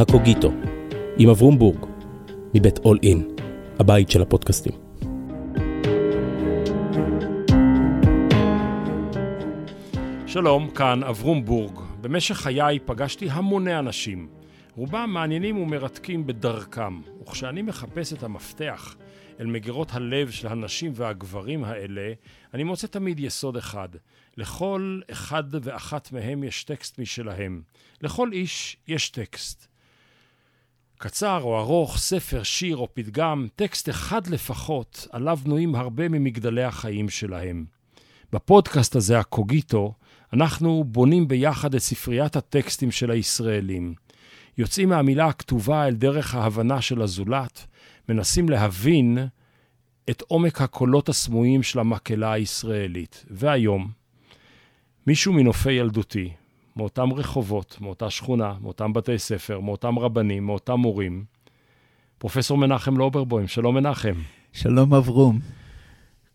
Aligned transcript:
הקוגיטו, 0.00 0.52
עם 1.18 1.28
אברום 1.28 1.58
בורג, 1.58 1.86
מבית 2.54 2.78
אול 2.78 2.98
אין, 3.02 3.28
הבית 3.78 4.10
של 4.10 4.22
הפודקאסטים. 4.22 4.72
שלום, 10.26 10.70
כאן 10.70 11.02
אברום 11.02 11.44
בורג. 11.44 11.78
במשך 12.00 12.36
חיי 12.36 12.78
פגשתי 12.84 13.30
המוני 13.30 13.78
אנשים. 13.78 14.28
רובם 14.76 15.10
מעניינים 15.10 15.58
ומרתקים 15.58 16.26
בדרכם, 16.26 17.00
וכשאני 17.22 17.62
מחפש 17.62 18.12
את 18.12 18.22
המפתח 18.22 18.96
אל 19.40 19.46
מגירות 19.46 19.92
הלב 19.92 20.30
של 20.30 20.48
הנשים 20.48 20.92
והגברים 20.94 21.64
האלה, 21.64 22.12
אני 22.54 22.64
מוצא 22.64 22.86
תמיד 22.86 23.20
יסוד 23.20 23.56
אחד. 23.56 23.88
לכל 24.36 25.00
אחד 25.10 25.44
ואחת 25.52 26.12
מהם 26.12 26.44
יש 26.44 26.64
טקסט 26.64 26.98
משלהם. 26.98 27.62
לכל 28.02 28.32
איש 28.32 28.76
יש 28.88 29.10
טקסט. 29.10 29.69
קצר 31.02 31.40
או 31.42 31.58
ארוך, 31.58 31.98
ספר, 31.98 32.42
שיר 32.42 32.76
או 32.76 32.88
פתגם, 32.94 33.46
טקסט 33.56 33.88
אחד 33.88 34.26
לפחות, 34.26 35.06
עליו 35.10 35.38
בנויים 35.44 35.74
הרבה 35.74 36.08
ממגדלי 36.08 36.64
החיים 36.64 37.08
שלהם. 37.08 37.64
בפודקאסט 38.32 38.96
הזה, 38.96 39.18
הקוגיטו, 39.18 39.94
אנחנו 40.32 40.84
בונים 40.84 41.28
ביחד 41.28 41.74
את 41.74 41.80
ספריית 41.80 42.36
הטקסטים 42.36 42.90
של 42.90 43.10
הישראלים. 43.10 43.94
יוצאים 44.58 44.88
מהמילה 44.88 45.26
הכתובה 45.26 45.86
אל 45.86 45.94
דרך 45.94 46.34
ההבנה 46.34 46.82
של 46.82 47.02
הזולת, 47.02 47.66
מנסים 48.08 48.48
להבין 48.48 49.18
את 50.10 50.22
עומק 50.28 50.60
הקולות 50.60 51.08
הסמויים 51.08 51.62
של 51.62 51.78
המקהלה 51.78 52.32
הישראלית. 52.32 53.24
והיום, 53.30 53.90
מישהו 55.06 55.32
מנופי 55.32 55.72
ילדותי, 55.72 56.30
מאותם 56.76 57.12
רחובות, 57.12 57.76
מאותה 57.80 58.10
שכונה, 58.10 58.54
מאותם 58.60 58.92
בתי 58.92 59.18
ספר, 59.18 59.60
מאותם 59.60 59.98
רבנים, 59.98 60.46
מאותם 60.46 60.74
מורים, 60.74 61.24
פרופסור 62.18 62.58
מנחם 62.58 62.96
לוברבוים. 62.96 63.48
שלום 63.48 63.74
מנחם. 63.74 64.14
שלום 64.52 64.94
אברום. 64.94 65.38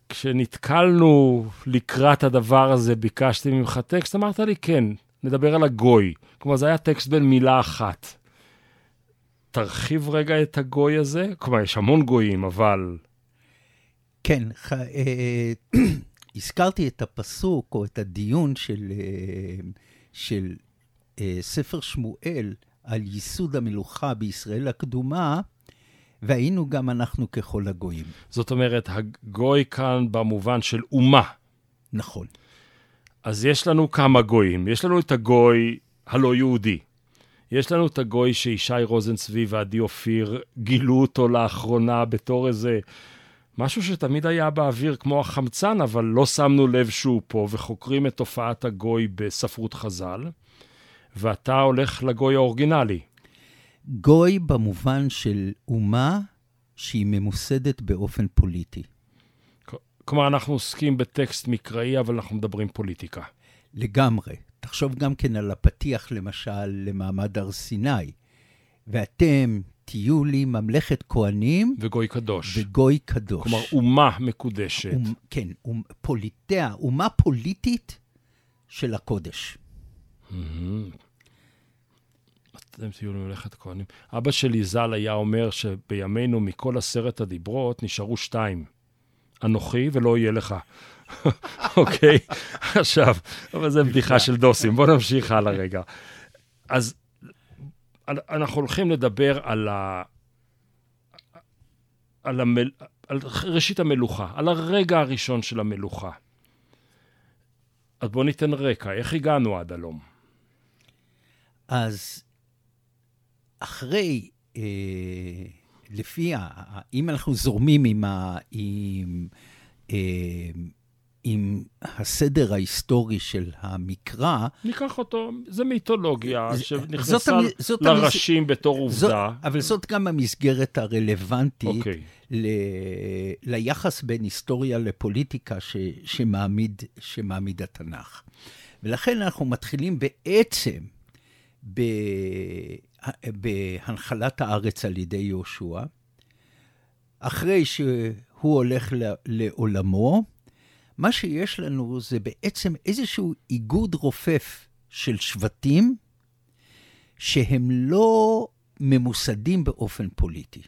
כשנתקלנו 0.08 1.44
לקראת 1.66 2.24
הדבר 2.24 2.72
הזה, 2.72 2.96
ביקשתי 2.96 3.50
ממך 3.50 3.80
טקסט, 3.86 4.16
אמרת 4.16 4.38
לי, 4.38 4.56
כן, 4.56 4.84
נדבר 5.22 5.54
על 5.54 5.64
הגוי. 5.64 6.14
כלומר, 6.38 6.56
זה 6.56 6.66
היה 6.66 6.78
טקסט 6.78 7.08
בין 7.08 7.22
מילה 7.22 7.60
אחת. 7.60 8.06
תרחיב 9.50 10.08
רגע 10.08 10.42
את 10.42 10.58
הגוי 10.58 10.96
הזה. 10.96 11.28
כלומר, 11.38 11.60
יש 11.60 11.76
המון 11.76 12.02
גויים, 12.02 12.44
אבל... 12.44 12.98
כן, 14.24 14.42
ח... 14.54 14.72
אה, 14.72 15.52
הזכרתי 16.36 16.88
את 16.88 17.02
הפסוק 17.02 17.74
או 17.74 17.84
את 17.84 17.98
הדיון 17.98 18.56
של, 18.56 18.92
אה, 18.92 19.56
של 20.16 20.54
אה, 21.20 21.38
ספר 21.40 21.80
שמואל 21.80 22.54
על 22.84 23.02
ייסוד 23.02 23.56
המלוכה 23.56 24.14
בישראל 24.14 24.68
הקדומה, 24.68 25.40
והיינו 26.22 26.68
גם 26.68 26.90
אנחנו 26.90 27.30
ככל 27.30 27.68
הגויים. 27.68 28.04
זאת 28.30 28.50
אומרת, 28.50 28.88
הגוי 28.92 29.64
כאן 29.64 30.06
במובן 30.10 30.62
של 30.62 30.80
אומה. 30.92 31.22
נכון. 31.92 32.26
אז 33.24 33.44
יש 33.44 33.66
לנו 33.66 33.90
כמה 33.90 34.22
גויים. 34.22 34.68
יש 34.68 34.84
לנו 34.84 34.98
את 35.00 35.12
הגוי 35.12 35.78
הלא 36.06 36.34
יהודי. 36.34 36.78
יש 37.52 37.72
לנו 37.72 37.86
את 37.86 37.98
הגוי 37.98 38.34
שישי 38.34 38.82
רוזנצבי 38.82 39.46
ועדי 39.48 39.78
אופיר 39.78 40.42
גילו 40.58 41.00
אותו 41.00 41.28
לאחרונה 41.28 42.04
בתור 42.04 42.48
איזה 42.48 42.80
משהו 43.58 43.82
שתמיד 43.82 44.26
היה 44.26 44.50
באוויר 44.50 44.96
כמו 44.96 45.20
החמצן, 45.20 45.80
אבל 45.80 46.04
לא 46.04 46.26
שמנו 46.26 46.66
לב 46.66 46.90
שהוא 46.90 47.22
פה, 47.26 47.48
וחוקרים 47.50 48.06
את 48.06 48.16
תופעת 48.16 48.64
הגוי 48.64 49.08
בספרות 49.14 49.74
חז"ל, 49.74 50.24
ואתה 51.16 51.60
הולך 51.60 52.02
לגוי 52.02 52.34
האורגינלי. 52.34 53.00
גוי 53.88 54.38
במובן 54.38 55.10
של 55.10 55.52
אומה 55.68 56.20
שהיא 56.76 57.06
ממוסדת 57.06 57.82
באופן 57.82 58.26
פוליטי. 58.34 58.82
כלומר, 60.04 60.26
אנחנו 60.26 60.52
עוסקים 60.52 60.96
בטקסט 60.96 61.48
מקראי, 61.48 61.98
אבל 61.98 62.14
אנחנו 62.14 62.36
מדברים 62.36 62.68
פוליטיקה. 62.68 63.22
לגמרי. 63.74 64.36
תחשוב 64.60 64.94
גם 64.94 65.14
כן 65.14 65.36
על 65.36 65.50
הפתיח, 65.50 66.12
למשל, 66.12 66.66
למעמד 66.66 67.38
הר 67.38 67.52
סיני. 67.52 68.12
ואתם 68.86 69.60
תהיו 69.86 70.24
לי 70.24 70.44
ממלכת 70.44 71.04
כהנים. 71.08 71.76
וגוי 71.80 72.08
קדוש. 72.08 72.58
וגוי 72.58 72.98
קדוש. 72.98 73.42
כלומר, 73.42 73.62
אומה 73.72 74.16
מקודשת. 74.20 74.92
אומ, 74.92 75.14
כן, 75.30 75.48
אומ, 75.64 75.82
פוליטאה, 76.00 76.72
אומה 76.72 77.08
פוליטית 77.08 77.98
של 78.68 78.94
הקודש. 78.94 79.58
אתם 82.56 82.90
תהיו 82.90 83.12
למלאכת 83.12 83.54
כהנים. 83.54 83.84
אבא 84.12 84.30
שלי 84.30 84.64
ז"ל 84.64 84.92
היה 84.92 85.12
אומר 85.12 85.50
שבימינו 85.50 86.40
מכל 86.40 86.78
עשרת 86.78 87.20
הדיברות 87.20 87.82
נשארו 87.82 88.16
שתיים. 88.16 88.64
אנוכי 89.44 89.88
ולא 89.92 90.18
יהיה 90.18 90.32
לך. 90.32 90.54
אוקיי? 91.76 92.18
עכשיו, 92.80 93.16
אבל 93.54 93.70
זו 93.70 93.84
בדיחה 93.84 94.18
של 94.18 94.36
דוסים. 94.36 94.76
בואו 94.76 94.92
נמשיך 94.94 95.32
הלאה 95.32 95.52
רגע. 95.52 95.82
אז 96.68 96.94
אנחנו 98.08 98.60
הולכים 98.60 98.90
לדבר 98.90 99.40
על, 99.42 99.68
ה... 99.68 100.02
על, 102.22 102.40
המל... 102.40 102.70
על 103.08 103.18
ראשית 103.44 103.80
המלוכה, 103.80 104.32
על 104.34 104.48
הרגע 104.48 104.98
הראשון 104.98 105.42
של 105.42 105.60
המלוכה. 105.60 106.10
אז 108.00 108.08
בואו 108.08 108.24
ניתן 108.24 108.52
רקע, 108.52 108.92
איך 108.92 109.12
הגענו 109.12 109.58
עד 109.58 109.72
הלום? 109.72 109.98
אז 111.68 112.24
אחרי, 113.58 114.30
אה, 114.56 114.62
לפי, 115.90 116.34
ה... 116.34 116.48
אם 116.94 117.10
אנחנו 117.10 117.34
זורמים 117.34 117.84
עם, 117.84 118.04
ה... 118.04 118.38
עם 118.50 119.28
אה, 119.90 120.50
עם 121.28 121.62
הסדר 121.82 122.52
ההיסטורי 122.52 123.18
של 123.18 123.50
המקרא... 123.60 124.46
ניקח 124.64 124.98
אותו, 124.98 125.30
זה 125.46 125.64
מיתולוגיה 125.64 126.50
שנכנסה 126.58 127.32
לראשים 127.80 128.42
המס... 128.42 128.50
בתור 128.50 128.78
עובדה. 128.78 128.98
זאת, 128.98 129.12
אבל 129.44 129.60
זאת 129.60 129.86
גם 129.86 130.06
המסגרת 130.06 130.78
הרלוונטית 130.78 131.68
okay. 131.68 131.78
אוקיי. 131.78 132.00
ל... 132.30 132.46
ליחס 133.42 134.02
בין 134.02 134.22
היסטוריה 134.22 134.78
לפוליטיקה 134.78 135.60
ש... 135.60 135.76
שמעמיד, 136.04 136.82
שמעמיד 136.98 137.62
התנ"ך. 137.62 138.22
ולכן 138.82 139.22
אנחנו 139.22 139.44
מתחילים 139.44 139.98
בעצם 139.98 140.78
ב... 141.74 141.80
בהנחלת 143.26 144.40
הארץ 144.40 144.84
על 144.84 144.98
ידי 144.98 145.16
יהושע, 145.16 145.82
אחרי 147.20 147.64
שהוא 147.64 148.14
הולך 148.40 148.92
לעולמו, 149.26 150.35
מה 150.98 151.12
שיש 151.12 151.60
לנו 151.60 152.00
זה 152.00 152.18
בעצם 152.20 152.74
איזשהו 152.86 153.34
איגוד 153.50 153.94
רופף 153.94 154.68
של 154.88 155.16
שבטים 155.16 155.96
שהם 157.18 157.70
לא 157.70 158.48
ממוסדים 158.80 159.64
באופן 159.64 160.08
פוליטי. 160.14 160.62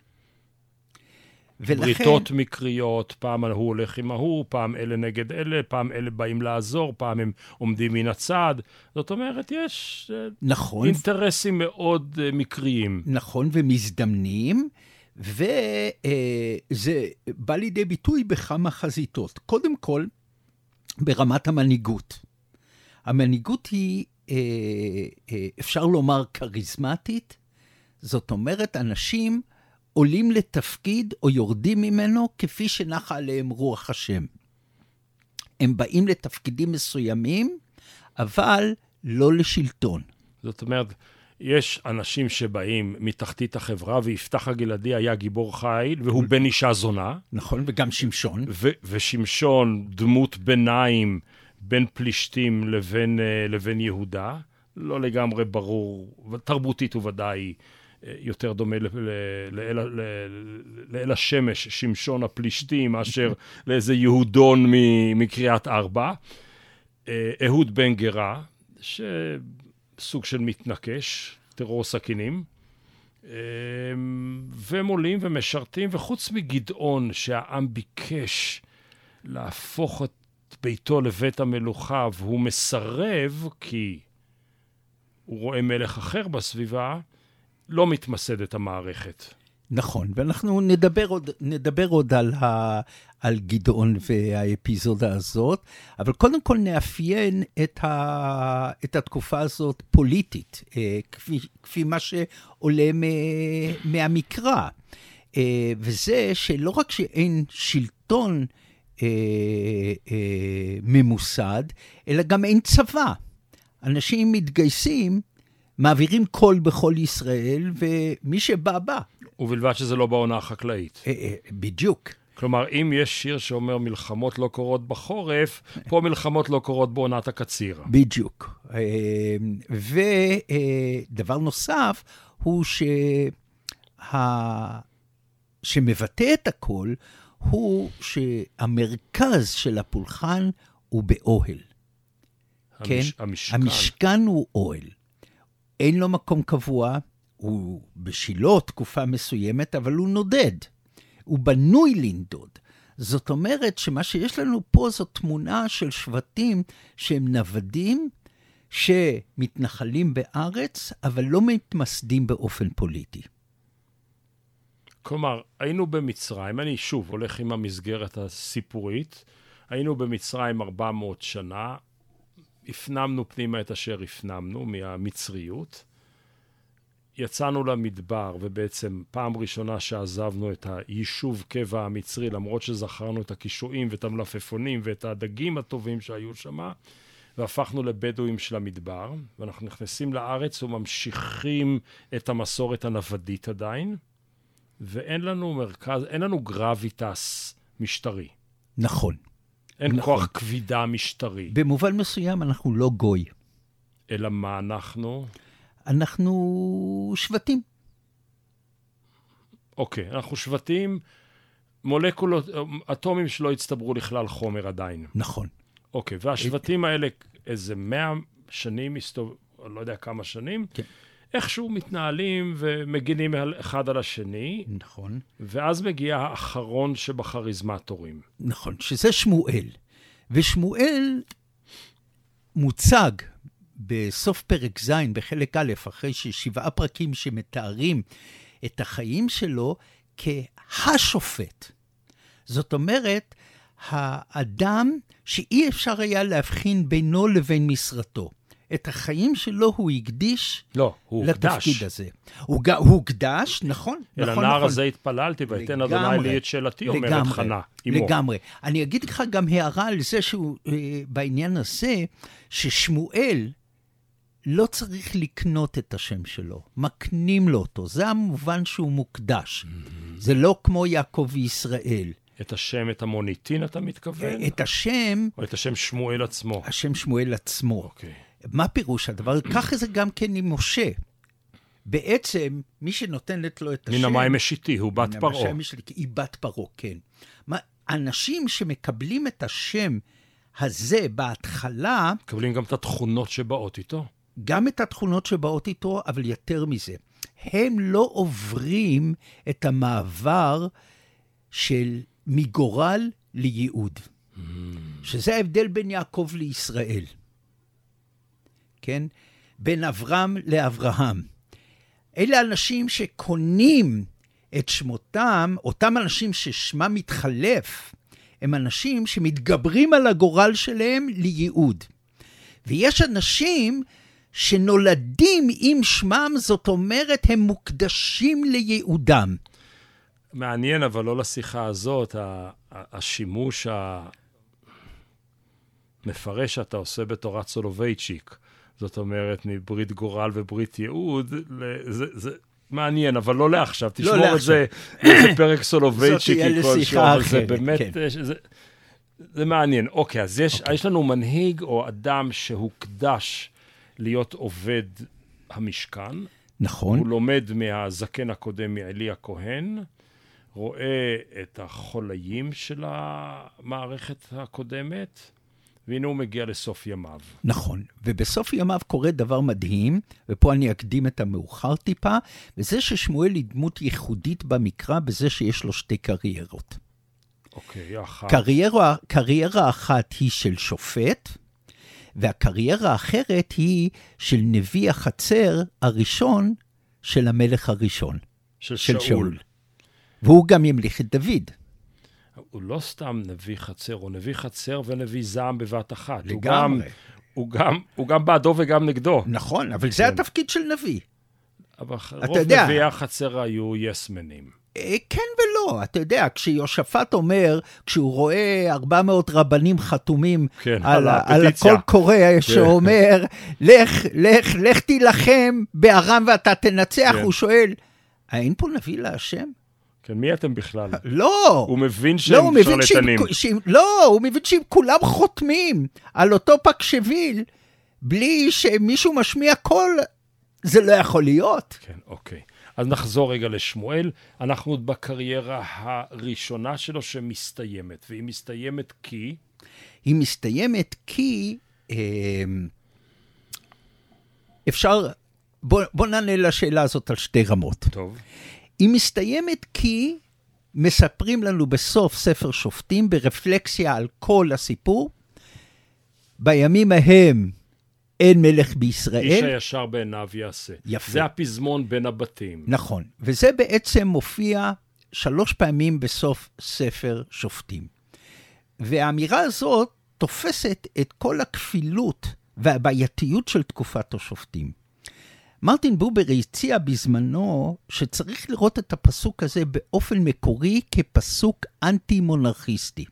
ולכן... 1.60 1.80
בריתות 1.80 2.30
מקריות, 2.30 3.14
פעם 3.18 3.44
הוא 3.44 3.66
הולך 3.66 3.98
עם 3.98 4.10
ההוא, 4.10 4.44
פעם 4.48 4.76
אלה 4.76 4.96
נגד 4.96 5.32
אלה, 5.32 5.62
פעם 5.62 5.92
אלה 5.92 6.10
באים 6.10 6.42
לעזור, 6.42 6.94
פעם 6.96 7.20
הם 7.20 7.32
עומדים 7.58 7.92
מן 7.92 8.08
הצד. 8.08 8.54
זאת 8.94 9.10
אומרת, 9.10 9.52
יש 9.52 10.10
אה, 10.14 10.28
נכון. 10.42 10.86
אינטרסים 10.86 11.58
מאוד 11.58 12.14
uh, 12.18 12.34
מקריים. 12.34 13.02
נכון, 13.06 13.48
ומזדמנים. 13.52 14.68
וזה 15.16 15.48
uh, 16.06 17.32
בא 17.36 17.56
לידי 17.56 17.84
ביטוי 17.84 18.24
בכמה 18.24 18.70
חזיתות. 18.70 19.38
קודם 19.38 19.76
כל, 19.76 20.04
ברמת 21.00 21.48
המנהיגות. 21.48 22.18
המנהיגות 23.04 23.66
היא, 23.66 24.04
אה, 24.30 24.36
אה, 25.32 25.46
אפשר 25.60 25.86
לומר, 25.86 26.24
כריזמטית, 26.34 27.36
זאת 28.02 28.30
אומרת, 28.30 28.76
אנשים 28.76 29.42
עולים 29.92 30.30
לתפקיד 30.30 31.14
או 31.22 31.30
יורדים 31.30 31.80
ממנו 31.80 32.28
כפי 32.38 32.68
שנחה 32.68 33.16
עליהם 33.16 33.48
רוח 33.48 33.90
השם. 33.90 34.26
הם 35.60 35.76
באים 35.76 36.08
לתפקידים 36.08 36.72
מסוימים, 36.72 37.58
אבל 38.18 38.74
לא 39.04 39.32
לשלטון. 39.32 40.02
זאת 40.42 40.62
אומרת, 40.62 40.94
יש 41.40 41.80
אנשים 41.86 42.28
שבאים 42.28 42.96
מתחתית 43.00 43.56
החברה, 43.56 44.00
ויפתח 44.02 44.48
הגלעדי 44.48 44.94
היה 44.94 45.14
גיבור 45.14 45.60
חיל, 45.60 46.02
והוא 46.02 46.24
בן 46.28 46.44
אישה 46.44 46.72
זונה. 46.72 47.18
נכון, 47.32 47.64
וגם 47.66 47.90
שמשון. 47.90 48.44
ו- 48.48 48.70
ושמשון, 48.84 49.86
דמות 49.90 50.38
ביניים 50.38 51.20
בין 51.60 51.86
פלישתים 51.94 52.68
לבין, 52.68 53.18
uh, 53.18 53.52
לבין 53.52 53.80
יהודה. 53.80 54.36
לא 54.76 55.00
לגמרי 55.00 55.44
ברור, 55.44 56.14
תרבותית 56.44 56.94
הוא 56.94 57.06
ודאי 57.06 57.54
אה, 58.06 58.14
יותר 58.20 58.52
דומה 58.52 58.76
לאל 60.90 61.12
השמש, 61.12 61.68
שמשון 61.68 62.22
הפלישתים, 62.22 62.92
מאשר 62.92 63.32
לאיזה 63.66 63.94
יהודון 63.94 64.66
מקריאת 65.14 65.68
ארבע. 65.68 66.12
אה, 67.08 67.32
אהוד 67.46 67.74
בן 67.74 67.94
גרה, 67.94 68.42
ש... 68.80 69.00
סוג 69.98 70.24
של 70.24 70.38
מתנקש, 70.38 71.36
טרור 71.54 71.84
סכינים. 71.84 72.44
והם 74.50 74.86
עולים 74.86 75.18
ומשרתים, 75.22 75.88
וחוץ 75.92 76.30
מגדעון, 76.30 77.12
שהעם 77.12 77.74
ביקש 77.74 78.62
להפוך 79.24 80.02
את 80.02 80.56
ביתו 80.62 81.00
לבית 81.00 81.40
המלוכה, 81.40 82.08
והוא 82.14 82.40
מסרב 82.40 83.48
כי 83.60 83.98
הוא 85.26 85.40
רואה 85.40 85.62
מלך 85.62 85.98
אחר 85.98 86.28
בסביבה, 86.28 87.00
לא 87.68 87.86
מתמסדת 87.86 88.54
המערכת. 88.54 89.24
נכון, 89.70 90.08
ואנחנו 90.14 90.60
נדבר 90.60 91.06
עוד, 91.06 91.30
נדבר 91.40 91.88
עוד 91.88 92.14
על, 92.14 92.34
ה, 92.34 92.80
על 93.20 93.38
גדעון 93.38 93.96
והאפיזודה 94.10 95.12
הזאת, 95.12 95.62
אבל 95.98 96.12
קודם 96.12 96.40
כל 96.40 96.58
נאפיין 96.58 97.42
את, 97.62 97.80
ה, 97.84 98.70
את 98.84 98.96
התקופה 98.96 99.40
הזאת 99.40 99.82
פוליטית, 99.90 100.64
אה, 100.76 100.98
כפי, 101.12 101.38
כפי 101.62 101.84
מה 101.84 101.98
שעולה 101.98 102.90
מ, 102.94 103.02
מהמקרא. 103.84 104.68
אה, 105.36 105.72
וזה 105.78 106.30
שלא 106.34 106.70
רק 106.70 106.90
שאין 106.90 107.44
שלטון 107.48 108.46
אה, 109.02 109.08
ממוסד, 110.82 111.64
אלא 112.08 112.22
גם 112.22 112.44
אין 112.44 112.60
צבא. 112.60 113.12
אנשים 113.82 114.32
מתגייסים, 114.32 115.20
מעבירים 115.78 116.26
קול 116.26 116.58
בכל 116.58 116.94
ישראל, 116.96 117.72
ומי 117.78 118.40
שבא, 118.40 118.78
בא. 118.78 119.00
ובלבד 119.38 119.72
שזה 119.72 119.96
לא 119.96 120.06
בעונה 120.06 120.36
החקלאית. 120.36 121.02
בדיוק. 121.52 122.10
כלומר, 122.38 122.64
אם 122.68 122.92
יש 122.96 123.22
שיר 123.22 123.38
שאומר 123.38 123.78
מלחמות 123.78 124.38
לא 124.38 124.48
קורות 124.48 124.88
בחורף, 124.88 125.62
פה 125.88 126.00
מלחמות 126.00 126.48
לא 126.48 126.58
קורות 126.58 126.94
בעונת 126.94 127.28
הקציר. 127.28 127.82
בדיוק. 127.90 128.60
אה, 128.74 129.36
ודבר 131.10 131.38
נוסף 131.38 132.04
הוא 132.42 132.64
שה... 132.64 132.88
שמבטא 135.62 136.34
את 136.34 136.48
הכל, 136.48 136.94
הוא 137.38 137.90
שהמרכז 138.00 139.50
של 139.50 139.78
הפולחן 139.78 140.50
הוא 140.88 141.02
באוהל. 141.02 141.58
המש... 142.78 142.88
כן? 142.88 143.22
המשכן. 143.22 143.62
המשכן 143.62 144.20
הוא 144.26 144.46
אוהל. 144.54 144.88
אין 145.80 145.98
לו 145.98 146.08
מקום 146.08 146.42
קבוע, 146.42 146.98
הוא 147.36 147.82
בשילו 147.96 148.60
תקופה 148.60 149.06
מסוימת, 149.06 149.74
אבל 149.74 149.92
הוא 149.92 150.08
נודד. 150.08 150.52
הוא 151.28 151.38
בנוי 151.38 151.94
לנדוד. 151.94 152.48
זאת 152.96 153.30
אומרת 153.30 153.78
שמה 153.78 154.02
שיש 154.02 154.38
לנו 154.38 154.60
פה 154.70 154.90
זו 154.90 155.04
תמונה 155.04 155.68
של 155.68 155.90
שבטים 155.90 156.62
שהם 156.96 157.28
נוודים, 157.28 158.08
שמתנחלים 158.70 160.14
בארץ, 160.14 160.92
אבל 161.04 161.24
לא 161.24 161.40
מתמסדים 161.46 162.26
באופן 162.26 162.68
פוליטי. 162.70 163.22
כלומר, 165.02 165.40
היינו 165.60 165.86
במצרים, 165.86 166.60
אני 166.60 166.76
שוב 166.76 167.10
הולך 167.10 167.40
עם 167.40 167.52
המסגרת 167.52 168.18
הסיפורית, 168.18 169.24
היינו 169.68 169.96
במצרים 169.96 170.62
400 170.62 171.22
שנה, 171.22 171.76
הפנמנו 172.68 173.28
פנימה 173.28 173.60
את 173.60 173.70
אשר 173.70 174.02
הפנמנו 174.02 174.64
מהמצריות. 174.64 175.84
יצאנו 177.18 177.64
למדבר, 177.64 178.36
ובעצם 178.40 179.02
פעם 179.10 179.36
ראשונה 179.36 179.80
שעזבנו 179.80 180.52
את 180.52 180.66
היישוב 180.66 181.44
קבע 181.48 181.84
המצרי, 181.84 182.30
למרות 182.30 182.62
שזכרנו 182.62 183.20
את 183.20 183.30
הקישואים 183.30 183.88
ואת 183.90 184.04
המלפפונים 184.04 184.80
ואת 184.84 185.04
הדגים 185.04 185.58
הטובים 185.58 186.00
שהיו 186.00 186.34
שם, 186.34 186.70
והפכנו 187.38 187.82
לבדואים 187.82 188.38
של 188.38 188.56
המדבר, 188.56 189.14
ואנחנו 189.38 189.66
נכנסים 189.66 190.12
לארץ 190.12 190.62
וממשיכים 190.62 191.80
את 192.16 192.28
המסורת 192.28 192.84
הנוודית 192.84 193.48
עדיין, 193.48 193.96
ואין 194.80 195.20
לנו 195.20 195.54
מרכז, 195.54 196.04
אין 196.04 196.20
לנו 196.20 196.38
גרביטס 196.40 197.54
משטרי. 197.80 198.28
נכון. 198.78 199.16
אין 199.80 199.92
נכון. 199.92 200.16
כוח 200.16 200.28
כבידה 200.34 200.86
משטרי. 200.86 201.50
במובן 201.52 201.96
מסוים 201.96 202.42
אנחנו 202.42 202.74
לא 202.74 202.90
גוי. 202.96 203.24
אלא 204.10 204.28
מה 204.28 204.58
אנחנו? 204.58 205.26
אנחנו 205.88 207.12
שבטים. 207.16 207.60
אוקיי, 209.78 210.10
אנחנו 210.10 210.36
שבטים, 210.36 210.98
מולקולות, 211.84 212.48
אטומים 212.92 213.28
שלא 213.28 213.52
הצטברו 213.52 213.94
לכלל 213.94 214.28
חומר 214.28 214.68
עדיין. 214.68 215.06
נכון. 215.14 215.48
אוקיי, 215.94 216.18
והשבטים 216.20 216.84
האלה, 216.84 217.08
איזה 217.46 217.76
מאה 217.76 218.12
שנים, 218.48 218.94
מסתוב... 218.94 219.36
לא 219.74 219.80
יודע 219.80 219.96
כמה 219.96 220.24
שנים, 220.24 220.66
כן. 220.74 220.82
איכשהו 221.34 221.68
מתנהלים 221.68 222.54
ומגינים 222.56 223.34
אחד 223.34 223.88
על 223.88 223.98
השני, 223.98 224.64
נכון. 224.68 225.20
ואז 225.40 225.82
מגיע 225.82 226.16
האחרון 226.16 226.94
שבכריזמטורים. 226.94 228.20
נכון, 228.40 228.76
שזה 228.80 229.12
שמואל. 229.12 229.64
ושמואל 230.30 231.22
מוצג 232.56 233.10
בסוף 233.78 234.42
פרק 234.42 234.78
ז', 234.80 234.92
בחלק 235.12 235.56
א', 235.56 235.72
אחרי 235.88 236.12
ששבעה 236.12 236.70
פרקים 236.70 237.14
שמתארים 237.14 238.02
את 238.64 238.80
החיים 238.80 239.28
שלו, 239.28 239.76
כהשופט. 240.16 241.64
זאת 242.46 242.72
אומרת, 242.72 243.34
האדם 243.90 244.98
שאי 245.24 245.68
אפשר 245.68 246.00
היה 246.00 246.22
להבחין 246.24 246.88
בינו 246.88 247.28
לבין 247.28 247.66
משרתו. 247.66 248.30
את 248.74 248.88
החיים 248.88 249.34
שלו 249.34 249.72
הוא 249.76 249.90
הקדיש 249.90 250.64
לא, 250.74 250.94
הוא 251.08 251.26
לתפקיד 251.26 251.50
הוקדש. 251.74 251.82
הזה. 251.82 252.08
הוא 252.46 252.64
ג- 252.64 252.70
הוא 252.70 252.88
הוקדש, 252.88 253.62
נכון, 253.62 254.00
אל 254.18 254.30
נכון, 254.30 254.44
הנער 254.44 254.56
נכון. 254.56 254.68
הזה 254.68 254.82
התפללתי, 254.82 255.44
ויתן 255.48 255.82
אדוני 255.82 256.18
לי 256.22 256.36
את 256.36 256.44
שאלתי, 256.44 256.88
אומרת 256.88 257.26
חנה, 257.26 257.60
אמו. 257.88 257.96
לגמרי. 257.96 258.38
אני 258.64 258.82
אגיד 258.82 259.04
לך 259.04 259.22
גם 259.30 259.48
הערה 259.48 259.86
על 259.86 260.00
זה 260.00 260.22
שהוא, 260.22 260.56
אה, 260.68 260.72
בעניין 261.08 261.56
הזה, 261.56 262.04
ששמואל 262.50 263.50
לא 264.50 264.66
צריך 264.66 265.16
לקנות 265.16 265.78
את 265.78 265.94
השם 265.94 266.24
שלו, 266.24 266.62
מקנים 266.76 267.48
לו 267.48 267.58
אותו. 267.58 267.88
זה 267.88 268.08
המובן 268.08 268.64
שהוא 268.64 268.92
מוקדש. 268.92 269.66
זה 270.16 270.34
לא 270.34 270.60
כמו 270.64 270.86
יעקב 270.86 271.28
וישראל. 271.30 272.12
את 272.40 272.52
השם, 272.52 272.90
את 272.90 273.02
המוניטין 273.02 273.64
אתה 273.64 273.80
מתכוון? 273.80 274.46
את 274.46 274.60
השם, 274.60 275.28
או 275.38 275.44
את 275.44 275.54
השם 275.54 275.76
שמואל 275.76 276.22
עצמו? 276.22 276.62
השם 276.64 276.94
שמואל 276.94 277.34
עצמו. 277.34 277.82
אוקיי. 277.82 278.12
מה 278.52 278.68
פירוש 278.68 279.08
הדבר? 279.08 279.40
ככה 279.40 279.76
זה 279.76 279.86
גם 279.86 280.10
כן 280.10 280.36
עם 280.36 280.52
משה. 280.52 280.90
בעצם, 281.86 282.60
מי 282.82 282.92
שנותנת 282.92 283.62
לו 283.62 283.72
את 283.72 283.88
השם... 283.88 283.98
מן 283.98 284.04
המים 284.04 284.32
משיתי, 284.32 284.76
הוא 284.76 284.92
בת 284.92 285.16
פרעה. 285.20 285.52
היא 285.96 286.08
בת 286.14 286.36
פרעה, 286.36 286.66
כן. 286.76 286.98
מה, 287.46 287.56
אנשים 287.90 288.48
שמקבלים 288.48 289.26
את 289.26 289.42
השם 289.42 289.98
הזה 290.58 291.06
בהתחלה, 291.14 292.12
מקבלים 292.22 292.52
גם 292.52 292.62
את 292.62 292.72
התכונות 292.72 293.30
שבאות 293.30 293.78
איתו. 293.78 294.06
גם 294.44 294.68
את 294.68 294.80
התכונות 294.80 295.26
שבאות 295.26 295.68
איתו, 295.68 296.02
אבל 296.06 296.26
יותר 296.26 296.64
מזה, 296.64 296.94
הם 297.42 297.80
לא 297.80 298.10
עוברים 298.12 299.14
את 299.48 299.64
המעבר 299.64 300.66
של 301.50 302.00
מגורל 302.26 303.10
לייעוד. 303.34 304.00
שזה 305.02 305.36
ההבדל 305.36 305.68
בין 305.68 305.90
יעקב 305.90 306.30
לישראל. 306.34 307.04
כן? 308.82 309.02
בין 309.58 309.84
אברהם 309.84 310.36
לאברהם. 310.46 311.22
אלה 312.18 312.40
אנשים 312.40 312.88
שקונים 312.88 314.04
את 314.58 314.68
שמותם, 314.68 315.56
אותם 315.64 315.96
אנשים 315.96 316.32
ששמם 316.32 316.94
מתחלף, 316.94 317.94
הם 318.42 318.54
אנשים 318.54 319.06
שמתגברים 319.06 319.92
על 319.92 320.06
הגורל 320.06 320.54
שלהם 320.54 321.08
לייעוד. 321.08 321.84
ויש 322.66 323.02
אנשים 323.02 323.82
שנולדים 324.32 325.48
עם 325.58 325.82
שמם, 325.82 326.32
זאת 326.36 326.68
אומרת, 326.68 327.26
הם 327.28 327.40
מוקדשים 327.40 328.44
לייעודם. 328.44 329.36
מעניין, 330.32 330.82
אבל 330.82 331.04
לא 331.04 331.16
לשיחה 331.16 331.64
הזאת, 331.64 332.16
השימוש 332.72 333.66
המפרש 336.04 336.54
שאתה 336.54 336.76
עושה 336.76 337.04
בתורת 337.04 337.48
סולובייצ'יק, 337.48 338.36
זאת 338.78 338.98
אומרת, 338.98 339.46
מברית 339.46 339.92
גורל 339.92 340.30
וברית 340.34 340.78
ייעוד, 340.78 341.34
זה, 341.88 342.04
זה 342.12 342.30
מעניין, 342.70 343.16
אבל 343.16 343.36
לא 343.36 343.50
לעכשיו, 343.50 343.90
תשמור 343.94 344.14
את 344.14 344.20
לעכשיו. 344.20 344.40
זה 344.40 344.66
לאיזה 345.02 345.28
פרק 345.36 345.62
סולובייצ'יקי 345.62 346.62
כלשהו, 346.62 347.00
אבל 347.00 347.22
זה 347.22 347.40
באמת, 347.46 347.78
כן. 347.78 347.90
אה, 347.96 348.08
זה, 348.08 348.34
זה 349.34 349.44
מעניין. 349.44 349.86
אוקיי, 349.88 350.22
אז 350.22 350.40
יש, 350.40 350.62
יש 350.72 350.86
לנו 350.86 351.02
מנהיג 351.02 351.62
או 351.62 351.88
אדם 351.88 352.32
שהוקדש 352.32 353.50
להיות 353.98 354.34
עובד 354.34 354.82
המשכן, 355.50 356.16
נכון? 356.60 356.98
הוא 356.98 357.06
לומד 357.06 357.50
מהזקן 357.54 358.30
הקודם, 358.30 358.74
מעלי 358.74 359.10
הכהן, 359.10 359.78
רואה 360.54 361.16
את 361.42 361.58
החוליים 361.62 362.52
של 362.52 362.84
המערכת 362.86 364.24
הקודמת, 364.32 365.20
והנה 365.88 366.06
הוא 366.06 366.16
מגיע 366.16 366.44
לסוף 366.44 366.86
ימיו. 366.86 367.20
נכון, 367.44 367.82
ובסוף 368.04 368.52
ימיו 368.52 368.80
קורה 368.86 369.10
דבר 369.10 369.40
מדהים, 369.40 370.00
ופה 370.28 370.52
אני 370.52 370.70
אקדים 370.70 371.06
את 371.06 371.20
המאוחר 371.20 371.76
טיפה, 371.76 372.16
וזה 372.58 372.80
ששמואל 372.80 373.34
היא 373.34 373.44
דמות 373.44 373.82
ייחודית 373.82 374.44
במקרא 374.44 374.98
בזה 374.98 375.30
שיש 375.30 375.64
לו 375.64 375.72
שתי 375.72 375.96
קריירות. 375.96 376.78
אוקיי, 377.56 378.02
אחת. 378.02 378.30
קריירה, 378.30 378.96
קריירה 379.06 379.68
אחת 379.68 380.14
היא 380.20 380.30
של 380.30 380.56
שופט, 380.56 381.28
והקריירה 382.18 382.92
האחרת 382.92 383.52
היא 383.56 383.90
של 384.18 384.38
נביא 384.42 384.90
החצר 384.90 385.62
הראשון 385.82 386.54
של 387.02 387.28
המלך 387.28 387.68
הראשון, 387.68 388.18
של, 388.60 388.76
של 388.76 388.92
שאול. 388.92 389.00
שאול. 389.00 389.38
והוא 390.22 390.48
גם 390.48 390.64
ימליך 390.64 391.00
את 391.00 391.06
דוד. 391.16 391.50
הוא 392.50 392.62
לא 392.62 392.80
סתם 392.80 393.22
נביא 393.26 393.56
חצר, 393.56 393.92
הוא 393.94 394.10
נביא 394.10 394.34
חצר 394.34 394.82
ונביא 394.84 395.22
זעם 395.24 395.58
בבת 395.58 395.92
אחת. 395.92 396.30
הוא 396.30 396.42
גם, 396.42 396.72
לגמרי. 396.74 396.88
הוא 397.34 397.50
גם, 397.50 397.78
הוא 397.94 398.08
גם 398.08 398.24
בעדו 398.24 398.54
וגם 398.56 398.86
נגדו. 398.86 399.24
נכון, 399.26 399.72
אבל 399.72 399.90
זה 399.90 400.02
כן. 400.02 400.12
התפקיד 400.12 400.50
של 400.50 400.60
נביא. 400.72 401.00
אבל 401.78 401.96
רוב 402.26 402.36
יודע- 402.36 402.64
נביאי 402.64 402.82
החצר 402.82 403.40
היו 403.40 403.76
יסמנים. 403.76 404.50
אה, 404.78 404.96
כן 405.10 405.20
ולא, 405.38 405.82
אתה 405.82 405.98
יודע, 405.98 406.26
כשיושפט 406.34 407.14
אומר, 407.14 407.60
כשהוא 407.86 408.12
רואה 408.12 408.66
400 408.70 409.30
רבנים 409.30 409.78
חתומים 409.78 410.48
כן, 410.62 410.78
על, 410.82 411.08
על. 411.08 411.46
הקול 411.46 411.76
קורא 411.86 412.16
שאומר, 412.40 413.24
לך, 413.60 414.06
לך, 414.14 414.54
לך 414.60 414.80
תילחם 414.80 415.62
בארם 415.74 416.24
ואתה 416.26 416.54
תנצח, 416.54 417.12
כן. 417.12 417.22
הוא 417.22 417.32
שואל, 417.32 417.74
האין 418.30 418.54
פה 418.56 418.66
נביא 418.76 418.98
להשם? 418.98 419.44
כן, 420.02 420.14
מי 420.14 420.32
אתם 420.32 420.54
בכלל? 420.54 420.90
לא. 421.04 421.64
הוא 421.68 421.78
מבין 421.78 422.12
לא, 422.12 422.18
שהם 422.18 422.54
שאם, 422.54 422.62
שרלטנים. 422.62 423.18
שאם, 423.30 423.58
לא, 423.66 424.04
הוא 424.04 424.22
מבין 424.22 424.44
שאם 424.44 424.60
כולם 424.68 424.98
חותמים 425.02 425.86
על 426.14 426.32
אותו 426.32 426.54
פקשוויל, 426.64 427.44
בלי 428.02 428.50
שמישהו 428.50 429.12
משמיע 429.12 429.54
קול, 429.54 429.98
זה 430.62 430.80
לא 430.80 430.92
יכול 430.92 431.24
להיות. 431.24 431.78
כן, 431.80 431.98
אוקיי. 432.06 432.40
אז 432.78 432.86
נחזור 432.86 433.32
רגע 433.32 433.48
לשמואל. 433.48 434.10
אנחנו 434.40 434.72
עוד 434.72 434.86
בקריירה 434.86 435.64
הראשונה 435.66 436.78
שלו 436.78 437.02
שמסתיימת, 437.02 438.06
והיא 438.10 438.22
מסתיימת 438.22 438.92
כי... 439.02 439.36
היא 440.04 440.14
מסתיימת 440.14 440.94
כי 441.06 441.58
אה, 441.90 441.96
אפשר, 444.68 445.08
בוא, 445.62 445.82
בוא 445.94 446.06
נענה 446.06 446.36
לשאלה 446.36 446.82
הזאת 446.82 447.10
על 447.10 447.16
שתי 447.16 447.44
רמות. 447.44 447.86
טוב. 447.90 448.18
היא 448.78 448.88
מסתיימת 448.88 449.66
כי 449.74 450.18
מספרים 450.74 451.42
לנו 451.42 451.66
בסוף 451.66 452.14
ספר 452.14 452.50
שופטים, 452.50 453.10
ברפלקסיה 453.10 453.94
על 453.94 454.08
כל 454.18 454.50
הסיפור, 454.52 455.10
בימים 456.38 456.92
ההם 456.92 457.50
אין 458.20 458.42
מלך 458.42 458.68
איש 458.68 458.76
בישראל. 458.76 459.44
הישר 459.44 459.86
בעיניו 459.86 460.28
יעשה. 460.34 460.72
יפה. 460.86 461.12
זה 461.12 461.24
הפזמון 461.24 461.88
בין 461.88 462.06
הבתים. 462.06 462.64
נכון, 462.66 463.04
וזה 463.20 463.50
בעצם 463.52 464.08
מופיע 464.08 464.72
שלוש 465.12 465.52
פעמים 465.52 466.00
בסוף 466.00 466.48
ספר 466.60 467.22
שופטים. 467.30 467.86
והאמירה 468.80 469.40
הזאת 469.40 469.90
תופסת 470.18 470.86
את 471.00 471.12
כל 471.12 471.40
הכפילות 471.40 472.26
והבעייתיות 472.56 473.48
של 473.48 473.62
תקופת 473.62 474.14
השופטים. 474.14 474.72
מרטין 475.62 475.98
בובר 475.98 476.22
הציע 476.38 476.78
בזמנו 476.78 477.76
שצריך 477.88 478.50
לראות 478.50 478.78
את 478.78 478.92
הפסוק 478.92 479.42
הזה 479.42 479.64
באופן 479.64 480.18
מקורי 480.18 480.80
כפסוק 480.90 481.66
אנטי-מונרכיסטי. 481.82 483.04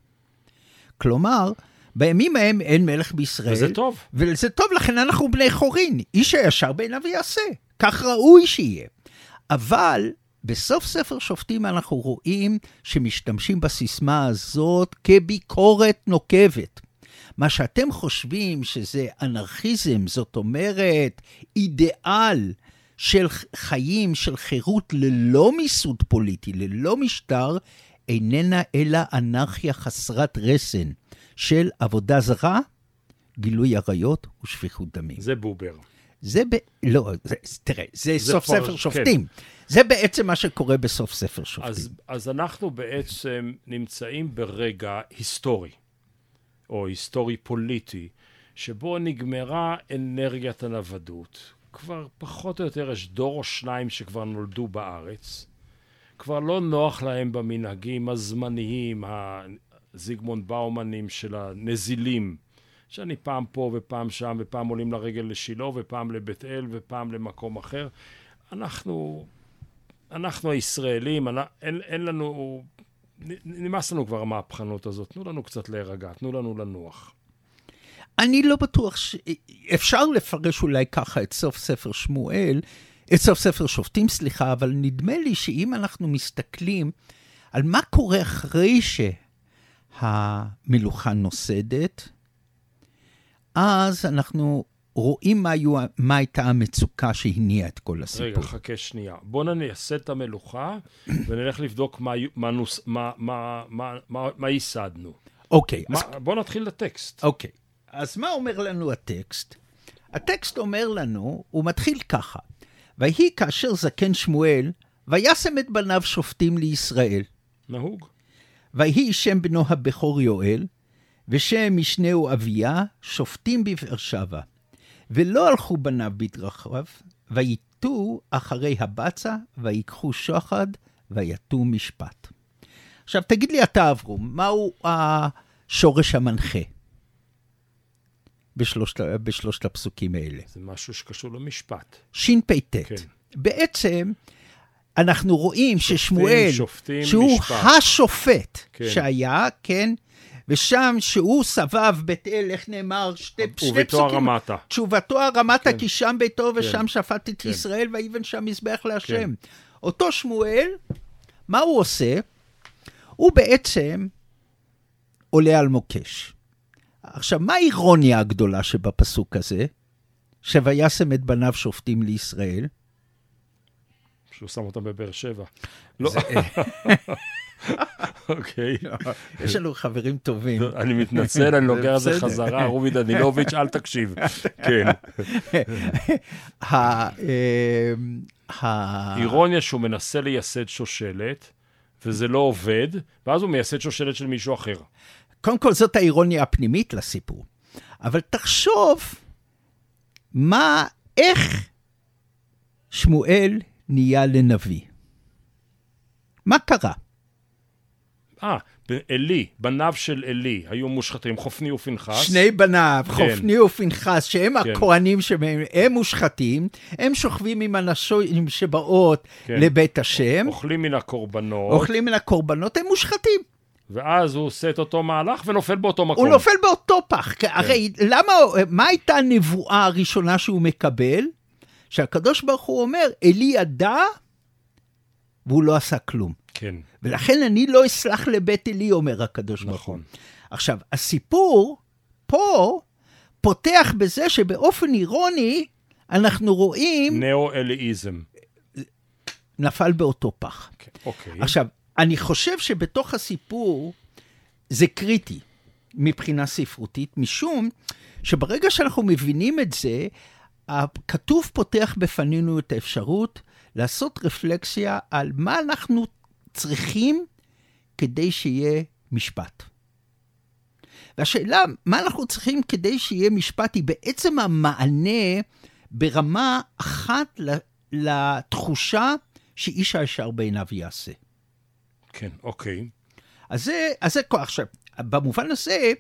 כלומר, 0.99 1.53
בימים 1.97 2.37
ההם 2.37 2.61
אין 2.61 2.87
מלך 2.87 3.15
בישראל. 3.15 3.53
וזה 3.53 3.75
טוב. 3.75 3.99
וזה 4.15 4.51
טוב, 4.51 4.67
לכן 4.77 4.99
אנחנו 4.99 5.31
בני 5.31 5.51
חורין. 5.51 6.01
איש 6.15 6.35
הישר 6.35 6.73
בעיניו 6.73 7.01
יעשה. 7.07 7.41
כך 7.79 8.03
ראוי 8.03 8.47
שיהיה. 8.47 8.87
אבל 9.51 10.11
בסוף 10.45 10.87
ספר 10.87 11.19
שופטים 11.19 11.67
אנחנו 11.67 11.97
רואים 11.97 12.59
שמשתמשים 12.83 13.61
בסיסמה 13.61 14.27
הזאת 14.27 14.95
כביקורת 15.05 16.01
נוקבת. 16.07 16.81
מה 17.39 17.49
שאתם 17.49 17.93
חושבים 17.93 18.65
שזה 18.65 19.07
אנרכיזם, 19.23 20.07
זאת 20.07 20.37
אומרת, 20.37 21.23
אידיאל 21.57 22.53
של 22.97 23.27
חיים, 23.57 24.15
של 24.15 24.37
חירות 24.37 24.93
ללא 24.93 25.53
מיסוד 25.57 26.03
פוליטי, 26.09 26.53
ללא 26.53 26.97
משטר, 26.97 27.57
איננה 28.09 28.63
אלא 28.75 28.99
אנרכיה 29.13 29.73
חסרת 29.73 30.39
רסן 30.39 30.91
של 31.37 31.69
עבודה 31.79 32.21
זרה, 32.21 32.61
גילוי 33.39 33.77
עריות 33.77 34.27
ושפיכות 34.45 34.89
דמים. 34.99 35.21
זה 35.21 35.35
בובר. 35.35 35.75
זה 36.21 36.43
ב... 36.51 36.57
לא, 36.83 37.13
זה, 37.25 37.35
תראה, 37.65 37.85
זה, 37.93 38.19
זה 38.19 38.33
סוף 38.33 38.45
כבר- 38.45 38.57
ספר 38.57 38.71
כן. 38.71 38.77
שופטים. 38.77 39.27
זה 39.69 39.85
בעצם 39.85 40.27
מה 40.27 40.37
שקורה 40.37 40.77
בסוף 40.77 41.13
ספר 41.15 41.45
שופטים. 41.45 41.71
אז, 41.71 41.89
אז 42.09 42.29
אנחנו 42.29 42.71
בעצם 42.71 43.53
נמצאים 43.67 44.35
ברגע 44.35 45.01
היסטורי, 45.17 45.71
או 46.71 46.87
היסטורי 46.87 47.37
פוליטי, 47.37 48.09
שבו 48.55 48.99
נגמרה 48.99 49.77
אנרגיית 49.95 50.63
הנוודות. 50.63 51.53
כבר 51.73 52.07
פחות 52.19 52.61
או 52.61 52.65
יותר 52.65 52.91
יש 52.91 53.09
דור 53.09 53.39
או 53.39 53.45
שניים 53.45 53.91
שכבר 53.91 54.25
נולדו 54.25 54.69
בארץ. 54.69 55.47
כבר 56.19 56.41
לא 56.41 56.61
נוח 56.61 57.03
להם 57.03 57.33
במנהגים 57.33 58.09
הזמניים, 58.09 59.05
הזיגמונד 59.97 60.49
באומנים 60.49 61.09
של 61.09 61.35
הנזילים, 61.35 62.37
שאני 62.89 63.17
פעם 63.17 63.45
פה 63.53 63.71
ופעם 63.75 64.11
שם, 64.11 64.37
ופעם 64.41 64.69
עולים 64.69 64.93
לרגל 64.93 65.23
לשילה, 65.23 65.65
ופעם 65.65 66.11
לבית 66.11 66.45
אל, 66.45 66.67
ופעם 66.71 67.13
למקום 67.13 67.57
אחר. 67.57 67.89
אנחנו 68.53 69.27
אנחנו 70.11 70.51
הישראלים, 70.51 71.29
אין, 71.63 71.81
אין 71.87 72.05
לנו, 72.05 72.63
נמאס 73.45 73.93
לנו 73.93 74.07
כבר 74.07 74.21
המהפכנות 74.21 74.87
הזאת, 74.87 75.11
תנו 75.11 75.25
לנו 75.25 75.43
קצת 75.43 75.69
להירגע, 75.69 76.13
תנו 76.13 76.33
לנו 76.33 76.59
לנוח. 76.59 77.13
אני 78.19 78.43
לא 78.43 78.57
בטוח 78.57 78.97
ש... 78.97 79.17
אפשר 79.75 80.07
לפרש 80.07 80.63
אולי 80.63 80.87
ככה 80.87 81.23
את 81.23 81.33
סוף 81.33 81.57
ספר 81.57 81.93
שמואל, 81.93 82.61
את 83.15 83.19
סוף 83.19 83.39
ספר 83.39 83.67
שופטים, 83.67 84.09
סליחה, 84.09 84.53
אבל 84.53 84.71
נדמה 84.71 85.19
לי 85.19 85.35
שאם 85.35 85.75
אנחנו 85.75 86.09
מסתכלים 86.09 86.91
על 87.53 87.63
מה 87.63 87.83
קורה 87.83 88.23
אחרי 88.23 88.83
שהמלוכה 90.01 91.13
נוסדת, 91.13 92.09
אז 93.55 94.07
אנחנו 94.07 94.65
רואים 94.95 95.43
מה, 95.43 95.51
היו, 95.51 95.75
מה 95.99 96.17
הייתה 96.17 96.43
המצוקה 96.43 97.15
שהניעה 97.15 97.69
את 97.69 97.79
כל 97.79 98.03
הסיפור. 98.03 98.27
רגע, 98.27 98.43
חכה 98.43 98.77
שנייה. 98.77 99.15
בואו 99.23 99.55
נייסד 99.55 99.95
את 99.95 100.09
המלוכה 100.09 100.79
ונלך 101.27 101.61
לבדוק 101.61 102.01
מה, 102.01 102.13
מה, 102.37 102.51
נוס, 102.51 102.81
מה, 102.87 103.11
מה, 103.17 103.63
מה, 103.69 103.95
מה, 104.09 104.29
מה 104.37 104.51
ייסדנו. 104.51 105.13
אוקיי, 105.51 105.85
אז 105.91 106.03
מה, 106.11 106.19
בואו 106.19 106.41
נתחיל 106.41 106.63
לטקסט. 106.63 107.25
אוקיי, 107.25 107.51
אז 107.93 108.17
מה 108.17 108.31
אומר 108.31 108.59
לנו 108.59 108.93
הטקסט? 108.93 109.55
הטקסט 110.13 110.59
אומר 110.59 110.89
לנו, 110.89 111.45
הוא 111.51 111.65
מתחיל 111.65 111.99
ככה: 112.09 112.39
ויהי 112.99 113.31
כאשר 113.37 113.75
זקן 113.75 114.15
שמואל, 114.15 114.73
וישם 115.09 115.59
את 115.59 115.71
בניו 115.71 116.03
שופטים 116.03 116.59
לישראל. 116.59 117.23
נהוג. 117.69 118.09
ויהי 118.77 119.13
שם 119.13 119.43
בנו 119.43 119.65
הבכור 119.69 120.23
יואל, 120.23 120.67
ושם 121.29 121.77
משנהו 121.77 122.33
אביה, 122.33 122.85
שופטים 123.03 123.65
בבאר 123.65 123.97
שבע. 123.97 124.41
ולא 125.11 125.49
הלכו 125.49 125.77
בניו 125.77 126.13
בדרכיו, 126.17 126.85
ויטו 127.31 128.21
אחרי 128.31 128.77
הבצע, 128.79 129.37
ויקחו 129.59 130.13
שוחד, 130.13 130.67
ויטו 131.11 131.65
משפט. 131.65 132.27
עכשיו, 133.05 133.23
תגיד 133.29 133.53
לי 133.53 133.63
אתה, 133.63 133.91
אברום, 133.91 134.37
מהו 134.37 134.73
השורש 134.85 136.15
המנחה 136.15 136.59
בשלושת, 138.57 139.01
בשלושת 139.01 139.65
הפסוקים 139.65 140.15
האלה? 140.15 140.43
זה 140.49 140.61
משהו 140.61 140.95
שקשור 140.95 141.33
למשפט. 141.33 141.97
שפ"ט. 142.13 142.77
כן. 142.87 142.95
בעצם, 143.37 144.13
אנחנו 144.99 145.37
רואים 145.37 145.79
ששמואל, 145.79 146.49
שופטים, 146.53 147.05
שהוא 147.05 147.39
משפט. 147.39 147.57
השופט 147.79 148.59
כן. 148.73 148.89
שהיה, 148.89 149.49
כן, 149.63 149.95
ושם 150.49 150.97
שהוא 150.99 151.45
סבב 151.45 151.95
בית 152.05 152.29
אל, 152.29 152.47
איך 152.51 152.69
נאמר? 152.69 153.15
שתי, 153.17 153.43
ובתואר 153.43 153.85
פסוקים. 153.85 154.29
רמתה. 154.29 154.57
תשובתו 154.69 155.21
הרמתה, 155.23 155.73
כן. 155.73 155.79
כי 155.79 155.89
שם 155.89 156.17
ביתו 156.19 156.53
ושם 156.57 156.79
כן. 156.79 156.89
שפט 156.89 157.29
את 157.29 157.43
כן. 157.43 157.49
ישראל, 157.49 157.89
ויבן 157.93 158.25
שם 158.25 158.45
מזבח 158.45 158.81
להשם. 158.85 159.35
אותו 159.83 160.13
שמואל, 160.13 160.69
מה 161.49 161.59
הוא 161.59 161.81
עושה? 161.81 162.21
הוא 163.17 163.33
בעצם 163.35 164.07
עולה 165.31 165.59
על 165.59 165.69
מוקש. 165.69 166.33
עכשיו, 167.03 167.41
מה 167.41 167.55
האירוניה 167.55 168.19
הגדולה 168.19 168.63
שבפסוק 168.63 169.37
הזה? 169.37 169.67
שוישם 170.43 171.13
את 171.13 171.25
בניו 171.25 171.53
שופטים 171.53 172.03
לישראל. 172.03 172.67
שהוא 174.37 174.49
שם 174.49 174.61
אותם 174.61 174.85
בבאר 174.85 175.11
שבע. 175.11 175.45
לא, 176.01 176.11
אוקיי. 178.29 178.77
יש 179.45 179.57
לנו 179.57 179.75
חברים 179.75 180.19
טובים. 180.19 180.63
אני 180.77 180.95
מתנצל, 180.95 181.55
אני 181.55 181.67
לוקח 181.67 181.95
את 181.97 182.01
זה. 182.01 182.21
חזרה, 182.21 182.65
רובי 182.67 182.91
דנילוביץ', 182.91 183.55
אל 183.55 183.69
תקשיב. 183.69 184.15
כן. 184.67 184.87
ה- 186.63 187.09
אמ, 187.09 188.21
ה- 188.63 189.17
אירוניה 189.21 189.61
שהוא 189.61 189.81
מנסה 189.81 190.21
לייסד 190.21 190.69
שושלת, 190.69 191.53
וזה 192.07 192.29
לא 192.29 192.39
עובד, 192.39 192.89
ואז 193.27 193.43
הוא 193.43 193.51
מייסד 193.51 193.79
שושלת 193.81 194.17
של 194.17 194.27
מישהו 194.27 194.55
אחר. 194.55 194.77
קודם 195.41 195.59
כל, 195.59 195.73
זאת 195.73 195.97
האירוניה 195.97 196.43
הפנימית 196.43 196.95
לסיפור. 196.95 197.45
אבל 198.01 198.21
תחשוב 198.31 199.01
מה, 200.35 200.85
איך 201.17 201.69
שמואל 202.91 203.59
נהיה 203.89 204.27
לנביא. 204.27 204.81
מה 206.47 206.59
קרה? 206.59 206.93
אה, 208.43 208.57
עלי, 209.09 209.47
בניו 209.59 209.93
של 209.97 210.25
עלי, 210.27 210.63
היו 210.69 210.89
מושחתים, 210.89 211.37
חופני 211.37 211.71
ופנחס. 211.71 212.23
שני 212.23 212.51
בניו, 212.51 213.05
חופני 213.09 213.59
ופנחס, 213.59 214.25
שהם 214.25 214.55
כן. 214.63 214.71
הכהנים 214.71 215.21
שמהם, 215.21 215.61
הם 215.73 215.93
מושחתים, 215.93 216.69
הם 216.99 217.15
שוכבים 217.15 217.61
עם 217.61 217.75
הנשים 217.75 218.49
שבאות 218.49 219.29
כן. 219.47 219.61
לבית 219.61 219.99
השם, 219.99 220.47
אוכלים 220.49 220.83
מן 220.83 220.95
הקורבנות, 220.95 221.73
אוכלים 221.73 222.05
מן 222.05 222.15
הקורבנות, 222.15 222.77
הם 222.77 222.85
מושחתים. 222.89 223.41
ואז 223.91 224.35
הוא 224.35 224.47
עושה 224.47 224.71
את 224.71 224.79
אותו 224.79 225.03
מהלך 225.03 225.43
ונופל 225.47 225.75
באותו 225.75 226.05
מקום. 226.05 226.25
הוא 226.25 226.33
נופל 226.33 226.51
באותו 226.63 226.99
פח. 227.09 227.35
כן. 227.39 227.49
הרי 227.53 227.93
למה, 228.01 228.33
מה 228.69 228.87
הייתה 228.87 229.15
הנבואה 229.15 229.85
הראשונה 229.85 230.39
שהוא 230.39 230.63
מקבל? 230.63 231.25
שהקדוש 231.91 232.43
ברוך 232.43 232.63
הוא 232.63 232.83
אומר, 232.83 233.07
אלי 233.25 233.53
ידע, 233.57 233.97
והוא 235.47 235.63
לא 235.63 235.77
עשה 235.77 235.99
כלום. 235.99 236.33
כן, 236.55 236.75
ולכן 237.03 237.43
אני 237.43 237.67
לא 237.67 237.87
אסלח 237.87 238.29
לבית 238.29 238.69
אלי, 238.69 238.93
אומר 238.93 239.23
הקדוש 239.23 239.63
ברוך 239.63 239.83
הוא. 239.83 239.95
נכון. 239.95 240.03
עכשיו, 240.51 240.79
הסיפור 240.93 241.79
פה 242.27 242.81
פותח 243.41 243.95
בזה 243.99 244.29
שבאופן 244.29 244.95
אירוני, 244.95 245.67
אנחנו 246.11 246.55
רואים, 246.55 247.21
נאו-אלאיזם. 247.21 248.21
נפל 249.59 249.93
באותו 249.93 250.33
פח. 250.39 250.71
כן, 250.79 250.91
אוקיי. 251.07 251.33
עכשיו, 251.41 251.67
אני 251.99 252.17
חושב 252.17 252.59
שבתוך 252.59 253.15
הסיפור 253.15 253.93
זה 254.71 254.87
קריטי 254.87 255.41
מבחינה 255.95 256.47
ספרותית, 256.47 257.19
משום 257.19 257.69
שברגע 258.23 258.71
שאנחנו 258.71 259.03
מבינים 259.03 259.61
את 259.61 259.73
זה, 259.73 260.07
הכתוב 260.69 261.51
פותח 261.53 261.95
בפנינו 261.99 262.59
את 262.59 262.73
האפשרות 262.73 263.41
לעשות 263.75 264.19
רפלקסיה 264.25 264.99
על 265.11 265.33
מה 265.35 265.59
אנחנו 265.59 266.07
צריכים 266.55 267.27
כדי 267.99 268.33
שיהיה 268.33 268.83
משפט. 269.13 269.63
והשאלה, 271.19 271.65
מה 271.87 271.99
אנחנו 271.99 272.27
צריכים 272.27 272.63
כדי 272.63 272.99
שיהיה 272.99 273.31
משפט, 273.31 273.75
היא 273.75 273.85
בעצם 273.85 274.39
המענה 274.39 275.41
ברמה 275.91 276.61
אחת 276.77 277.41
לתחושה 277.93 279.15
שאיש 279.57 279.97
הישר 279.97 280.31
בעיניו 280.31 280.67
יעשה. 280.73 281.13
כן, 282.13 282.31
אוקיי. 282.43 282.89
אז 283.51 283.65
זה, 283.65 283.93
אז 284.01 284.15
זה 284.15 284.23
כוח. 284.23 284.41
עכשיו, 284.41 284.67
במובן 284.99 285.51
הזה, 285.51 285.93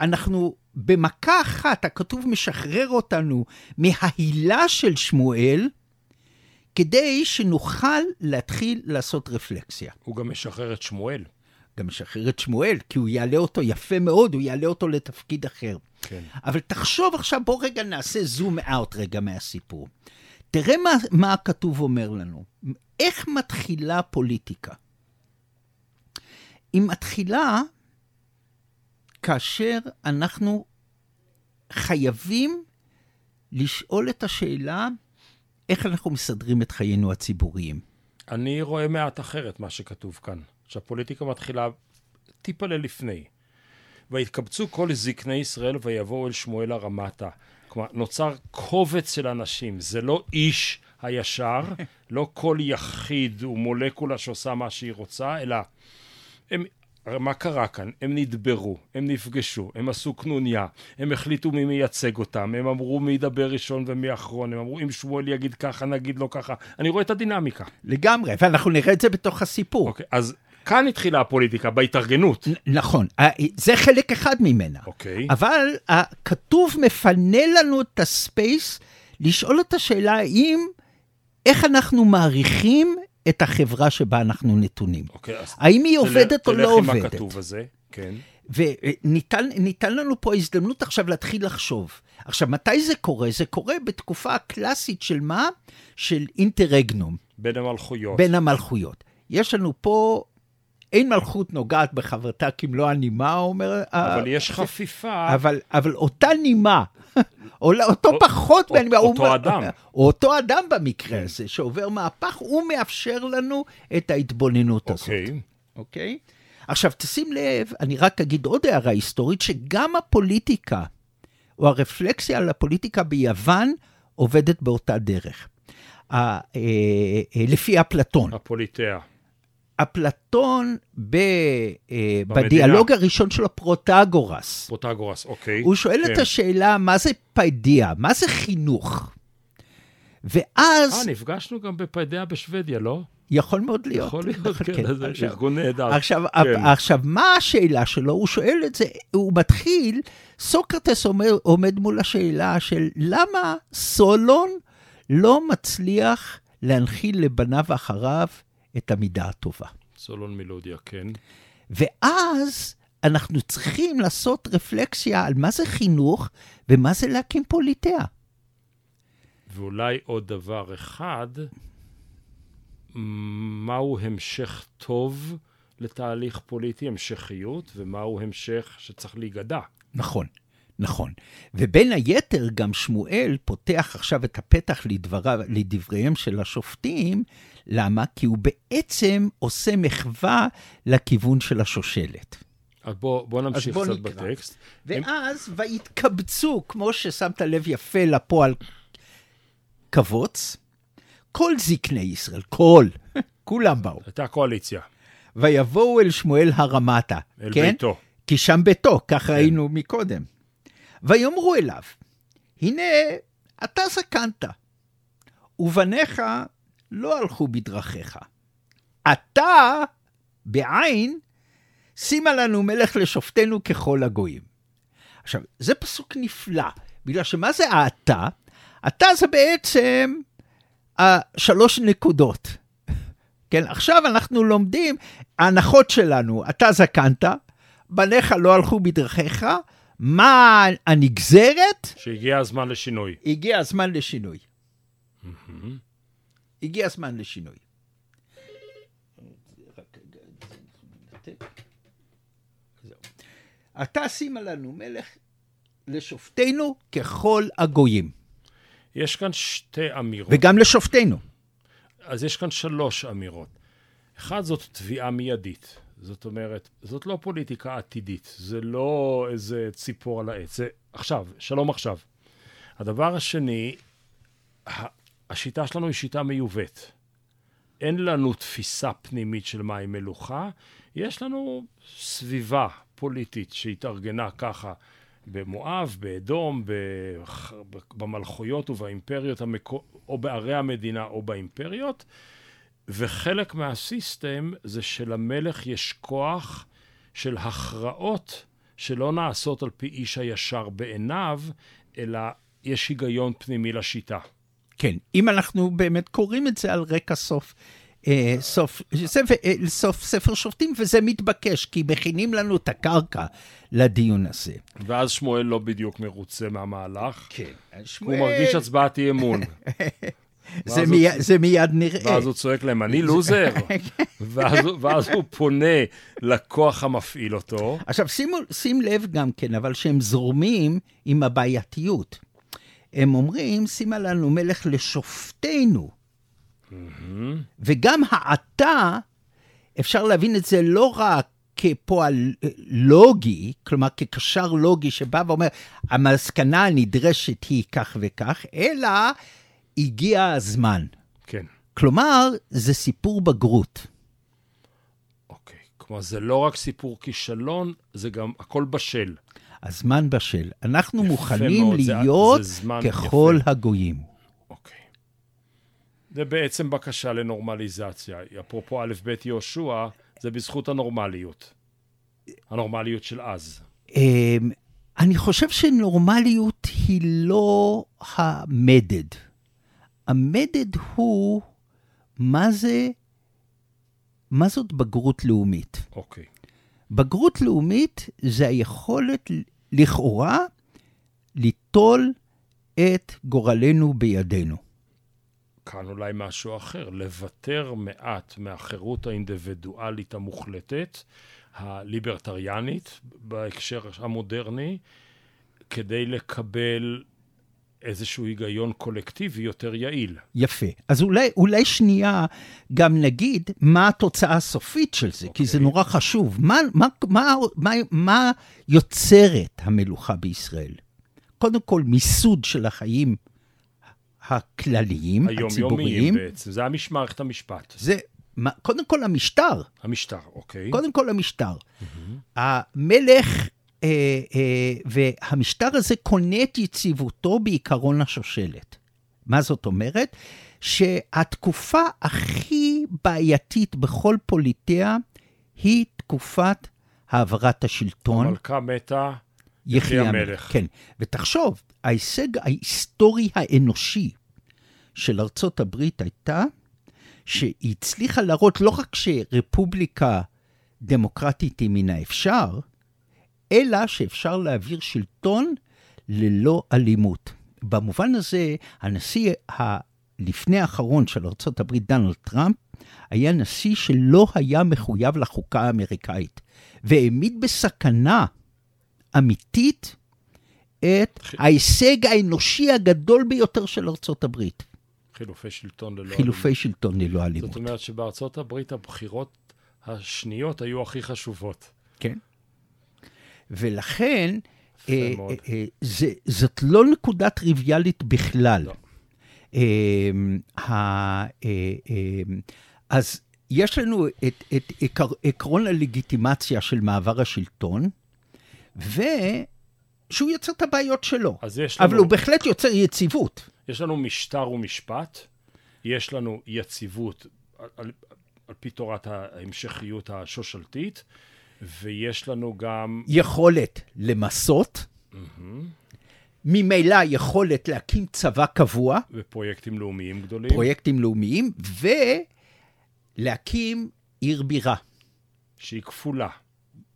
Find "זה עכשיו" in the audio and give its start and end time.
144.94-145.28, 270.56-271.26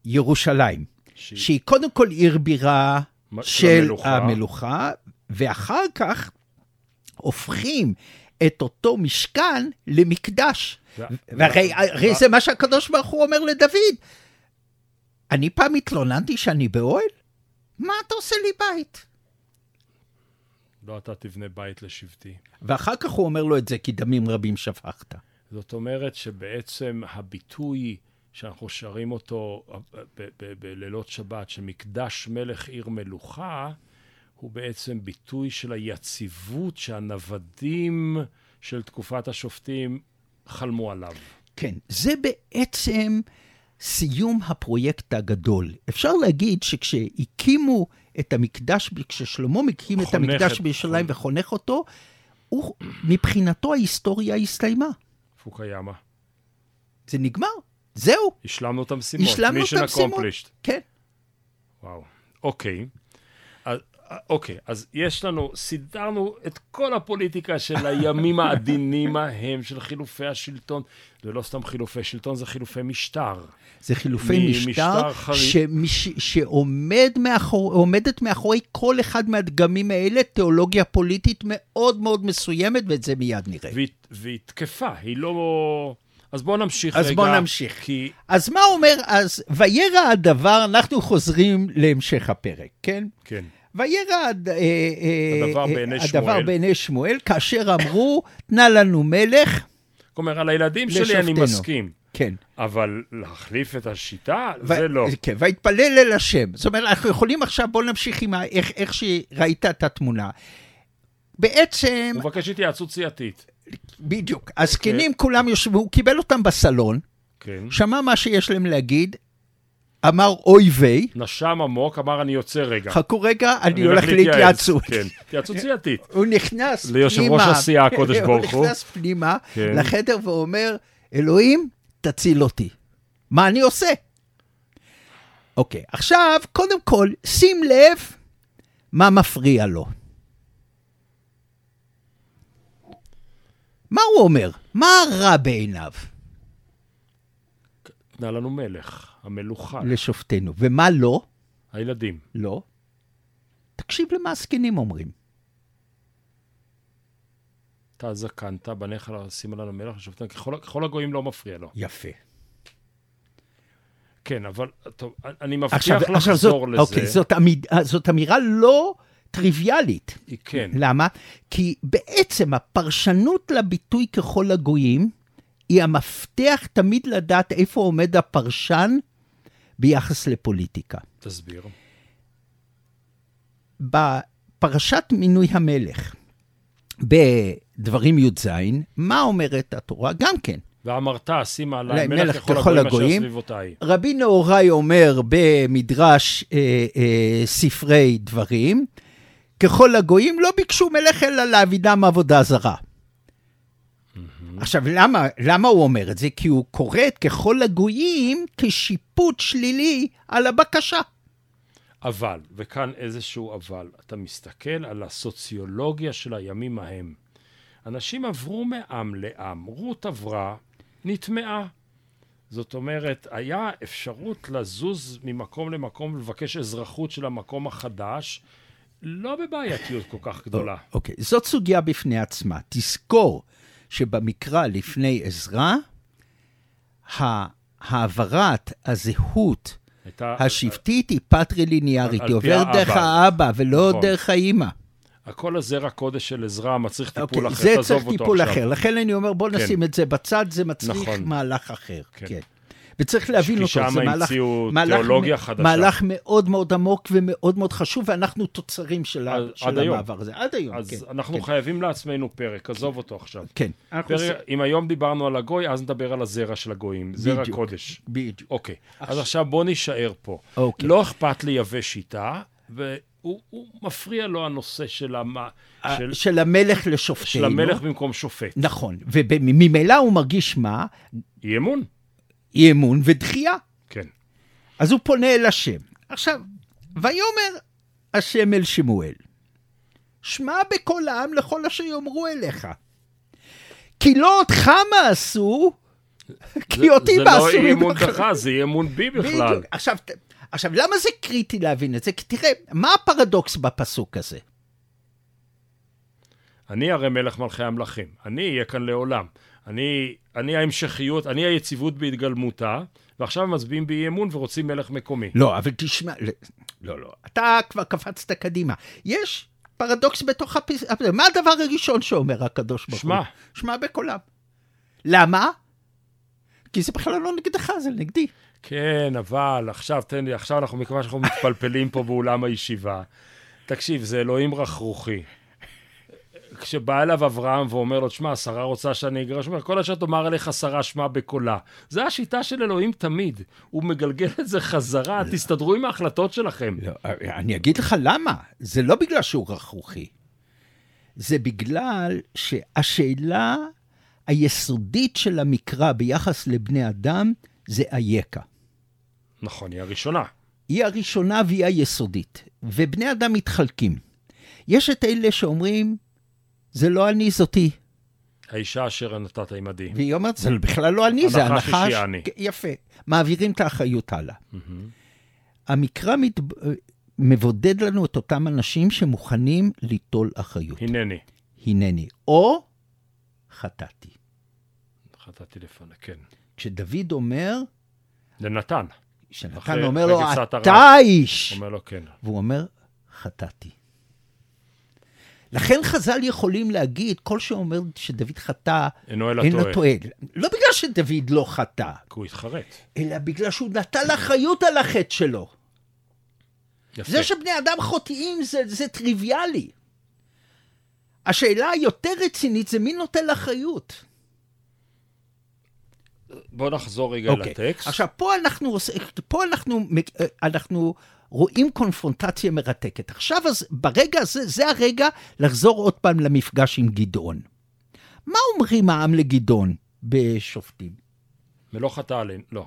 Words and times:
ירושלים, 0.04 0.84
שהיא 1.14 1.38
שהיא 1.38 1.60
קודם 1.64 1.90
כל 1.90 2.10
עיר 2.10 2.38
בירה 2.38 3.00
של 3.42 3.42
של 3.42 3.82
המלוכה. 3.82 4.16
המלוכה, 4.16 4.90
ואחר 5.30 5.84
כך 5.94 6.30
הופכים 7.16 7.94
את 8.46 8.62
אותו 8.62 8.96
משכן 8.96 9.70
למקדש. 9.86 10.78
והרי 11.28 12.14
זה 12.14 12.28
מה 12.28 12.40
שהקדוש 12.40 12.88
ברוך 12.88 13.06
הוא 13.06 13.24
אומר 13.24 13.38
לדוד. 13.38 13.96
אני 15.30 15.50
פעם 15.50 15.74
התלוננתי 15.74 16.36
שאני 16.36 16.68
באוהל? 16.68 17.08
מה 17.78 17.92
אתה 18.06 18.14
עושה 18.14 18.36
לי 18.42 18.50
בית? 18.58 19.06
לא 20.86 20.98
אתה 20.98 21.14
תבנה 21.14 21.48
בית 21.48 21.82
לשבטי. 21.82 22.34
ואחר 22.62 22.96
כך 22.96 23.10
הוא 23.10 23.26
אומר 23.26 23.42
לו 23.42 23.58
את 23.58 23.68
זה, 23.68 23.78
כי 23.78 23.92
דמים 23.92 24.28
רבים 24.28 24.56
שפכת. 24.56 25.14
זאת 25.50 25.72
אומרת 25.72 26.14
שבעצם 26.14 27.02
הביטוי 27.10 27.96
שאנחנו 28.32 28.68
שרים 28.68 29.12
אותו 29.12 29.64
ב- 30.16 30.52
בלילות 30.58 31.08
שבת, 31.08 31.50
שמקדש 31.50 32.28
מלך 32.28 32.68
עיר 32.68 32.88
מלוכה, 32.88 33.70
הוא 34.36 34.50
בעצם 34.50 35.04
ביטוי 35.04 35.50
של 35.50 35.72
היציבות 35.72 36.76
שהנוודים 36.76 38.16
של 38.60 38.82
תקופת 38.82 39.28
השופטים 39.28 40.00
חלמו 40.46 40.90
עליו. 40.90 41.14
כן, 41.56 41.74
זה 41.88 42.12
בעצם 42.22 43.20
סיום 43.80 44.40
הפרויקט 44.46 45.14
הגדול. 45.14 45.74
אפשר 45.88 46.12
להגיד 46.12 46.62
שכשהקימו 46.62 47.86
את 48.20 48.32
המקדש, 48.32 48.90
כששלמה 49.08 49.62
מקים 49.62 50.00
את 50.00 50.14
המקדש 50.14 50.60
בירושלים 50.60 51.06
חונך. 51.06 51.10
וחונך 51.18 51.52
אותו, 51.52 51.84
הוא, 52.48 52.74
מבחינתו 53.04 53.72
ההיסטוריה 53.72 54.36
הסתיימה. 54.36 54.88
פוקיאמה. 55.42 55.92
זה 57.06 57.18
נגמר, 57.18 57.48
זהו, 57.94 58.32
השלמנו 58.44 58.82
את 58.82 58.90
המשימות. 58.90 59.28
השלמנו 59.28 59.64
את 59.64 59.72
המשימות. 59.72 60.24
כן. 60.62 60.78
וואו. 61.82 62.02
אוקיי. 62.42 62.86
אז, 64.10 64.18
אוקיי, 64.30 64.56
אז 64.66 64.86
יש 64.94 65.24
לנו, 65.24 65.50
סידרנו 65.54 66.34
את 66.46 66.58
כל 66.70 66.94
הפוליטיקה 66.94 67.58
של 67.58 67.86
הימים 67.86 68.40
העדינים 68.40 69.16
ההם 69.16 69.62
של 69.62 69.80
חילופי 69.80 70.26
השלטון. 70.26 70.82
זה 71.22 71.32
לא 71.32 71.42
סתם 71.42 71.64
חילופי 71.64 72.04
שלטון, 72.04 72.36
זה 72.36 72.46
חילופי 72.46 72.82
משטר. 72.82 73.40
זה 73.80 73.94
חילופי 73.94 74.52
משטר 74.66 75.12
חריג. 75.12 75.38
שמש, 75.38 76.08
שעומד 76.18 77.10
מאחור, 77.18 77.86
מאחורי 78.22 78.60
כל 78.72 79.00
אחד 79.00 79.30
מהדגמים 79.30 79.90
האלה 79.90 80.22
תיאולוגיה 80.22 80.84
פוליטית 80.84 81.44
מאוד 81.46 82.00
מאוד 82.00 82.26
מסוימת, 82.26 82.84
ואת 82.86 83.02
זה 83.02 83.14
מיד 83.16 83.48
נראה. 83.48 83.70
והיא, 83.74 83.88
והיא 84.10 84.38
תקפה, 84.44 84.90
היא 85.02 85.16
לא... 85.16 85.94
אז 86.32 86.42
בואו 86.42 86.56
נמשיך 86.56 86.96
אז 86.96 87.06
רגע. 87.06 87.14
בואו 87.14 87.40
נמשיך. 87.40 87.80
כי 87.82 88.12
אז 88.28 88.48
מה 88.48 88.60
אומר, 88.74 88.94
אז 89.06 89.44
וירא 89.50 90.00
הדבר, 90.12 90.64
אנחנו 90.64 91.02
חוזרים 91.02 91.66
להמשך 91.74 92.30
הפרק, 92.30 92.68
כן? 92.82 93.06
כן, 93.24 93.44
וירא 93.74 94.14
הד- 94.28 94.48
אה, 94.48 94.54
אה, 94.54 95.46
הדבר 95.48 95.60
אה, 95.68 95.74
בעיני 95.74 95.96
הדבר 95.96 96.06
שמואל. 96.06 96.42
בעיני 96.42 96.74
שמואל, 96.74 97.18
כאשר 97.24 97.76
אמרו, 97.80 98.22
תנה 98.46 98.68
לנו 98.68 99.02
מלך, 99.02 99.60
כלומר, 100.14 100.40
על 100.40 100.48
הילדים 100.48 100.90
שלי 100.90 101.16
אני. 101.16 101.32
מסכים, 101.32 101.90
כן. 102.12 102.34
אבל 102.58 103.02
להחליף 103.12 103.76
את 103.76 103.86
השיטה? 103.86 104.52
ו- 104.62 104.66
זה 104.66 104.88
לא. 104.88 105.06
כן, 105.22 105.34
ויתפלל 105.38 105.80
אל 105.98 106.12
השם. 106.12 106.44
זאת 106.54 106.66
אומרת, 106.66 106.82
אנחנו 106.88 107.10
יכולים 107.10 107.42
עכשיו, 107.42 107.68
בואו 107.72 107.84
נמשיך 107.84 108.22
עם 108.22 108.34
ה- 108.34 108.44
איך, 108.44 108.72
איך 108.76 108.94
שראית 108.94 109.66
את 109.66 109.82
התמונה. 109.82 110.30
בעצם, 111.38 112.10
הוא 112.14 112.20
מבקש 112.20 112.48
התייעצות 112.48 112.90
סיעתית. 112.90 113.46
בדיוק, 114.00 114.50
הזקנים 114.56 115.14
כולם 115.14 115.48
יושבו, 115.48 115.78
הוא 115.78 115.90
קיבל 115.90 116.18
אותם 116.18 116.42
בסלון, 116.42 116.98
כן. 117.40 117.64
שמע 117.70 118.00
מה 118.00 118.16
שיש 118.16 118.50
להם 118.50 118.66
להגיד, 118.66 119.16
אמר 120.08 120.34
אוי 120.46 120.70
ויי, 120.70 121.06
נשם 121.14 121.58
עמוק, 121.62 121.98
אמר 121.98 122.22
אני 122.22 122.32
יוצא 122.32 122.60
רגע. 122.60 122.90
חכו 122.90 123.20
רגע, 123.20 123.58
אני 123.62 123.82
הולך 123.82 124.04
להתייעץ." 124.04 124.26
להתייעצות. 124.26 124.82
כן, 124.82 125.02
התייעצות 125.20 125.58
סיעתית. 125.58 126.00
הוא 126.12 126.26
נכנס 126.26 126.82
פנימה. 126.86 126.98
ליושב 126.98 127.22
ראש 127.22 127.42
הסיעה, 127.46 127.86
הקודש 127.86 128.16
ברוך 128.26 128.50
הוא. 128.50 128.58
הוא 128.58 128.64
נכנס 128.66 128.84
פנימה 128.84 129.36
כן. 129.54 129.72
לחדר 129.76 130.16
ואומר, 130.24 130.76
אלוהים, 131.14 131.68
תציל 132.00 132.42
אותי. 132.42 132.68
מה 133.30 133.48
אני 133.48 133.60
עושה? 133.60 133.88
אוקיי, 135.56 135.82
עכשיו, 135.92 136.40
קודם 136.52 136.80
כל, 136.84 137.08
שים 137.26 137.62
לב 137.64 137.98
מה 138.92 139.10
מפריע 139.10 139.66
לו. 139.66 139.86
מה 143.90 144.00
הוא 144.14 144.24
אומר? 144.24 144.50
מה 144.74 144.86
רע 145.12 145.36
בעיניו 145.36 145.92
תנה 148.20 148.30
לנו 148.30 148.50
מלך, 148.50 149.09
המלוכה, 149.22 149.80
לשופטנו? 149.84 150.54
ומה 150.58 150.90
לא? 150.90 151.22
הילדים. 151.72 152.18
לא. 152.34 152.62
תקשיב 153.76 154.08
למה 154.12 154.30
הזקנים 154.30 154.78
אומרים. 154.78 155.10
אתה 157.96 158.14
זקנת, 158.14 158.68
בניך 158.68 159.12
לשים 159.26 159.54
עלינו 159.54 159.72
מלך 159.72 159.96
לשופטים, 159.96 160.28
ככל, 160.28 160.56
ככל 160.62 160.84
הגויים 160.84 161.12
לא 161.12 161.22
מפריע 161.22 161.58
לו. 161.58 161.70
יפה. 161.74 162.08
כן, 164.24 164.46
אבל 164.46 164.66
טוב, 164.96 165.14
אני 165.40 165.56
מבטיח 165.56 165.76
עכשיו, 165.76 165.96
עכשיו 165.96 166.36
זאת, 166.36 166.44
לחזור 166.52 166.68
לזה. 166.68 166.80
אוקיי, 166.82 167.06
זאת, 167.06 167.32
אמיד, 167.32 167.66
זאת 167.82 168.08
אמירה 168.08 168.38
לא 168.38 168.94
טריוויאלית. 169.30 170.18
היא 170.26 170.38
כן. 170.44 170.70
למה? 170.74 171.06
כי 171.50 171.74
בעצם 171.82 172.54
הפרשנות 172.54 173.50
לביטוי 173.50 174.06
ככל 174.06 174.50
הגויים 174.50 175.10
היא 175.68 175.82
המפתח 175.82 176.66
תמיד 176.72 177.06
לדעת 177.06 177.52
איפה 177.52 177.80
עומד 177.80 178.16
הפרשן 178.16 178.98
ביחס 179.80 180.26
לפוליטיקה. 180.26 180.98
תסביר. 181.20 181.62
בפרשת 183.80 185.04
מינוי 185.12 185.48
המלך, 185.50 186.14
בדברים 186.98 188.18
י"ז, 188.18 188.48
מה 188.96 189.22
אומרת 189.22 189.74
התורה? 189.74 190.12
גם 190.12 190.34
כן. 190.42 190.58
ואמרת, 190.84 191.30
שים 191.44 191.74
עלי 191.74 192.06
מלך 192.06 192.36
ככל 192.36 192.54
ככל 192.54 192.78
הגויים 192.78 193.22
אשר. 193.22 193.28
סביבותיי. 193.28 193.74
רבי 193.82 194.14
נהוראי 194.14 194.70
אומר 194.70 195.20
במדרש 195.28 196.44
אה, 196.52 196.86
אה, 196.96 197.42
ספרי 197.46 198.18
דברים, 198.20 198.86
ככל 199.60 199.96
הגויים 199.96 200.40
לא 200.40 200.50
ביקשו 200.56 200.90
מלך 200.90 201.22
אלא 201.22 201.44
להעבידם 201.44 202.04
עבודה 202.04 202.42
זרה. 202.42 202.74
עכשיו, 204.60 204.82
למה, 204.88 205.26
למה 205.38 205.68
הוא 205.68 205.82
אומר 205.82 206.10
את 206.10 206.18
זה? 206.18 206.28
כי 206.36 206.48
הוא 206.48 206.64
קורא 206.70 207.00
את 207.08 207.18
ככל 207.18 207.62
הגויים 207.62 208.46
כשיפוט 208.56 209.40
שלילי 209.40 210.08
על 210.28 210.46
הבקשה. 210.46 211.00
אבל, 212.02 212.40
וכאן 212.56 212.92
איזשהו 212.96 213.54
אבל, 213.54 213.88
אתה 214.06 214.16
מסתכל 214.16 214.84
על 214.84 215.02
הסוציולוגיה 215.02 216.12
של 216.12 216.34
הימים 216.34 216.78
ההם. 216.78 217.14
אנשים 217.86 218.24
עברו 218.24 218.64
מעם 218.64 219.14
לעם, 219.14 219.64
רות 219.64 220.06
עברה, 220.06 220.56
נטמעה. 221.04 221.66
זאת 222.50 222.74
אומרת, 222.74 223.26
היה 223.30 223.70
אפשרות 223.82 224.48
לזוז 224.48 225.18
ממקום 225.22 225.72
למקום 225.72 226.14
ולבקש 226.14 226.56
אזרחות 226.56 227.10
של 227.10 227.24
המקום 227.24 227.66
החדש, 227.66 228.42
לא 229.02 229.36
בבעייתיות 229.36 230.06
כל 230.10 230.18
כך 230.22 230.46
גדולה. 230.46 230.76
אוקיי, 230.94 231.14
זאת 231.18 231.44
סוגיה 231.44 231.80
בפני 231.80 232.18
עצמה. 232.18 232.58
תזכור 232.68 233.42
שבמקרא 233.90 234.66
לפני 234.66 235.22
עזרא, 235.24 235.74
העברת 237.80 238.72
הזהות. 238.86 239.76
השבטית 240.20 241.10
היא 241.10 241.20
פטרי-ליניארית, 241.28 242.22
היא 242.22 242.34
עוברת 242.34 242.66
דרך 242.72 242.88
האבא. 242.88 243.52
ולא 243.56 243.88
נכון. 243.88 244.02
דרך 244.02 244.30
האימא. 244.30 244.66
הכל 245.26 245.56
הזרע 245.56 245.90
קודש 245.90 246.28
של 246.28 246.44
עזרא 246.44 246.78
מצריך 246.78 247.10
טיפול 247.10 247.46
אוקיי, 247.46 247.46
אחר, 247.46 247.62
זה 247.62 247.68
תעזוב 247.76 247.84
צריך 247.86 248.06
אותו 248.06 248.10
טיפול 248.18 248.40
עכשיו. 248.40 248.54
אחר. 248.54 248.66
לכן 248.66 248.96
אני 248.96 249.14
אומר, 249.14 249.32
בוא 249.32 249.50
כן. 249.50 249.56
נשים 249.56 249.82
את 249.82 249.94
זה 249.94 250.06
בצד, 250.06 250.46
זה 250.50 250.64
מצריך 250.64 250.96
נכון. 251.08 251.24
מהלך 251.24 251.70
אחר. 251.70 252.00
כן. 252.12 252.40
וצריך 253.00 253.30
להבין 253.30 253.56
כי 253.56 253.62
אותו, 253.62 253.90
זה 253.90 254.00
מהלך, 254.04 254.22
המציאו 254.22 254.70
מהלך. 254.72 255.06
מהלך 255.58 256.02
מאוד 256.04 256.48
מאוד 256.48 256.72
עמוק 256.72 257.08
ומאוד 257.10 257.58
מאוד 257.58 257.72
חשוב, 257.72 258.04
ואנחנו 258.08 258.46
תוצרים 258.46 259.04
של, 259.04 259.28
ה- 259.28 259.34
עד- 259.36 259.50
של 259.54 259.66
עד 259.68 259.78
היום. 259.78 259.94
המעבר 259.94 260.20
הזה. 260.20 260.32
עד 260.34 260.54
היום, 260.54 260.76
אז 260.76 260.90
כן. 260.90 260.96
אנחנו 261.10 261.34
כן. 261.38 261.42
חייבים 261.42 261.82
לעצמנו 261.82 262.28
פרק, 262.36 262.70
עזוב 262.70 262.96
אותו 262.96 263.16
עכשיו. 263.16 263.44
כן. 263.54 263.70
פרק, 263.90 264.10
עושים- 264.10 264.32
אם 264.48 264.60
היום 264.60 264.88
דיברנו 264.88 265.26
על 265.26 265.36
הגוי, 265.36 265.68
אז 265.68 265.82
נדבר 265.82 266.12
על 266.12 266.22
הזרע 266.22 266.56
של 266.56 266.70
הגויים, 266.70 267.12
זרע 267.14 267.42
בדיוק. 267.42 267.56
קודש. 267.56 268.02
בדיוק. 268.08 268.50
אוקיי, 268.50 268.74
אז 269.00 269.18
עכשיו 269.18 269.44
בוא 269.44 269.64
נישאר 269.64 270.12
פה. 270.22 270.38
אוקיי. 270.56 270.88
לא 270.88 271.02
אכפת 271.02 271.44
לייבא 271.44 271.80
שיטה, 271.80 272.42
והוא 272.70 272.90
הוא 273.50 273.66
מפריע 273.82 274.26
לו 274.26 274.46
הנושא 274.46 274.86
של, 274.86 275.14
המ... 275.16 275.34
של, 275.98 276.12
של 276.12 276.38
המלך 276.38 276.86
לשופטינו. 276.86 277.26
של 277.26 277.44
המלך 277.44 277.80
במקום 277.82 278.12
שופט. 278.12 278.52
נכון. 278.56 278.96
וממילא 279.06 279.96
הוא 279.96 280.12
מרגיש 280.12 280.56
מה? 280.56 280.86
אי 281.44 281.56
אמון? 281.56 281.82
אי 282.54 282.70
אמון 282.72 283.00
ודחייה. 283.04 283.54
כן. 283.90 284.06
אז 284.78 284.92
הוא 284.92 285.00
פונה 285.04 285.34
אל 285.34 285.46
השם. 285.46 285.78
עכשיו, 286.08 286.40
ויאמר 286.96 287.58
השם 288.14 288.54
אל 288.54 288.64
שמואל, 288.64 289.12
שמע 290.22 290.54
בקול 290.74 291.08
העם 291.08 291.34
לכל 291.34 291.66
אשר 291.66 291.84
יאמרו 291.84 292.26
אליך. 292.26 292.68
כי 294.00 294.14
לא 294.14 294.38
אותך 294.40 294.70
מעשו, 294.90 295.72
כי 296.68 296.80
זה- 296.80 296.90
אותי 296.94 297.14
זה 297.16 297.24
לא 297.24 297.30
מעשו. 297.30 297.48
אי 297.48 297.72
אמון 297.72 297.90
מבחר." 297.92 298.06
בך, 298.12 298.32
זה 298.32 298.50
אי 298.50 298.62
אמון 298.62 298.88
בי 298.88 299.10
בכלל. 299.10 299.48
בדיוק. 299.50 299.64
עכשיו, 299.70 299.96
עכשיו, 300.52 300.70
למה 300.74 300.98
זה 300.98 301.08
קריטי 301.20 301.58
להבין 301.58 301.94
את 301.94 302.04
זה? 302.04 302.12
כי 302.12 302.24
תראה, 302.24 302.50
מה 302.72 302.94
הפרדוקס 302.94 303.56
בפסוק 303.56 304.16
הזה? 304.16 304.38
אני 306.70 306.90
הרי 306.92 307.08
מלך 307.08 307.38
מלכי 307.38 307.64
המלכים, 307.64 308.06
אני 308.26 308.48
אהיה 308.50 308.64
כאן 308.64 308.82
לעולם. 308.82 309.26
אני, 309.66 310.14
אני 310.36 310.56
ההמשכיות, 310.56 311.26
אני 311.26 311.44
היציבות 311.44 311.98
בהתגלמותה, 311.98 312.80
ועכשיו 313.20 313.46
מצביעים 313.46 313.86
באי 313.86 314.06
אמון 314.08 314.28
ורוצים 314.32 314.66
מלך 314.66 314.90
מקומי. 314.90 315.30
לא, 315.34 315.58
אבל 315.58 315.70
תשמע, 315.76 316.12
לא, 316.82 317.00
לא, 317.00 317.12
אתה 317.26 317.58
כבר 317.70 317.84
קפצת 317.84 318.32
קדימה. 318.32 318.74
יש 319.04 319.48
פרדוקס 319.76 320.22
בתוך 320.22 320.56
הפס... 320.56 320.84
מה 321.12 321.22
הדבר 321.26 321.50
הראשון 321.50 322.02
שאומר 322.02 322.44
הקדוש 322.44 322.86
ברוך 322.86 323.02
הוא? 323.02 323.10
שמע. 323.10 323.22
שמע 323.54 323.76
בקולם. 323.76 324.18
למה? 325.04 325.48
כי 326.72 326.82
זה 326.82 326.92
בכלל 326.92 327.20
לא 327.20 327.32
נגדך, 327.36 327.72
זה 327.78 327.90
נגדי. 327.90 328.26
כן, 328.62 329.12
אבל 329.18 329.66
עכשיו 329.70 330.02
תן 330.02 330.24
לי, 330.24 330.34
עכשיו 330.34 330.58
אנחנו, 330.58 330.78
מכיוון 330.78 331.02
שאנחנו 331.02 331.18
מתפלפלים 331.18 331.90
פה 331.90 332.02
באולם 332.02 332.44
הישיבה, 332.44 333.02
תקשיב, 333.66 334.02
זה 334.02 334.20
אלוהים 334.20 334.54
רכרוכי. 334.54 335.22
כשבא 336.60 337.02
אליו 337.02 337.26
אברהם 337.26 337.66
ואומר 337.70 338.00
לו, 338.00 338.10
שמע, 338.10 338.36
שרה 338.36 338.62
רוצה 338.62 338.94
שאני 338.94 339.22
אגרש, 339.22 339.46
הוא 339.46 339.52
אומר, 339.52 339.62
כל 339.64 339.78
אשר 339.78 339.94
תאמר 339.94 340.26
אליך 340.26 340.52
שרה 340.52 340.82
שמע 340.82 341.08
בקולה. 341.08 341.58
זה 341.88 342.04
השיטה 342.04 342.42
של 342.42 342.62
אלוהים 342.62 342.92
תמיד. 342.92 343.42
הוא 343.70 343.84
מגלגל 343.84 344.28
את 344.40 344.48
זה 344.48 344.60
חזרה, 344.60 345.22
תסתדרו 345.32 345.74
עם 345.74 345.84
ההחלטות 345.84 346.32
שלכם. 346.32 346.76
לא, 346.82 346.92
אני 347.22 347.56
אגיד 347.56 347.78
לך 347.78 347.96
למה. 347.98 348.34
זה 348.58 348.82
לא 348.82 348.94
בגלל 348.94 349.22
שהוא 349.22 349.52
רכרוכי. 349.52 350.06
זה 351.16 351.38
בגלל 351.38 352.20
שהשאלה 352.34 353.56
היסודית 354.26 355.16
של 355.16 355.38
המקרא 355.38 355.92
ביחס 355.92 356.46
לבני 356.46 356.88
אדם 356.88 357.32
זה 357.68 357.82
אייכה. 357.92 358.40
נכון, 359.42 359.72
היא 359.72 359.80
הראשונה. 359.80 360.22
היא 360.68 360.84
הראשונה 360.84 361.42
והיא 361.46 361.64
היסודית. 361.64 362.44
ובני 362.62 363.12
אדם 363.12 363.32
מתחלקים. 363.32 363.98
יש 364.68 364.90
את 364.90 365.04
אלה 365.04 365.30
שאומרים, 365.30 365.96
זה 366.72 366.88
לא 366.88 367.10
אני, 367.10 367.30
זאתי. 367.30 367.70
האישה 368.48 368.86
אשר 368.86 369.18
נתת 369.18 369.52
עמדי. 369.52 369.92
והיא 369.94 370.14
אומרת, 370.14 370.36
זה 370.36 370.50
בכלל 370.60 370.94
לא 370.94 371.08
אני, 371.08 371.28
זה 371.28 371.44
הנחש 371.44 371.74
הנחש. 371.74 371.92
אני. 371.92 372.22
יפה. 372.36 372.68
מעבירים 373.06 373.52
את 373.52 373.60
האחריות 373.60 374.12
הלאה. 374.12 374.34
המקרא 375.68 376.16
מת... 376.16 376.40
מבודד 377.18 377.82
לנו 377.82 378.04
את 378.04 378.16
אותם 378.16 378.48
אנשים 378.48 378.90
שמוכנים 378.90 379.72
ליטול 379.82 380.30
אחריות. 380.34 380.82
הנני. 380.82 381.18
הנני. 381.66 382.08
או 382.28 382.66
חטאתי. 383.50 384.10
חטאתי 385.24 385.58
לפני, 385.58 385.94
כן. 386.00 386.18
כשדוד 386.56 387.12
אומר, 387.12 387.58
לנתן. 388.40 388.86
כשנתן 389.30 389.82
אומר 389.82 390.06
לו, 390.06 390.20
אתה. 390.42 390.72
האיש. 390.72 391.52
אומר 391.52 391.68
לו 391.68 391.84
כן. 391.84 392.02
והוא 392.22 392.36
אומר, 392.36 392.66
חטאתי. 393.12 393.70
לכן 395.52 395.80
חז"ל 395.82 396.18
יכולים 396.22 396.70
להגיד, 396.70 397.20
כל 397.20 397.40
שאומר 397.40 397.80
שדוד 397.96 398.38
חטא, 398.38 398.88
אינו 399.08 399.30
אלא 399.30 399.42
אין 399.42 399.52
לו 399.52 399.72
טועה. 399.72 399.90
לא 400.36 400.48
בגלל 400.48 400.72
שדוד 400.72 401.30
לא 401.30 401.44
חטא, 401.48 401.92
כי 402.10 402.14
הוא 402.14 402.24
התחרט. 402.24 402.74
אלא 402.96 403.18
בגלל 403.18 403.50
שהוא 403.50 403.70
נטל 403.72 404.06
אחריות 404.14 404.62
על 404.62 404.76
החטא 404.76 405.14
שלו. 405.14 405.48
יפה. 406.98 407.12
זה 407.12 407.22
שבני 407.22 407.58
אדם 407.58 407.76
חוטאים 407.80 408.42
זה, 408.42 408.62
זה 408.66 408.88
טריוויאלי. 408.88 409.70
השאלה 411.26 411.70
היותר 411.70 412.10
רצינית 412.24 412.68
זה 412.68 412.78
מי 412.78 412.92
נוטל 412.92 413.32
אחריות. 413.32 414.04
בוא 416.52 416.70
נחזור 416.70 417.14
רגע 417.14 417.30
אוקיי. 417.30 417.50
לטקסט. 417.50 417.86
עכשיו, 417.88 418.06
פה 418.16 418.34
אנחנו, 418.34 418.76
פה 419.28 419.44
אנחנו, 419.44 419.88
אנחנו 420.42 420.94
רואים 421.30 421.70
קונפרונטציה 421.70 422.50
מרתקת. 422.50 423.10
עכשיו, 423.10 423.38
אז, 423.46 423.66
ברגע 423.70 424.20
הזה, 424.20 424.46
זה 424.46 424.68
הרגע 424.68 425.08
לחזור 425.40 425.76
עוד 425.84 425.92
פעם 425.94 426.20
למפגש 426.20 426.78
עם 426.78 426.88
גדעון. 426.88 427.40
מה 428.26 428.38
אומרים 428.54 428.90
העם 428.90 429.14
לגדעון 429.14 429.74
בשופטים? 430.02 430.92
ולא 431.72 431.88
חטא 431.88 432.14
עלינו, 432.14 432.42
לא. 432.52 432.66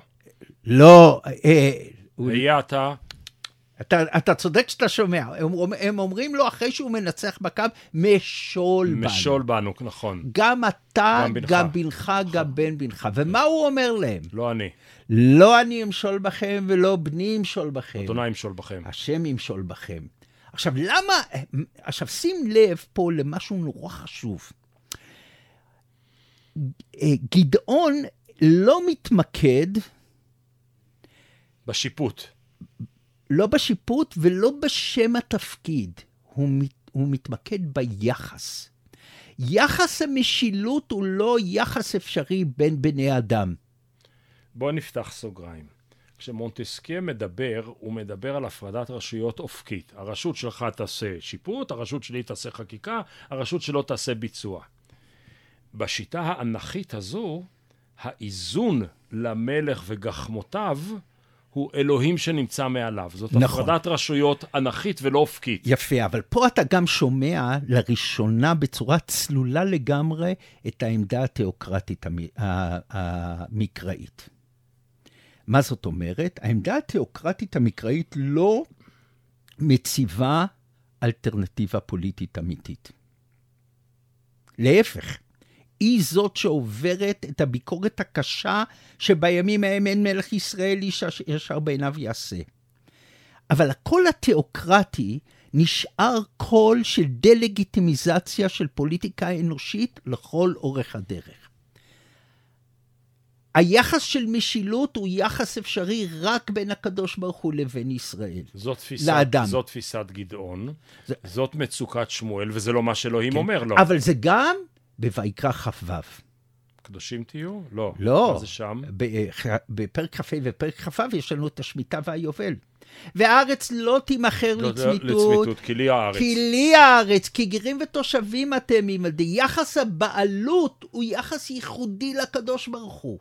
לא, 0.64 1.20
אה, 1.44 1.70
הוא- 2.14 2.30
היה 2.30 2.58
אתה, 2.58 2.94
אתה, 3.88 4.02
אתה 4.16 4.34
צודק 4.34 4.68
שאתה 4.68 4.88
שומע. 4.88 5.24
הם, 5.38 5.52
הם 5.78 5.98
אומרים 5.98 6.34
לו, 6.34 6.48
אחרי 6.48 6.72
שהוא 6.72 6.90
מנצח 6.90 7.38
בקו, 7.40 7.62
משול 7.94 8.94
בנו. 8.94 9.06
משול 9.06 9.42
בנו, 9.42 9.74
נכון. 9.80 10.22
גם 10.32 10.64
אתה, 10.64 11.24
גם 11.26 11.32
בנך. 11.34 11.50
גם 11.50 11.72
בנך, 11.72 12.12
גם 12.32 12.54
בן 12.54 12.78
בנך. 12.78 13.08
ומה 13.14 13.42
הוא 13.42 13.66
אומר 13.66 13.92
להם? 13.92 14.22
לא 14.32 14.50
אני. 14.50 14.68
לא 15.10 15.60
אני 15.60 15.82
אמשול 15.82 16.18
בכם 16.18 16.64
ולא 16.68 16.96
בני 16.96 17.22
ימשול 17.22 17.70
בכם. 17.70 17.98
אדוני 18.04 18.26
ימשול 18.26 18.52
בכם. 18.52 18.82
השם 18.86 19.26
ימשול 19.26 19.62
בכם. 19.62 20.06
עכשיו, 20.52 20.72
למה... 20.76 21.14
עכשיו, 21.82 22.08
שים 22.08 22.36
לב 22.50 22.84
פה 22.92 23.12
למשהו 23.12 23.56
נורא 23.56 23.88
חשוב. 23.88 24.52
אה, 27.02 27.08
גדעון 27.34 27.94
לא 28.42 28.80
מתמקד 28.86 29.66
בשיפוט. 31.66 32.22
לא 33.36 33.46
בשיפוט 33.46 34.14
ולא 34.18 34.50
בשם 34.62 35.16
התפקיד. 35.16 36.00
הוא, 36.24 36.48
מת, 36.48 36.74
הוא 36.92 37.08
מתמקד 37.08 37.58
ביחס. 37.74 38.70
יחס 39.38 40.02
המשילות 40.02 40.90
הוא 40.90 41.04
לא 41.04 41.36
יחס 41.40 41.94
אפשרי 41.94 42.44
בין 42.44 42.82
בני 42.82 43.18
אדם. 43.18 43.54
בוא 44.54 44.72
נפתח 44.72 45.12
סוגריים. 45.12 45.66
כשמונטסקיה 46.18 47.00
מדבר, 47.00 47.72
הוא 47.78 47.92
מדבר 47.92 48.36
על 48.36 48.44
הפרדת 48.44 48.90
רשויות 48.90 49.38
אופקית. 49.40 49.92
הרשות 49.96 50.36
שלך 50.36 50.64
תעשה 50.76 51.16
שיפוט, 51.20 51.70
הרשות 51.70 52.02
שלי 52.02 52.22
תעשה 52.22 52.50
חקיקה, 52.50 53.00
הרשות 53.30 53.62
שלו 53.62 53.82
תעשה 53.82 54.14
ביצוע. 54.14 54.64
בשיטה 55.74 56.20
האנכית 56.20 56.94
הזו, 56.94 57.44
האיזון 57.98 58.82
למלך 59.12 59.82
וגחמותיו 59.86 60.78
הוא 61.54 61.70
אלוהים 61.74 62.18
שנמצא 62.18 62.68
מעליו. 62.68 63.10
זאת 63.14 63.32
נכון. 63.32 63.62
הפרדת 63.62 63.86
רשויות 63.86 64.44
אנכית 64.54 65.00
ולא 65.02 65.18
אופקית. 65.18 65.62
יפה, 65.66 66.04
אבל 66.04 66.22
פה 66.22 66.46
אתה 66.46 66.62
גם 66.70 66.86
שומע 66.86 67.58
לראשונה 67.66 68.54
בצורה 68.54 68.98
צלולה 68.98 69.64
לגמרי 69.64 70.34
את 70.66 70.82
העמדה 70.82 71.24
התיאוקרטית 71.24 72.06
המקראית. 72.90 74.28
מה 75.46 75.62
זאת 75.62 75.86
אומרת? 75.86 76.40
העמדה 76.42 76.76
התיאוקרטית 76.76 77.56
המקראית 77.56 78.14
לא 78.18 78.62
מציבה 79.58 80.46
אלטרנטיבה 81.02 81.80
פוליטית 81.80 82.38
אמיתית. 82.38 82.92
להפך, 84.58 85.18
היא 85.80 86.02
זאת 86.04 86.36
שעוברת 86.36 87.26
את 87.30 87.40
הביקורת 87.40 88.00
הקשה 88.00 88.64
שבימים 88.98 89.64
ההם 89.64 89.86
אין 89.86 90.02
מלך 90.02 90.32
ישראל 90.32 90.78
איש 90.82 91.04
ישר 91.26 91.58
בעיניו 91.58 91.94
יעשה. 91.98 92.36
אבל 93.50 93.70
הקול 93.70 94.06
התיאוקרטי 94.06 95.18
נשאר 95.54 96.18
קול 96.36 96.82
של 96.82 97.04
דה-לגיטימיזציה 97.08 98.48
של 98.48 98.66
פוליטיקה 98.66 99.30
אנושית 99.40 100.00
לכל 100.06 100.52
אורך 100.56 100.96
הדרך. 100.96 101.48
היחס 103.54 104.02
של 104.02 104.26
משילות 104.26 104.96
הוא 104.96 105.08
יחס 105.10 105.58
אפשרי 105.58 106.08
רק 106.20 106.50
בין 106.50 106.70
הקדוש 106.70 107.16
ברוך 107.16 107.36
הוא 107.36 107.54
לבין 107.54 107.90
ישראל. 107.90 108.42
זאת 108.54 108.78
תפיסת, 108.78 109.06
לאדם. 109.06 109.44
זאת 109.46 109.66
תפיסת 109.66 110.06
גדעון, 110.12 110.74
זה- 111.06 111.14
זאת 111.24 111.54
מצוקת 111.54 112.10
שמואל, 112.10 112.48
וזה 112.52 112.72
לא 112.72 112.82
מה 112.82 112.94
שאלוהים 112.94 113.32
כן. 113.32 113.38
אומר 113.38 113.64
לו. 113.64 113.76
אבל 113.78 113.98
זה 113.98 114.12
גם 114.20 114.56
בויקרא 114.98 115.52
כ"ו. 115.52 115.92
קדושים 116.82 117.24
תהיו? 117.24 117.60
לא. 117.72 117.94
לא. 117.98 118.30
מה 118.32 118.38
זה 118.38 118.46
שם? 118.46 118.82
ב- 118.96 119.28
בפרק 119.68 120.16
כ"ה 120.16 120.36
ופרק 120.42 120.80
כ"ו 120.80 121.16
יש 121.16 121.32
לנו 121.32 121.46
את 121.46 121.60
השמיטה 121.60 122.00
והיובל. 122.04 122.54
והארץ 123.14 123.72
לא 123.72 124.00
תימכר 124.04 124.56
לא, 124.56 124.68
לצמיתות, 124.68 125.02
לצמיתות, 125.04 125.60
כי 125.60 125.74
לי 125.74 125.88
הארץ. 125.88 126.16
כי 126.16 126.34
לי 126.34 126.74
הארץ, 126.74 127.28
כי 127.28 127.44
גרים 127.44 127.78
ותושבים 127.82 128.54
אתם 128.54 128.86
עמדי. 128.88 129.34
יחס 129.36 129.76
הבעלות 129.76 130.84
הוא 130.90 131.04
יחס 131.04 131.50
ייחודי 131.50 132.14
לקדוש 132.14 132.68
ברוך 132.68 132.94
הוא. 132.94 133.18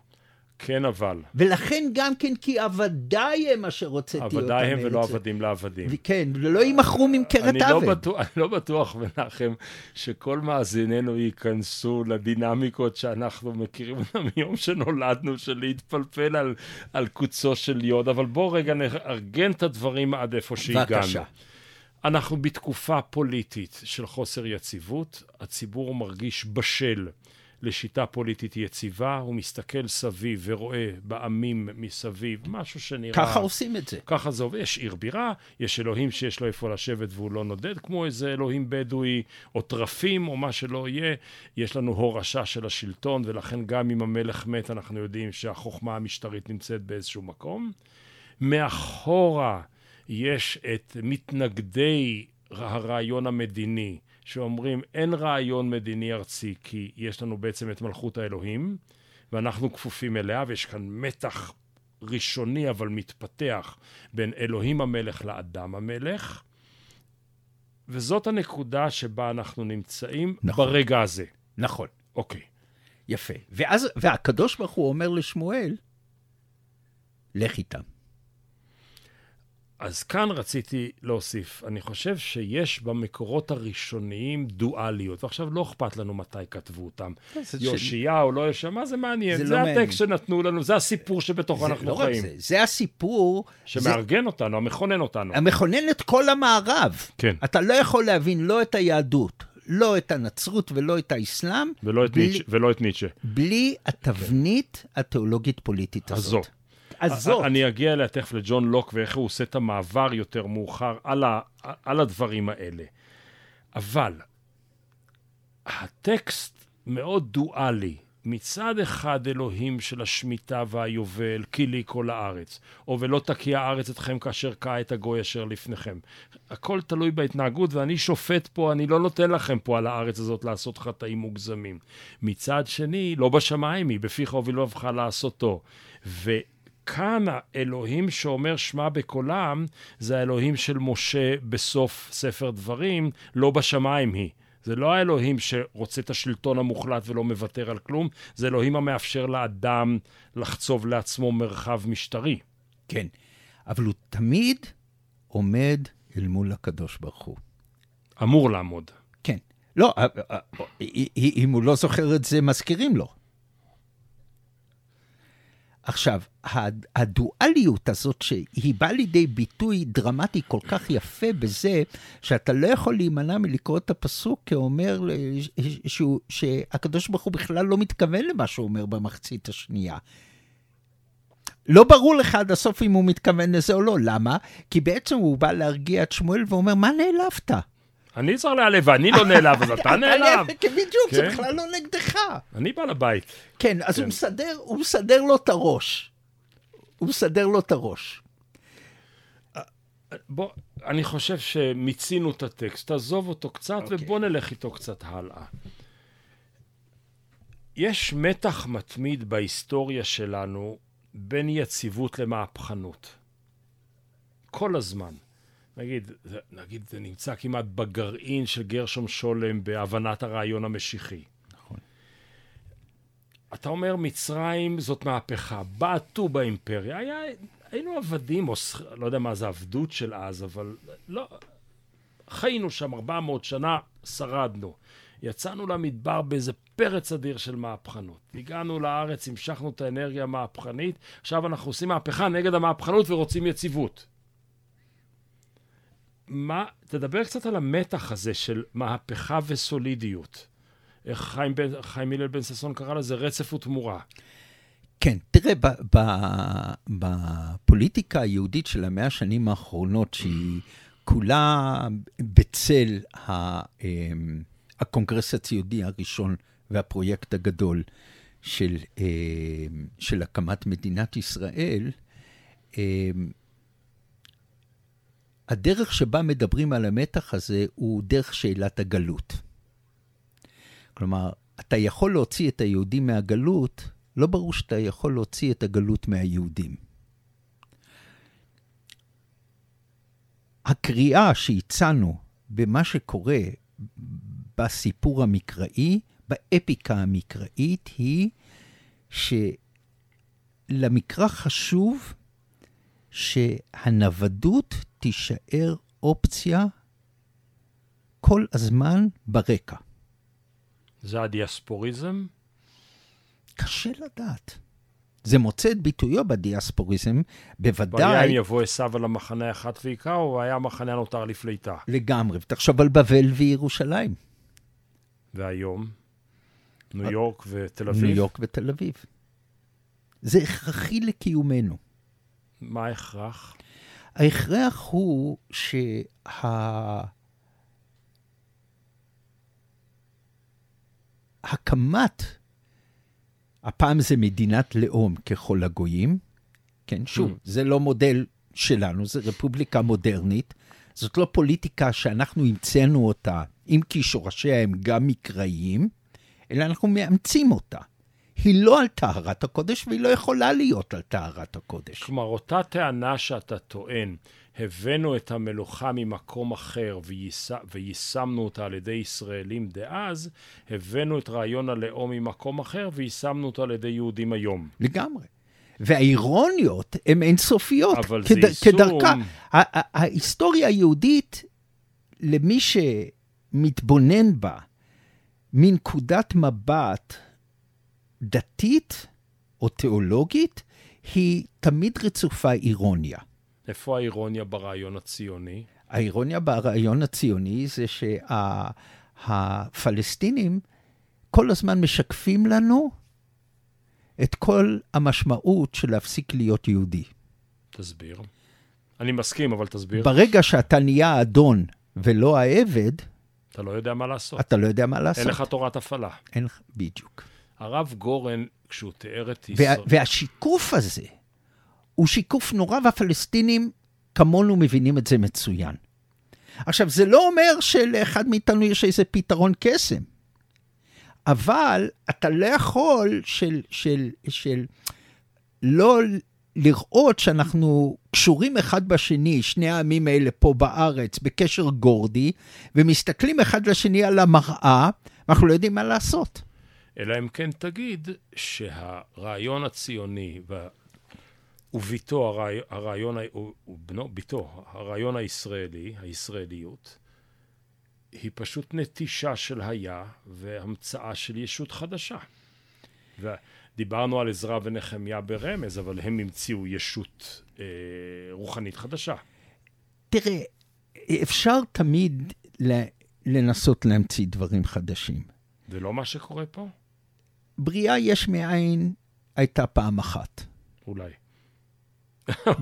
כן, 0.66 0.86
אבל. 0.86 1.18
ולכן 1.36 1.90
גם 1.94 2.16
כן 2.16 2.36
כי 2.36 2.60
עבדיי 2.60 3.54
הם 3.54 3.66
אשר 3.66 3.88
הוצאתי 3.88 4.24
אותם 4.24 4.38
עבדיי 4.38 4.72
הם 4.72 4.80
ולא. 4.84 5.04
עבדים 5.04 5.42
לעבדים. 5.42 5.90
כן, 6.04 6.30
ולא 6.36 6.60
יימכרו 6.60 7.08
ממכרת 7.08 7.56
לא, 7.56 7.66
עבד. 7.66 8.08
אני 8.08 8.28
לא 8.38 8.48
בטוח, 8.48 8.96
מנחם, 8.96 9.54
שכל 9.94 10.40
מאזיננו 10.40 11.18
ייכנסו 11.18 12.04
לדינמיקות 12.08 12.96
שאנחנו 12.96 13.54
מכירים 13.54 13.98
אותן 14.00 14.28
מיום 14.36 14.56
שנולדנו, 14.56 15.38
של 15.38 15.58
להתפלפל 15.60 16.36
על, 16.36 16.56
על 16.94 17.08
קוצו 17.08 17.56
של 17.56 17.86
יוד, 17.86 18.10
אבל 18.10 18.26
בוא 18.26 18.58
רגע 18.58 18.74
נארגן 18.74 19.52
את 19.52 19.64
הדברים 19.64 20.14
עד 20.14 20.36
איפה 20.36 20.58
שהגענו. 20.58 20.86
בבקשה. 20.86 21.24
אנחנו 22.06 22.38
בתקופה 22.38 23.02
פוליטית 23.02 23.82
של 23.84 24.06
חוסר 24.06 24.46
יציבות, 24.46 25.24
הציבור 25.40 25.96
מרגיש 25.96 26.46
בשל 26.54 27.08
לשיטה 27.64 28.06
פוליטית 28.06 28.58
יציבה, 28.58 29.18
הוא 29.18 29.36
מסתכל 29.36 29.88
סביב 29.88 30.44
ורואה 30.46 30.92
בעמים 31.04 31.70
מסביב 31.76 32.40
משהו 32.48 32.80
שנראה... 32.80 33.14
ככה 33.14 33.40
עושים 33.40 33.78
את 33.78 33.88
זה. 33.88 34.00
ככה 34.06 34.32
זה 34.32 34.44
עובד, 34.44 34.60
יש 34.60 34.78
עיר 34.78 34.96
בירה, 34.96 35.34
יש 35.60 35.80
אלוהים 35.80 36.12
שיש 36.12 36.40
לו 36.40 36.48
איפה 36.48 36.74
לשבת 36.74 37.10
והוא 37.12 37.32
לא 37.32 37.44
נודד, 37.44 37.78
כמו 37.78 38.06
איזה 38.06 38.34
אלוהים 38.34 38.66
בדואי, 38.70 39.24
או 39.56 39.62
טרפים, 39.62 40.28
או 40.28 40.38
מה 40.38 40.52
שלא 40.52 40.88
יהיה. 40.88 41.16
יש 41.58 41.76
לנו 41.76 41.92
הורשה 41.92 42.46
של 42.46 42.66
השלטון, 42.66 43.22
ולכן 43.26 43.66
גם 43.66 43.92
אם 43.92 44.02
המלך 44.02 44.48
מת, 44.48 44.72
אנחנו 44.72 45.00
יודעים 45.00 45.32
שהחוכמה 45.32 45.96
המשטרית 45.96 46.50
נמצאת 46.50 46.82
באיזשהו 46.82 47.22
מקום. 47.22 47.72
מאחורה 48.42 49.62
יש 50.10 50.58
את 50.74 50.98
מתנגדי 51.04 52.26
הרעיון 52.52 53.28
המדיני, 53.28 53.98
שאומרים 54.26 54.82
אין 54.94 55.14
רעיון 55.14 55.70
מדיני 55.70 56.14
ארצי, 56.14 56.56
כי 56.64 56.92
יש 56.98 57.22
לנו 57.22 57.38
בעצם 57.38 57.72
את 57.72 57.82
מלכות 57.82 58.18
האלוהים, 58.18 58.78
ואנחנו 59.32 59.74
כפופים 59.74 60.18
אליה, 60.18 60.44
ויש 60.48 60.66
כאן 60.66 60.88
מתח 60.90 61.54
ראשוני 62.02 62.70
אבל 62.70 62.88
מתפתח 62.88 63.78
בין 64.14 64.34
אלוהים 64.38 64.82
המלך 64.82 65.26
לאדם 65.26 65.76
המלך, 65.76 66.44
וזאת 67.88 68.28
הנקודה 68.28 68.92
שבה 68.92 69.30
אנחנו 69.30 69.64
נמצאים 69.64 70.36
נכון. 70.44 70.68
ברגע 70.68 71.02
הזה. 71.02 71.26
נכון. 71.58 71.88
אוקיי. 72.16 72.42
יפה. 73.08 73.34
ואז, 73.50 73.88
והקדוש 73.96 74.56
ברוך 74.56 74.72
הוא 74.72 74.90
אומר 74.90 75.10
לשמואל, 75.10 75.76
לך 77.36 77.58
איתם. 77.58 77.93
אז 79.84 80.04
כאן 80.04 80.30
רציתי 80.32 80.92
להוסיף, 81.04 81.64
אני 81.68 81.82
חושב 81.82 82.18
שיש 82.18 82.84
במקורות 82.84 83.52
הראשוניים 83.52 84.48
דואליות, 84.48 85.24
ועכשיו 85.24 85.50
לא 85.50 85.62
אכפת 85.62 85.98
לנו 85.98 86.14
מתי 86.14 86.38
כתבו 86.52 86.86
אותם. 86.86 87.12
יאשיהו, 87.60 88.32
לא 88.32 88.48
יאשיהו, 88.48 88.74
מה 88.74 88.86
זה 88.86 88.98
מעניין? 88.98 89.38
זה 89.38 89.46
זה, 89.46 89.54
לא. 89.54 89.58
הטקסט 89.60 89.98
שנתנו 89.98 90.44
לנו, 90.44 90.64
זה 90.64 90.76
הסיפור 90.76 91.22
שבתוכו 91.22 91.66
אנחנו 91.68 91.90
לא 91.90 91.96
חיים. 91.96 92.22
זה, 92.22 92.34
זה 92.38 92.64
הסיפור, 92.64 93.44
זה 93.48 93.52
שמארגן 93.66 94.26
אותנו, 94.26 94.58
המכונן 94.58 95.02
אותנו. 95.02 95.34
המכונן 95.36 95.90
את 95.92 96.02
כל 96.02 96.30
המערב. 96.30 96.96
כן. 97.18 97.36
אתה 97.44 97.62
לא 97.62 97.74
יכול 97.74 98.06
להבין 98.06 98.40
לא 98.46 98.62
את 98.62 98.76
היהדות, 98.76 99.44
לא 99.68 99.98
את 99.98 100.12
הנצרות 100.12 100.72
ולא 100.76 100.98
את 100.98 101.12
האסלאם, 101.12 101.68
ולא 101.84 102.06
את 102.06 102.12
בלי- 102.12 102.28
ניטשה. 102.28 102.44
ולא 102.50 102.72
את 102.72 102.82
ניטשה. 102.82 103.08
בלי 103.24 103.76
התבנית 103.86 104.86
התיאולוגית-פוליטית 104.96 106.12
הזאת. 106.12 106.46
הזו. 106.46 106.54
הזאת. 107.04 107.46
אני 107.46 107.68
אגיע 107.68 107.94
אליה 107.94 108.08
תכף 108.08 108.34
לג'ון 108.34 108.66
לוק 108.66 108.94
ואיך 108.94 109.16
הוא 109.16 109.26
עושה 109.26 109.44
את 109.44 109.56
המעבר 109.56 110.14
יותר 110.14 110.46
מאוחר 110.46 110.98
על, 111.04 111.24
ה, 111.24 111.40
על 111.86 112.00
הדברים 112.00 112.50
האלה. 112.50 112.84
אבל 113.76 114.14
הטקסט 115.66 116.66
מאוד 116.88 117.28
דואלי. 117.32 117.98
מצד 118.26 118.80
אחד 118.80 119.28
אלוהים 119.28 119.80
של 119.80 120.02
השמיטה 120.02 120.64
והיובל, 120.68 121.44
כי 121.52 121.68
לי 121.68 121.84
כל 121.86 122.10
הארץ, 122.10 122.60
או 122.88 123.00
ולא 123.00 123.20
תקיע 123.20 123.60
הארץ 123.60 123.90
אתכם 123.90 124.20
כאשר 124.20 124.54
קע 124.54 124.82
את 124.82 124.92
הגוי 124.92 125.22
אשר 125.22 125.46
לפניכם. 125.46 126.00
הכל 126.50 126.82
תלוי 126.82 127.12
בהתנהגות, 127.12 127.74
ואני 127.74 127.98
שופט 127.98 128.48
פה, 128.48 128.72
אני 128.72 128.88
לא 128.88 129.00
נותן 129.00 129.32
לכם 129.32 129.60
פה 129.60 129.78
על 129.78 129.88
הארץ 129.88 130.20
הזאת 130.20 130.46
לעשות 130.46 130.78
חטאים 130.78 131.18
מוגזמים. 131.18 131.80
מצד 132.22 132.68
שני, 132.68 133.16
לא 133.18 133.30
בשמיים 133.30 133.90
היא, 133.90 134.00
בפיך 134.00 134.34
הוביל 134.34 134.60
לבך 134.60 134.84
לעשותו. 134.84 135.62
וכאן 136.84 137.26
האלוהים 137.28 138.10
שאומר 138.10 138.56
שמע 138.56 138.90
בקולם, 138.90 139.66
זה 140.00 140.20
האלוהים 140.20 140.56
של 140.56 140.78
משה 140.78 141.36
בסוף 141.50 142.10
ספר 142.12 142.52
דברים, 142.52 143.12
לא 143.36 143.52
בשמיים 143.52 144.14
היא. 144.14 144.30
זה 144.64 144.76
לא 144.76 144.94
האלוהים 144.94 145.40
שרוצה 145.40 146.02
את 146.02 146.10
השלטון 146.10 146.60
המוחלט 146.60 147.04
ולא 147.06 147.24
מוותר 147.24 147.72
על 147.72 147.78
כלום, 147.78 148.08
זה 148.36 148.48
אלוהים 148.48 148.76
המאפשר 148.76 149.26
לאדם 149.26 149.98
לחצוב 150.36 150.88
לעצמו 150.88 151.32
מרחב 151.32 151.82
משטרי. 151.88 152.40
כן. 152.88 153.08
אבל 153.68 153.84
הוא 153.84 153.94
תמיד 154.10 154.58
עומד 155.28 155.80
אל 156.18 156.28
מול 156.28 156.52
הקדוש 156.52 156.98
ברוך 156.98 157.24
הוא. 157.24 157.38
אמור 158.24 158.50
לעמוד. 158.50 158.92
כן. 159.24 159.38
לא, 159.76 159.94
אה, 159.98 160.06
אה, 160.32 160.38
אה, 160.82 160.86
אם 161.18 161.52
הוא 161.52 161.64
לא 161.64 161.76
זוכר 161.76 162.16
את 162.16 162.24
זה, 162.24 162.42
מזכירים 162.42 162.98
לו. 162.98 163.23
עכשיו, 165.84 166.22
הד- 166.44 166.86
הדואליות 166.96 167.90
הזאת 167.90 168.22
שהיא 168.22 168.74
באה 168.78 168.92
לידי 168.92 169.28
ביטוי 169.28 169.86
דרמטי 169.86 170.42
כל 170.48 170.60
כך 170.68 170.90
יפה 170.90 171.34
בזה, 171.40 171.84
שאתה 172.22 172.54
לא 172.54 172.68
יכול 172.68 172.98
להימנע 172.98 173.38
מלקרוא 173.38 173.78
את 173.78 173.90
הפסוק 173.90 174.42
כאומר 174.46 175.02
ל- 175.02 175.12
שהוא, 175.88 176.20
שהקדוש 176.30 177.08
ברוך 177.08 177.24
הוא 177.24 177.34
בכלל 177.34 177.66
לא 177.66 177.78
מתכוון 177.78 178.26
למה 178.26 178.48
שהוא 178.48 178.64
אומר 178.68 178.86
במחצית 178.86 179.50
השנייה. 179.50 179.98
לא 181.70 181.84
ברור 181.84 182.16
לך 182.16 182.36
עד 182.36 182.52
הסוף 182.52 182.82
אם 182.82 182.92
הוא 182.92 183.06
מתכוון 183.06 183.56
לזה 183.56 183.74
או 183.74 183.82
לא. 183.82 183.98
למה? 184.02 184.38
כי 184.70 184.82
בעצם 184.82 185.16
הוא 185.16 185.38
בא 185.38 185.52
להרגיע 185.52 186.04
את 186.04 186.12
שמואל 186.12 186.44
ואומר, 186.48 186.76
מה 186.76 186.92
נעלבת? 186.92 187.52
אני 188.18 188.38
צריך 188.38 188.54
להיעלב, 188.54 188.88
ואני 188.88 189.12
לא 189.12 189.26
נעלב, 189.26 189.64
אז 189.64 189.72
אתה 189.72 189.96
נעלב. 190.02 190.48
כן, 190.60 190.72
בדיוק, 190.72 191.12
זה 191.12 191.22
כן. 191.22 191.30
בכלל 191.30 191.56
לא 191.56 191.64
נגדך. 191.78 192.16
אני 192.56 192.74
בעל 192.74 192.90
הבית. 192.90 193.26
כן, 193.60 193.78
אז 193.84 193.98
הוא 193.98 194.04
כן. 194.04 194.10
מסדר, 194.10 194.56
הוא 194.58 194.80
מסדר 194.80 195.22
לו 195.22 195.36
את 195.36 195.50
הראש. 195.50 196.12
הוא 196.98 197.10
מסדר 197.10 197.48
לו 197.48 197.60
את 197.60 197.72
הראש. 197.72 198.22
בוא, 200.30 200.50
אני 200.86 201.04
חושב 201.04 201.38
שמיצינו 201.38 202.32
את 202.32 202.44
הטקסט, 202.44 202.88
תעזוב 202.88 203.28
אותו 203.28 203.50
קצת 203.50 203.82
אוקיי. 203.84 203.98
ובוא 204.02 204.20
נלך 204.20 204.52
איתו 204.52 204.72
קצת 204.72 205.04
הלאה. 205.06 205.46
יש 207.76 208.14
מתח 208.14 208.66
מתמיד 208.66 209.30
בהיסטוריה 209.30 210.04
שלנו 210.04 210.78
בין 211.14 211.50
יציבות 211.50 212.20
למהפכנות. 212.20 213.16
כל 214.52 214.76
הזמן. 214.76 215.14
נגיד, 215.78 216.12
נגיד, 216.52 216.90
זה 216.90 217.00
נמצא 217.00 217.36
כמעט 217.36 217.66
בגרעין 217.76 218.46
של 218.46 218.64
גרשום 218.64 219.08
שולם 219.08 219.64
בהבנת 219.64 220.24
הרעיון 220.24 220.66
המשיחי. 220.66 221.24
נכון. 221.54 221.78
אתה 223.54 223.70
אומר, 223.70 223.96
מצרים 223.96 224.80
זאת 224.80 225.06
מהפכה, 225.06 225.64
בעטו 225.78 226.30
באימפריה, 226.30 226.98
היה, 226.98 227.18
היינו 227.72 227.98
עבדים, 227.98 228.50
או 228.50 228.54
לא 228.96 229.06
יודע 229.06 229.20
מה 229.20 229.36
זה 229.36 229.48
עבדות 229.48 229.92
של 229.92 230.14
אז, 230.14 230.44
אבל 230.44 230.78
לא, 231.08 231.28
חיינו 232.30 232.70
שם 232.70 232.94
400 232.94 233.44
שנה, 233.44 233.78
שרדנו. 234.04 234.74
יצאנו 235.24 235.68
למדבר 235.68 236.22
באיזה 236.22 236.54
פרץ 236.76 237.12
אדיר 237.12 237.38
של 237.38 237.56
מהפכנות. 237.56 238.20
הגענו 238.36 238.80
לארץ, 238.80 239.28
המשכנו 239.28 239.70
את 239.70 239.82
האנרגיה 239.82 240.24
המהפכנית, 240.24 240.96
עכשיו 241.22 241.48
אנחנו 241.48 241.70
עושים 241.70 241.90
מהפכה 241.90 242.28
נגד 242.28 242.54
המהפכנות 242.54 243.10
ורוצים 243.10 243.48
יציבות. 243.48 244.06
מה, 246.28 246.66
תדבר 246.88 247.24
קצת 247.24 247.46
על 247.46 247.56
המתח 247.56 248.12
הזה 248.12 248.34
של 248.34 248.64
מהפכה 248.74 249.40
וסולידיות. 249.48 250.48
איך 251.06 251.22
חיים, 251.22 251.56
בן- 251.56 251.82
חיים 251.82 252.12
הלל 252.12 252.28
בן 252.28 252.42
ששון 252.42 252.74
קרא 252.74 252.94
לזה 252.94 253.16
רצף 253.16 253.54
ותמורה. 253.54 254.00
כן, 255.00 255.18
תראה, 255.32 255.54
בפוליטיקה 256.90 258.22
היהודית 258.22 258.68
של 258.68 258.84
המאה 258.84 259.06
השנים 259.06 259.48
האחרונות, 259.48 260.14
שהיא 260.14 260.62
כולה 261.04 261.88
בצל 262.22 263.00
אמ, 263.30 264.42
הקונגרס 264.80 265.34
הציוני 265.34 265.84
הראשון 265.84 266.36
והפרויקט 266.72 267.34
הגדול, 267.34 267.84
של, 268.42 268.78
אה, 269.00 269.06
של 270.00 270.22
הקמת 270.22 270.66
מדינת 270.66 271.18
ישראל, 271.18 271.92
אה, 272.78 273.10
הדרך 275.50 275.94
שבה 275.94 276.22
מדברים 276.22 276.74
על 276.74 276.86
המתח 276.86 277.34
הזה 277.34 277.66
הוא 277.76 278.04
דרך 278.04 278.34
שאלת 278.34 278.80
הגלות. 278.80 279.42
כלומר, 280.94 281.32
אתה 281.60 281.78
יכול 281.78 282.14
להוציא 282.14 282.50
את 282.50 282.62
היהודים 282.62 283.08
מהגלות, 283.08 283.90
לא 284.18 284.28
ברור 284.28 284.54
שאתה 284.54 284.80
יכול 284.80 285.14
להוציא 285.14 285.52
את 285.52 285.64
הגלות 285.64 286.08
מהיהודים. 286.08 286.76
הקריאה 290.66 291.36
שהצענו 291.36 292.18
במה 292.50 292.84
שקורה 292.84 293.40
בסיפור 294.58 295.24
המקראי, 295.24 296.00
באפיקה 296.30 296.96
המקראית, 296.96 297.90
היא 297.98 298.30
שלמקרא 300.70 301.28
חשוב 301.28 302.14
שהנוודות 303.12 304.76
תישאר 305.04 305.76
אופציה 306.04 306.66
כל 308.20 308.46
הזמן 308.54 309.08
ברקע. 309.28 309.76
זה 311.02 311.22
הדיאספוריזם? 311.22 312.26
קשה 313.56 313.90
לדעת. 313.90 314.58
זה 315.24 315.38
מוצא 315.38 315.72
את 315.72 315.82
ביטויו 315.82 316.28
בדיאספוריזם, 316.28 317.22
בוודאי... 317.60 318.04
והיה 318.04 318.24
אם 318.26 318.32
יבוא 318.36 318.62
עשיו 318.62 318.98
על 318.98 319.04
המחנה 319.04 319.48
האחת 319.48 319.80
ויקרא, 319.86 320.16
או 320.16 320.42
היה 320.42 320.56
המחנה 320.56 320.94
הנותר 320.94 321.26
לפליטה? 321.26 321.76
לגמרי. 321.88 322.38
ותחשוב 322.38 322.82
על 322.82 322.90
בבל 322.90 323.32
וירושלים. 323.32 324.16
והיום? 325.34 325.88
ניו 326.94 327.12
יורק 327.12 327.44
ותל 327.48 327.90
אביב? 327.90 328.04
ניו 328.04 328.16
יורק 328.16 328.38
ותל 328.40 328.70
אביב. 328.70 328.94
זה 330.22 330.40
הכרחי 330.40 331.00
לקיומנו. 331.00 331.78
מה 332.62 332.86
ההכרח? 332.86 333.56
ההכרח 334.16 334.88
הוא 334.92 335.38
שה... 335.52 336.02
הקמת, 341.44 342.24
הפעם 343.64 344.02
זה 344.02 344.18
מדינת 344.18 344.76
לאום 344.76 345.16
ככל 345.16 345.64
הגויים, 345.64 346.18
כן, 346.88 347.06
שוב, 347.06 347.32
mm. 347.32 347.36
זה 347.44 347.64
לא 347.64 347.80
מודל 347.80 348.26
שלנו, 348.54 349.06
זה 349.06 349.20
רפובליקה 349.20 349.82
מודרנית, 349.82 350.54
זאת 350.94 351.18
לא 351.18 351.28
פוליטיקה 351.32 351.94
שאנחנו 351.94 352.46
המצאנו 352.46 353.08
אותה, 353.08 353.44
אם 353.68 353.80
כי 353.90 354.04
שורשיה 354.04 354.64
הם 354.64 354.72
גם 354.80 355.08
מקראיים, 355.08 355.90
אלא 356.52 356.66
אנחנו 356.66 356.88
מאמצים 356.88 357.52
אותה. 357.52 357.80
היא 358.36 358.64
לא 358.64 358.82
על 358.82 358.88
טהרת 358.88 359.44
הקודש, 359.44 359.88
והיא 359.88 360.00
לא 360.00 360.10
יכולה 360.10 360.54
להיות 360.54 360.94
על 360.94 361.02
טהרת 361.02 361.56
הקודש. 361.56 362.04
כלומר, 362.04 362.24
אותה 362.24 362.64
טענה 362.64 363.18
שאתה 363.18 363.58
טוען, 363.58 364.16
הבאנו 364.58 365.16
את 365.16 365.32
המלוכה 365.32 365.92
ממקום 365.92 366.52
אחר 366.52 367.00
וייש... 367.06 367.52
ויישמנו 367.74 368.42
אותה 368.42 368.66
על 368.66 368.74
ידי 368.74 368.92
ישראלים 368.92 369.68
דאז, 369.68 370.30
הבאנו 370.70 371.20
את 371.20 371.30
רעיון 371.30 371.70
הלאום 371.70 372.12
ממקום 372.12 372.60
אחר 372.60 372.90
ויישמנו 372.94 373.48
אותו 373.48 373.64
על 373.64 373.72
ידי 373.72 373.90
יהודים 373.90 374.34
היום. 374.34 374.68
לגמרי. 374.80 375.26
והאירוניות 375.80 376.96
הן 377.06 377.24
אינסופיות. 377.24 377.98
אבל 377.98 378.24
כד... 378.24 378.42
זה 378.42 378.48
יישום... 378.48 378.72
כדרכה. 378.72 379.14
ההיסטוריה 379.94 380.68
היהודית, 380.68 381.44
למי 382.20 382.60
שמתבונן 382.60 384.40
בה 384.40 384.58
מנקודת 385.54 386.36
מבט 386.36 387.14
דתית 388.24 389.08
או 389.62 389.70
תיאולוגית, 389.70 390.64
היא 391.16 391.46
תמיד 391.60 392.00
רצופה 392.04 392.52
אירוניה. 392.52 393.18
איפה 393.68 393.98
האירוניה 393.98 394.44
ברעיון 394.44 394.98
הציוני? 394.98 395.64
האירוניה 395.90 396.40
ברעיון 396.40 397.04
הציוני 397.04 397.68
זה 397.68 397.86
שהפלסטינים 399.26 400.60
שה, 400.64 400.68
כל 401.32 401.52
הזמן 401.52 401.82
משקפים 401.82 402.46
לנו 402.46 402.92
את 404.24 404.36
כל 404.36 404.80
המשמעות 404.94 405.76
של 405.76 405.92
להפסיק 405.92 406.34
להיות 406.34 406.68
יהודי. 406.68 407.04
תסביר. 407.70 408.22
אני 409.00 409.12
מסכים, 409.12 409.52
אבל 409.52 409.68
תסביר. 409.68 410.04
ברגע 410.04 410.44
שאתה 410.44 410.80
נהיה 410.80 411.08
האדון 411.08 411.66
ולא 411.96 412.38
העבד, 412.38 412.92
אתה 413.52 413.62
לא 413.62 413.72
יודע 413.72 413.94
מה 413.94 414.08
לעשות. 414.08 414.40
אתה 414.40 414.58
לא 414.58 414.68
יודע 414.68 414.86
מה 414.86 415.00
לעשות. 415.00 415.22
אין 415.22 415.28
לך 415.28 415.42
תורת 415.42 415.76
הפעלה. 415.76 416.10
אין 416.36 416.44
לך, 416.44 416.60
בדיוק. 416.76 417.24
הרב 417.64 417.94
גורן, 417.98 418.46
כשהוא 418.70 418.92
תיאר 418.98 419.32
את 419.32 419.50
ישראל... 419.50 419.68
וה, 419.68 419.84
והשיקוף 419.88 420.74
הזה 420.74 421.02
הוא 421.96 422.08
שיקוף 422.08 422.54
נורא, 422.54 422.80
והפלסטינים 422.84 423.72
כמונו 424.16 424.56
מבינים 424.56 424.98
את 424.98 425.08
זה 425.08 425.18
מצוין. 425.18 425.76
עכשיו, 426.66 426.90
זה 426.90 427.06
לא 427.06 427.28
אומר 427.28 427.60
שלאחד 427.60 428.28
מאיתנו 428.28 428.62
יש 428.62 428.84
איזה 428.84 429.04
פתרון 429.04 429.52
קסם, 429.60 430.02
אבל 431.28 431.90
אתה 432.10 432.30
לא 432.30 432.46
יכול 432.46 433.22
של, 433.26 433.62
של, 433.70 434.10
של 434.28 434.66
לא 435.64 436.00
לראות 436.56 437.20
שאנחנו 437.20 437.98
קשורים 438.12 438.58
אחד 438.58 438.88
בשני, 438.88 439.42
שני 439.42 439.70
העמים 439.70 440.08
האלה 440.08 440.32
פה 440.32 440.54
בארץ, 440.54 441.20
בקשר 441.20 441.70
גורדי, 441.70 442.32
ומסתכלים 442.76 443.40
אחד 443.40 443.68
לשני 443.68 444.04
על 444.04 444.20
המראה, 444.20 444.90
ואנחנו 445.28 445.48
לא 445.48 445.54
יודעים 445.54 445.76
מה 445.76 445.84
לעשות. 445.84 446.42
אלא 447.00 447.18
אם 447.20 447.28
כן 447.28 447.52
תגיד 447.52 448.08
שהרעיון 448.36 449.64
הציוני 449.64 450.42
וביתו, 451.74 452.28
הרעי, 452.28 452.60
הרעיון, 452.70 453.18
ובנו, 453.68 454.08
ביתו, 454.08 454.64
הרעיון 454.68 455.16
הישראלי, 455.16 455.96
הישראליות, 456.00 456.98
היא 458.12 458.32
פשוט 458.36 458.74
נטישה 458.74 459.36
של 459.36 459.62
היה 459.62 460.06
והמצאה 460.28 461.16
של 461.16 461.38
ישות 461.38 461.72
חדשה. 461.72 462.18
ודיברנו 463.20 464.20
על 464.20 464.30
עזרא 464.30 464.60
ונחמיה 464.64 465.22
ברמז, 465.22 465.80
אבל 465.80 466.00
הם 466.00 466.20
המציאו 466.20 466.68
ישות 466.68 467.42
אה, 467.60 467.66
רוחנית 468.32 468.76
חדשה. 468.76 469.16
תראה, 470.10 470.42
אפשר 471.24 471.60
תמיד 471.72 472.34
לנסות 473.26 473.86
להמציא 473.86 474.26
דברים 474.30 474.64
חדשים. 474.64 475.24
זה 475.68 475.80
לא 475.80 475.94
מה 475.94 476.06
שקורה 476.06 476.46
פה? 476.46 476.68
בריאה 477.58 478.00
יש 478.00 478.28
מאין 478.28 478.94
הייתה 479.36 479.68
פעם 479.68 480.00
אחת. 480.00 480.44
אולי. 480.88 481.12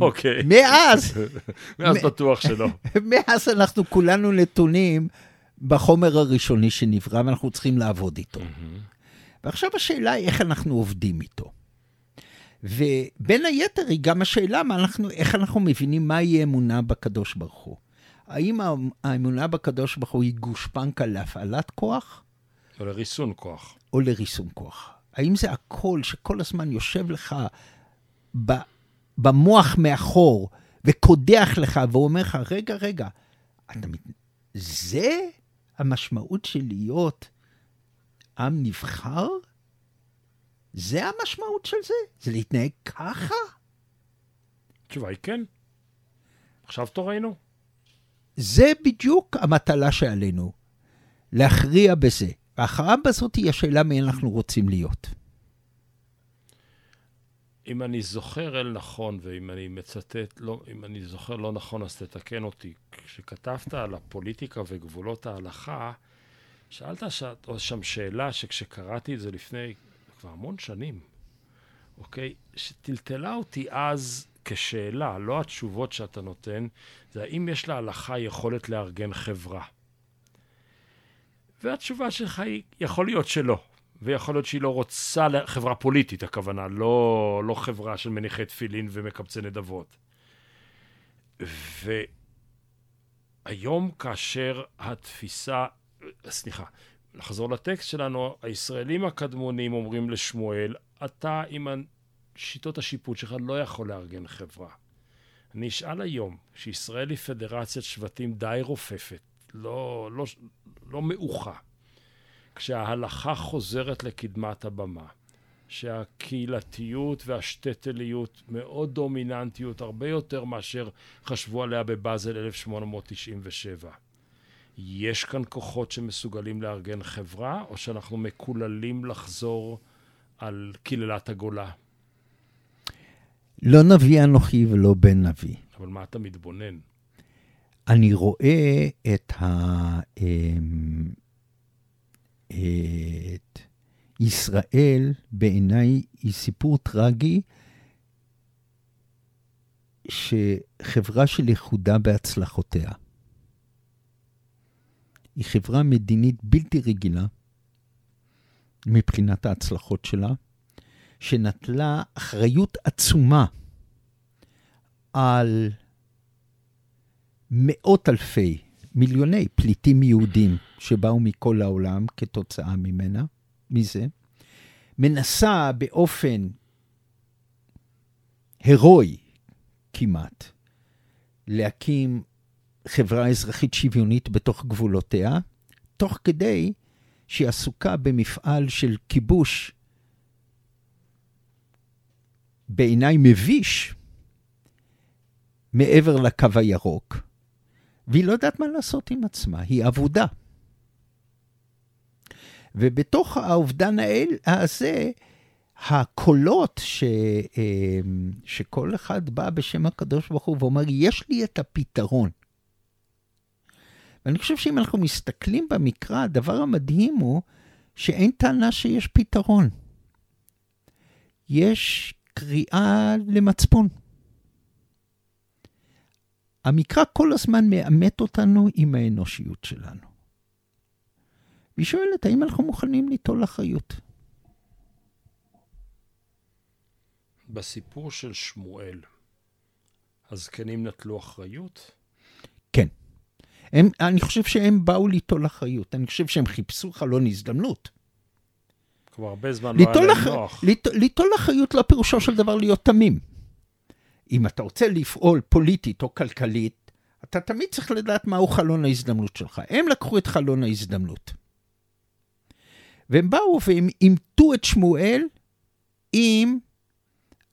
אוקיי. 0.01 0.43
מאז. 0.45 1.13
מאז 1.79 1.97
בטוח 2.03 2.41
שלא. 2.41 2.67
מאז 3.11 3.49
אנחנו 3.49 3.89
כולנו 3.89 4.31
נתונים 4.31 5.07
בחומר 5.61 6.17
הראשוני 6.17 6.69
שנברא, 6.69 7.21
ואנחנו 7.25 7.51
צריכים 7.51 7.77
לעבוד 7.77 8.17
איתו. 8.17 8.41
ועכשיו 9.43 9.69
השאלה 9.75 10.11
היא 10.11 10.27
איך 10.27 10.41
אנחנו 10.41 10.75
עובדים 10.75 11.21
איתו. 11.21 11.51
ובין 12.63 13.45
היתר 13.45 13.87
היא 13.87 13.99
גם 14.01 14.21
השאלה 14.21 14.63
מה 14.63 14.75
אנחנו, 14.75 15.09
איך 15.09 15.35
אנחנו 15.35 15.59
מבינים 15.59 16.07
מהי 16.07 16.43
אמונה 16.43 16.81
בקדוש 16.81 17.35
ברוך 17.35 17.63
הוא. 17.63 17.77
האם 18.27 18.59
האמונה 19.03 19.47
בקדוש 19.47 19.97
ברוך 19.97 20.11
הוא 20.11 20.23
היא 20.23 20.33
גושפנקה 20.33 21.05
להפעלת 21.05 21.69
כוח? 21.69 22.23
או 22.81 22.85
לריסון 22.85 23.33
כוח. 23.35 23.77
או 23.93 23.99
לריסון 23.99 24.47
כוח. 24.53 24.93
האם 25.13 25.35
זה 25.35 25.51
הקול 25.51 26.03
שכל 26.03 26.41
הזמן 26.41 26.71
יושב 26.71 27.11
לך 27.11 27.35
ב, 28.45 28.51
במוח 29.17 29.75
מאחור 29.77 30.49
וקודח 30.85 31.49
לך 31.57 31.79
ואומר 31.91 32.21
לך, 32.21 32.37
רגע, 32.51 32.75
רגע, 32.75 33.07
אתה 33.71 33.87
מת... 33.87 33.99
זה 34.53 35.19
המשמעות 35.77 36.45
של 36.45 36.61
להיות 36.67 37.29
עם 38.37 38.63
נבחר? 38.63 39.27
זה 40.73 41.05
המשמעות 41.05 41.65
של 41.65 41.77
זה? 41.85 41.93
זה 42.21 42.31
להתנהג 42.31 42.71
ככה? 42.85 43.35
התשובה 44.85 45.09
היא 45.09 45.17
כן. 45.23 45.41
עכשיו 46.63 46.87
תורנו. 46.87 47.35
זה 48.35 48.71
בדיוק 48.85 49.37
המטלה 49.39 49.91
שעלינו, 49.91 50.53
להכריע 51.33 51.95
בזה. 51.95 52.31
וההכרעה 52.61 52.95
בזאת 53.05 53.35
היא 53.35 53.49
השאלה 53.49 53.83
מי 53.83 54.01
אנחנו 54.01 54.29
רוצים 54.29 54.69
להיות. 54.69 55.07
אם 57.67 57.83
אני 57.83 58.01
זוכר 58.01 58.61
אל 58.61 58.71
נכון, 58.71 59.19
ואם 59.21 59.49
אני 59.49 59.67
מצטט, 59.67 60.39
לא, 60.39 60.61
אם 60.71 60.85
אני 60.85 61.05
זוכר 61.05 61.35
לא 61.35 61.51
נכון, 61.51 61.83
אז 61.83 61.95
תתקן 61.95 62.43
אותי. 62.43 62.73
כשכתבת 62.91 63.73
על 63.73 63.93
הפוליטיקה 63.93 64.61
וגבולות 64.67 65.25
ההלכה, 65.25 65.91
שאלת 66.69 67.03
שם 67.57 67.83
שאלה 67.83 68.31
שכשקראתי 68.31 69.15
את 69.15 69.19
זה 69.19 69.31
לפני 69.31 69.73
כבר 70.19 70.29
המון 70.29 70.57
שנים, 70.57 70.99
אוקיי? 71.97 72.33
שטלטלה 72.55 73.35
אותי 73.35 73.65
אז 73.69 74.27
כשאלה, 74.45 75.19
לא 75.19 75.41
התשובות 75.41 75.93
שאתה 75.93 76.21
נותן, 76.21 76.67
זה 77.11 77.23
האם 77.23 77.49
יש 77.49 77.67
להלכה 77.67 78.19
יכולת 78.19 78.69
לארגן 78.69 79.13
חברה. 79.13 79.63
והתשובה 81.63 82.11
שלך 82.11 82.39
היא, 82.39 82.61
יכול 82.79 83.05
להיות 83.05 83.27
שלא. 83.27 83.59
ויכול 84.01 84.35
להיות 84.35 84.45
שהיא 84.45 84.61
לא 84.61 84.69
רוצה, 84.69 85.27
חברה 85.45 85.75
פוליטית 85.75 86.23
הכוונה, 86.23 86.67
לא, 86.67 87.41
לא 87.45 87.53
חברה 87.53 87.97
של 87.97 88.09
מניחי 88.09 88.45
תפילין 88.45 88.87
ומקבצי 88.91 89.41
נדבות. 89.41 89.97
והיום 93.45 93.91
כאשר 93.91 94.63
התפיסה, 94.79 95.65
סליחה, 96.29 96.63
נחזור 97.13 97.49
לטקסט 97.49 97.89
שלנו, 97.89 98.35
הישראלים 98.41 99.05
הקדמונים 99.05 99.73
אומרים 99.73 100.09
לשמואל, 100.09 100.75
אתה 101.05 101.43
עם 101.49 101.83
שיטות 102.35 102.77
השיפוט 102.77 103.17
שלך 103.17 103.35
לא 103.39 103.59
יכול 103.59 103.87
לארגן 103.87 104.27
חברה. 104.27 104.69
אני 105.55 105.67
אשאל 105.67 106.01
היום, 106.01 106.37
שישראל 106.55 107.09
היא 107.09 107.17
פדרציית 107.17 107.85
שבטים 107.85 108.33
די 108.33 108.59
רופפת, 108.61 109.21
לא, 109.53 110.09
לא, 110.13 110.25
לא 110.91 111.01
מעוכה, 111.01 111.53
כשההלכה 112.55 113.35
חוזרת 113.35 114.03
לקדמת 114.03 114.65
הבמה, 114.65 115.07
שהקהילתיות 115.67 117.23
והשטטליות 117.25 118.41
מאוד 118.49 118.93
דומיננטיות, 118.93 119.81
הרבה 119.81 120.07
יותר 120.07 120.43
מאשר 120.43 120.89
חשבו 121.25 121.63
עליה 121.63 121.83
בבאזל 121.83 122.37
1897. 122.37 123.91
יש 124.77 125.25
כאן 125.25 125.41
כוחות 125.49 125.91
שמסוגלים 125.91 126.61
לארגן 126.61 127.03
חברה, 127.03 127.63
או 127.69 127.77
שאנחנו 127.77 128.17
מקוללים 128.17 129.05
לחזור 129.05 129.79
על 130.37 130.73
קללת 130.83 131.29
הגולה? 131.29 131.71
לא 133.63 133.83
נביא 133.83 134.23
אנוכי 134.23 134.65
ולא 134.65 134.93
בן 134.93 135.27
נביא. 135.27 135.55
אבל 135.77 135.87
מה 135.87 136.03
אתה 136.03 136.19
מתבונן? 136.19 136.77
אני 137.87 138.13
רואה 138.13 138.87
את 139.13 139.33
ה... 139.41 139.99
אמ, 140.17 141.13
את 142.49 143.59
ישראל, 144.19 145.13
בעיניי, 145.31 146.01
היא 146.21 146.33
סיפור 146.33 146.77
טרגי, 146.77 147.41
שחברה 150.09 151.27
של 151.27 151.49
יחודה 151.49 151.97
בהצלחותיה. 151.97 152.91
היא 155.35 155.45
חברה 155.45 155.83
מדינית 155.83 156.35
בלתי 156.43 156.81
רגילה 156.81 157.25
מבחינת 158.87 159.45
ההצלחות 159.45 160.05
שלה, 160.05 160.29
שנטלה 161.19 162.03
אחריות 162.13 162.77
עצומה 162.83 163.45
על 165.13 165.71
מאות 167.51 168.09
אלפי, 168.09 168.57
מיליוני 168.95 169.47
פליטים 169.55 170.03
יהודים 170.03 170.57
שבאו 170.79 171.19
מכל 171.19 171.61
העולם 171.61 172.05
כתוצאה 172.17 172.75
ממנה, 172.75 173.25
מזה, 173.69 174.05
מנסה 174.97 175.71
באופן 175.71 176.47
הירואי 178.59 179.17
כמעט 179.93 180.45
להקים 181.47 182.23
חברה 182.87 183.27
אזרחית 183.27 183.73
שוויונית 183.73 184.29
בתוך 184.29 184.65
גבולותיה, 184.65 185.39
תוך 185.97 186.19
כדי 186.23 186.73
שהיא 187.27 187.47
עסוקה 187.47 187.97
במפעל 187.97 188.69
של 188.69 188.97
כיבוש 189.09 189.71
בעיניי 192.69 193.15
מביש 193.19 193.95
מעבר 195.73 196.15
לקו 196.15 196.47
הירוק, 196.55 197.30
והיא 198.11 198.25
לא 198.25 198.31
יודעת 198.31 198.59
מה 198.59 198.67
לעשות 198.67 199.11
עם 199.11 199.23
עצמה, 199.23 199.61
היא 199.61 199.87
אבודה. 199.87 200.25
ובתוך 202.75 203.37
האובדן 203.37 203.95
הזה, 204.45 205.11
הקולות 205.89 206.81
ש, 206.83 207.03
אה, 207.57 207.99
שכל 208.45 208.95
אחד 208.95 209.29
בא 209.29 209.49
בשם 209.49 209.85
הקדוש 209.85 210.29
ברוך 210.29 210.45
הוא 210.45 210.57
ואומר, 210.59 210.81
יש 210.87 211.23
לי 211.29 211.43
את 211.43 211.59
הפתרון. 211.59 212.29
ואני 214.25 214.39
חושב 214.39 214.57
שאם 214.57 214.77
אנחנו 214.77 214.97
מסתכלים 214.97 215.67
במקרא, 215.69 216.23
הדבר 216.23 216.61
המדהים 216.61 217.15
הוא 217.15 217.41
שאין 217.95 218.31
טענה 218.31 218.71
שיש 218.71 219.07
פתרון. 219.07 219.69
יש 221.49 222.13
קריאה 222.33 223.15
למצפון. 223.27 223.87
המקרא 226.65 227.03
כל 227.13 227.33
הזמן 227.33 227.69
מאמת 227.69 228.21
אותנו 228.21 228.67
עם 228.75 228.95
האנושיות 228.95 229.63
שלנו. 229.63 230.11
והיא 231.77 231.85
שואלת, 231.85 232.25
האם 232.25 232.43
אנחנו 232.43 232.63
מוכנים 232.63 233.09
ליטול 233.09 233.43
אחריות? 233.43 233.93
בסיפור 237.49 238.11
של 238.11 238.33
שמואל, 238.33 238.99
הזקנים 240.31 240.87
נטלו 240.87 241.19
אחריות? 241.19 241.91
כן. 242.73 242.87
הם, 243.73 243.89
אני 243.99 244.21
חושב 244.21 244.43
שהם 244.43 244.85
באו 244.85 245.07
ליטול 245.07 245.45
אחריות. 245.45 245.95
אני 245.95 246.07
חושב 246.07 246.27
שהם 246.27 246.45
חיפשו 246.45 246.91
חלון 246.91 247.27
הזדמנות. 247.27 247.89
כבר 249.11 249.27
הרבה 249.27 249.53
זמן 249.53 249.75
לא 249.77 249.91
היה 249.93 250.05
להם 250.05 250.23
נוח. 250.25 250.63
ליטול 250.93 251.27
אחריות 251.35 251.73
לא 251.73 251.81
פירושו 251.81 252.21
של 252.21 252.35
דבר 252.35 252.55
להיות 252.55 252.85
תמים. 252.85 253.19
אם 254.31 254.47
אתה 254.47 254.63
רוצה 254.63 254.87
לפעול 254.87 255.41
פוליטית 255.49 256.01
או 256.01 256.15
כלכלית, 256.15 256.91
אתה 257.23 257.41
תמיד 257.41 257.69
צריך 257.71 257.91
לדעת 257.91 258.27
מהו 258.27 258.47
חלון 258.47 258.85
ההזדמנות 258.85 259.35
שלך. 259.37 259.61
הם 259.69 259.87
לקחו 259.87 260.17
את 260.17 260.27
חלון 260.27 260.63
ההזדמנות. 260.63 261.33
והם 263.09 263.29
באו 263.29 263.59
והם 263.67 263.87
אימתו 264.01 264.53
את 264.53 264.63
שמואל 264.63 265.23
עם 266.13 266.59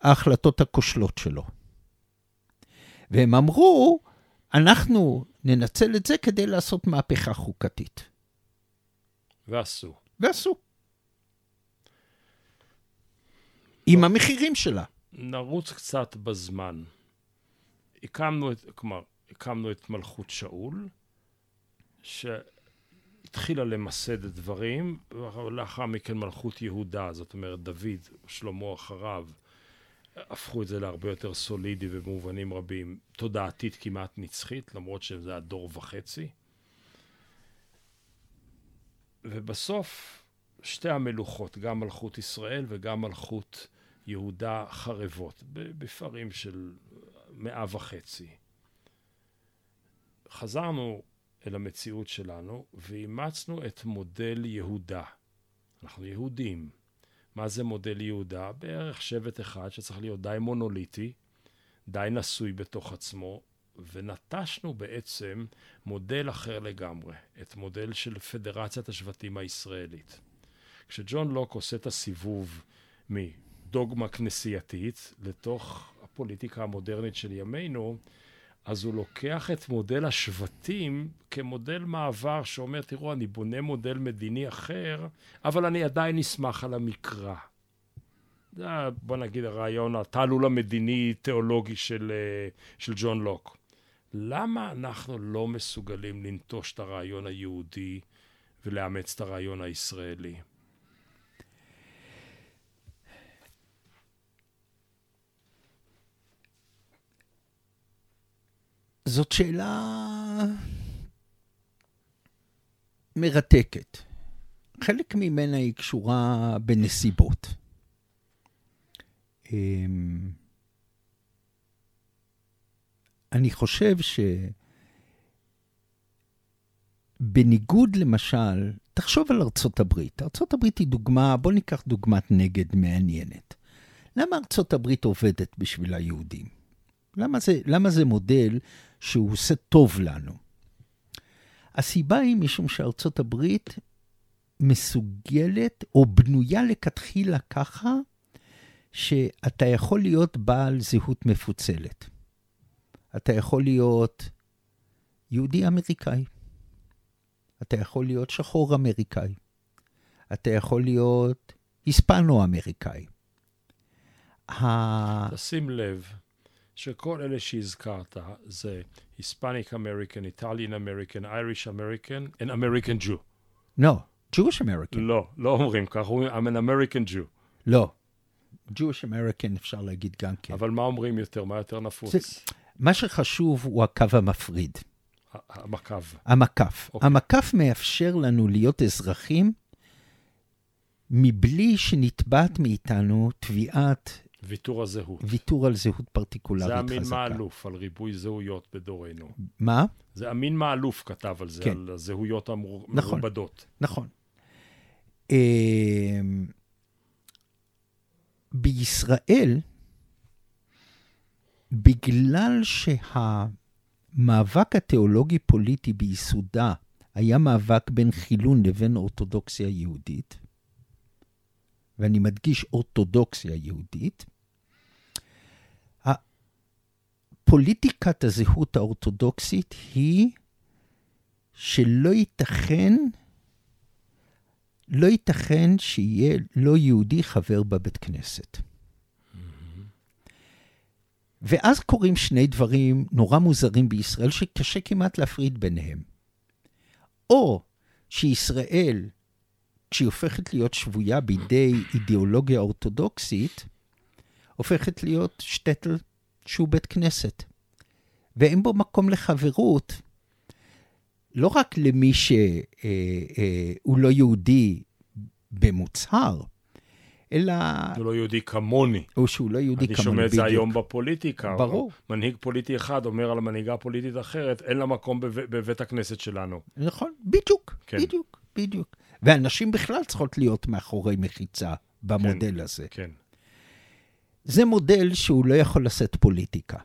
ההחלטות 0.03 0.61
הכושלות 0.61 1.19
שלו. 1.19 1.45
והם 3.11 3.35
אמרו, 3.35 4.01
אנחנו 4.55 5.25
ננצל 5.45 5.97
את 5.97 6.07
זה 6.07 6.19
כדי 6.19 6.47
לעשות 6.47 6.87
מהפכה 6.87 7.33
חוקתית. 7.35 8.05
ועשו. 9.49 9.95
ועשו. 10.21 10.57
עם 13.87 14.05
המחירים 14.05 14.55
שלה. 14.55 14.85
נרוץ 15.21 15.73
קצת 15.73 16.17
בזמן. 16.17 16.85
הקמנו 18.03 18.53
את, 18.53 18.65
כלומר, 18.75 19.03
הקמנו 19.31 19.71
את 19.71 19.91
מלכות 19.91 20.31
שאול, 20.31 20.89
שהתחילה 22.03 23.65
למסד 23.65 24.25
את 24.25 24.35
דברים, 24.35 24.99
ולאחר 25.11 25.87
מכן 25.87 26.19
מלכות 26.19 26.63
יהודה, 26.63 27.13
זאת 27.13 27.33
אומרת 27.35 27.61
דוד, 27.61 28.09
שלמה 28.27 28.75
אחריו, 28.75 29.29
הפכו 30.17 30.63
את 30.63 30.69
זה 30.69 30.81
להרבה 30.81 31.11
יותר 31.11 31.35
סולידי 31.35 31.89
ובמובנים 31.91 32.55
רבים, 32.55 32.99
תודעתית 33.13 33.77
כמעט 33.81 34.13
נצחית, 34.17 34.75
למרות 34.75 35.03
שזה 35.03 35.31
היה 35.31 35.41
דור 35.41 35.71
וחצי. 35.73 36.29
ובסוף, 39.25 40.23
שתי 40.63 40.91
המלוכות, 40.91 41.59
גם 41.59 41.81
מלכות 41.81 42.19
ישראל 42.19 42.65
וגם 42.69 43.01
מלכות 43.01 43.67
יהודה 44.09 44.67
חרבות, 44.71 45.43
בפערים 45.53 46.31
של 46.31 46.73
מאה 47.31 47.65
וחצי. 47.71 48.29
חזרנו 50.31 51.03
אל 51.47 51.55
המציאות 51.55 52.09
שלנו 52.09 52.67
ואימצנו 52.75 53.67
את 53.67 53.85
מודל 53.85 54.45
יהודה. 54.45 55.05
אנחנו 55.83 56.07
יהודים. 56.07 56.71
מה 57.35 57.49
זה 57.49 57.65
מודל 57.65 58.01
יהודה? 58.01 58.53
בערך 58.53 59.03
שבט 59.03 59.41
אחד 59.41 59.73
שצריך 59.73 60.01
להיות 60.01 60.21
די 60.21 60.37
מונוליטי, 60.41 61.13
די 61.89 62.09
נשוי 62.11 62.53
בתוך 62.53 62.93
עצמו, 62.93 63.43
ונטשנו 63.93 64.75
בעצם 64.75 65.47
מודל 65.87 66.31
אחר 66.31 66.59
לגמרי, 66.59 67.15
את 67.43 67.57
מודל 67.57 67.93
של 67.93 68.19
פדרציית 68.19 68.89
השבטים 68.89 69.37
הישראלית. 69.37 70.21
כשג'ון 70.89 71.31
לוק 71.31 71.55
עושה 71.55 71.77
את 71.77 71.87
הסיבוב 71.87 72.65
דוגמה 73.71 74.09
כנסייתית 74.09 75.15
לתוך 75.23 75.93
הפוליטיקה 76.03 76.63
המודרנית 76.63 77.15
של 77.15 77.33
ימינו, 77.33 77.97
אז 78.65 78.85
הוא 78.85 78.95
לוקח 78.95 79.51
את 79.51 79.69
מודל 79.69 80.05
השבטים 80.05 81.09
כמודל 81.31 81.79
מעבר 81.79 82.43
שאומר, 82.43 82.83
תראו, 82.83 83.13
אני 83.13 83.27
בונה 83.27 83.61
מודל 83.61 83.99
מדיני 83.99 84.49
אחר, 84.49 85.07
אבל 85.45 85.65
אני 85.65 85.85
עדיין 85.85 86.17
נסמך 86.17 86.65
על 86.65 86.75
המקרא. 86.75 87.35
זה, 88.53 88.67
בוא 89.03 89.17
נגיד, 89.17 89.45
הרעיון, 89.45 89.97
התעלול 89.97 90.45
המדיני-תיאולוגי 90.45 91.77
של, 91.77 92.13
אה, 92.15 92.49
של 92.79 92.93
ג'ון 92.97 93.21
לוק. 93.21 93.57
למה 94.15 94.73
אנחנו 94.73 95.19
לא 95.19 95.49
מסוגלים 95.49 96.25
לנטוש 96.25 96.73
את 96.73 96.79
הרעיון 96.79 97.27
היהודי 97.27 98.01
ולאמץ 98.67 99.15
את 99.15 99.21
הרעיון 99.21 99.63
הישראלי? 99.63 100.35
זאת 109.09 109.33
שאלה 109.33 110.45
מרתקת. 113.17 113.99
חלק 114.85 115.15
ממנה 115.15 115.57
היא 115.57 115.75
קשורה 115.75 116.57
בנסיבות. 116.59 117.55
אמ, 119.53 120.31
אני 123.33 123.51
חושב 123.51 123.97
שבניגוד 127.21 127.97
למשל, 127.97 128.73
תחשוב 128.95 129.27
על 129.31 129.43
ארצות 129.43 129.81
הברית. 129.81 130.23
ארצות 130.23 130.55
הברית 130.55 130.79
היא 130.79 130.87
דוגמה, 130.87 131.37
בוא 131.37 131.53
ניקח 131.53 131.83
דוגמת 131.87 132.31
נגד 132.31 132.77
מעניינת. 132.77 133.55
למה 134.17 134.37
ארצות 134.37 134.73
הברית 134.73 135.05
עובדת 135.05 135.59
בשביל 135.59 135.95
היהודים? 135.95 136.58
למה 137.19 137.41
זה, 137.41 137.61
למה 137.67 137.91
זה 137.91 138.05
מודל 138.05 138.59
שהוא 139.01 139.33
עושה 139.33 139.55
טוב 139.55 140.01
לנו? 140.01 140.33
הסיבה 141.75 142.17
היא 142.19 142.37
משום 142.37 142.69
שארצות 142.69 143.19
הברית 143.19 143.75
מסוגלת 144.61 145.85
או 145.95 146.07
בנויה 146.07 146.63
לכתחילה 146.65 147.39
ככה, 147.39 147.95
שאתה 148.93 149.67
יכול 149.67 150.03
להיות 150.03 150.37
בעל 150.37 150.81
זהות 150.81 151.27
מפוצלת. 151.27 152.11
אתה 153.17 153.33
יכול 153.33 153.63
להיות 153.63 154.31
יהודי 155.31 155.67
אמריקאי. 155.67 156.25
אתה 157.63 157.77
יכול 157.77 158.07
להיות 158.07 158.31
שחור 158.31 158.75
אמריקאי. 158.75 159.35
אתה 160.33 160.51
יכול 160.51 160.83
להיות 160.85 161.53
היספנו-אמריקאי. 161.87 163.07
תשים 165.31 165.71
לב 165.71 166.13
שכל 166.79 167.23
אלה 167.23 167.41
שהזכרת 167.41 168.17
זה 168.47 168.83
Hispanic 169.19 169.75
American, 169.75 170.25
Italian 170.25 170.73
American, 170.73 171.25
Irish 171.25 171.69
American, 171.69 172.27
and 172.43 172.47
American 172.47 173.05
Jew. 173.05 173.17
לא, 173.79 173.97
Jewish 174.37 174.61
American. 174.61 174.99
לא, 174.99 175.29
לא 175.37 175.51
אומרים 175.51 175.87
ככה, 175.87 176.01
אומרים 176.01 176.31
I'm 176.31 176.49
an 176.49 176.57
American 176.57 177.11
Jew. 177.11 177.27
לא. 177.67 177.93
Jewish 178.71 179.05
American 179.05 179.57
אפשר 179.57 179.81
להגיד 179.81 180.17
גם 180.23 180.35
כן. 180.43 180.55
אבל 180.55 180.71
מה 180.71 180.83
אומרים 180.83 181.19
יותר? 181.19 181.45
מה 181.45 181.57
יותר 181.57 181.81
נפוץ? 181.81 182.13
זה, 182.13 182.19
מה 182.79 182.95
שחשוב 182.95 183.65
הוא 183.65 183.85
הקו 183.85 184.07
המפריד. 184.13 184.79
המקף. 185.51 186.15
המקף. 186.25 186.89
Okay. 186.89 186.95
אוקיי. 186.95 187.07
המקף 187.07 187.55
מאפשר 187.55 188.15
לנו 188.15 188.49
להיות 188.49 188.83
אזרחים 188.83 189.53
מבלי 191.11 191.77
שנתבעת 191.77 192.59
מאיתנו 192.59 193.31
תביעת... 193.41 194.28
ויתור 194.43 194.83
הזהות. 194.83 195.21
ויתור 195.25 195.67
על 195.67 195.75
זהות 195.75 196.09
פרטיקולרית 196.13 196.73
חזקה. 196.73 196.87
זה 196.87 196.95
אמין 196.97 197.11
מאלוף 197.11 197.67
על 197.67 197.75
ריבוי 197.75 198.13
זהויות 198.13 198.69
בדורנו. 198.73 199.29
מה? 199.61 199.85
זה 200.15 200.31
אמין 200.31 200.57
מאלוף 200.57 201.03
כתב 201.07 201.37
על 201.41 201.49
זה, 201.49 201.63
כן. 201.63 201.71
על 201.71 201.91
הזהויות 201.91 202.49
המרובדות. 202.49 203.67
נכון, 203.81 204.09
נכון. 204.11 204.19
אמ, 205.31 206.47
בישראל, 208.53 209.61
בגלל 211.73 212.61
שהמאבק 212.63 213.67
התיאולוגי-פוליטי 214.77 215.93
ביסודה 215.93 216.73
היה 217.15 217.39
מאבק 217.39 217.91
בין 217.91 218.11
חילון 218.11 218.63
לבין 218.67 218.97
אורתודוקסיה 218.97 219.69
יהודית, 219.69 220.39
ואני 221.99 222.19
מדגיש 222.19 222.65
אורתודוקסיה 222.73 223.55
יהודית, 223.55 224.27
פוליטיקת 227.45 228.25
הזהות 228.25 228.77
האורתודוקסית 228.77 229.75
היא 229.95 230.31
שלא 231.53 232.09
ייתכן 232.09 232.95
לא 234.89 235.07
ייתכן 235.07 235.79
שיהיה 235.79 236.39
לא 236.57 236.77
יהודי 236.77 237.23
חבר 237.23 237.63
בבית 237.63 237.97
כנסת. 237.97 238.57
ואז 241.43 241.81
קורים 241.81 242.17
שני 242.17 242.47
דברים 242.47 243.07
נורא 243.13 243.39
מוזרים 243.39 243.89
בישראל, 243.89 244.31
שקשה 244.31 244.81
כמעט 244.81 245.19
להפריד 245.19 245.61
ביניהם. 245.61 246.03
או 247.31 247.63
שישראל, 248.11 249.09
כשהיא 249.91 250.07
הופכת 250.07 250.55
להיות 250.55 250.75
שבויה 250.75 251.21
בידי 251.21 251.75
אידיאולוגיה 251.95 252.61
אורתודוקסית, 252.61 253.67
הופכת 254.57 255.03
להיות 255.03 255.43
שטטל 255.47 255.97
שהוא 256.47 256.69
בית 256.69 256.87
כנסת. 256.87 257.43
ואין 258.37 258.63
בו 258.63 258.75
מקום 258.75 259.09
לחברות, 259.09 260.03
לא 261.35 261.49
רק 261.49 261.79
למי 261.79 262.13
שהוא 262.13 262.39
אה, 262.85 262.91
אה, 263.89 263.99
לא 264.01 264.11
יהודי 264.11 264.83
במוצהר, 265.53 266.41
אלא... 267.33 267.53
הוא 267.97 268.05
לא 268.05 268.15
יהודי 268.15 268.43
כמוני. 268.43 269.05
או 269.17 269.27
שהוא 269.27 269.51
לא 269.51 269.59
יהודי 269.59 269.87
כמוני, 269.87 269.97
בדיוק. 269.97 269.99
אני 269.99 270.05
שומע 270.05 270.27
את 270.27 270.31
זה 270.31 270.45
היום 270.45 270.73
בפוליטיקה. 270.73 271.57
ברור. 271.57 271.91
מנהיג 272.11 272.37
פוליטי 272.41 272.77
אחד 272.77 273.07
אומר 273.07 273.31
על 273.31 273.41
מנהיגה 273.41 273.77
פוליטית 273.77 274.17
אחרת, 274.17 274.63
אין 274.63 274.77
לה 274.77 274.87
מקום 274.87 275.21
בב... 275.21 275.41
בבית 275.41 275.81
הכנסת 275.81 276.21
שלנו. 276.21 276.61
נכון, 276.77 277.13
בדיוק, 277.25 277.75
כן. 277.87 277.99
בדיוק, 277.99 278.41
בדיוק. 278.57 278.97
ואנשים 279.23 279.71
בכלל 279.71 280.05
צריכות 280.05 280.39
להיות 280.39 280.69
מאחורי 280.69 281.17
מחיצה 281.19 281.75
במודל 282.03 282.55
כן, 282.55 282.61
הזה. 282.61 282.87
כן. 282.91 283.11
זה 284.45 284.65
מודל 284.65 285.15
שהוא 285.15 285.47
לא 285.47 285.55
יכול 285.55 285.87
לשאת 285.87 286.17
פוליטיקה. 286.21 286.79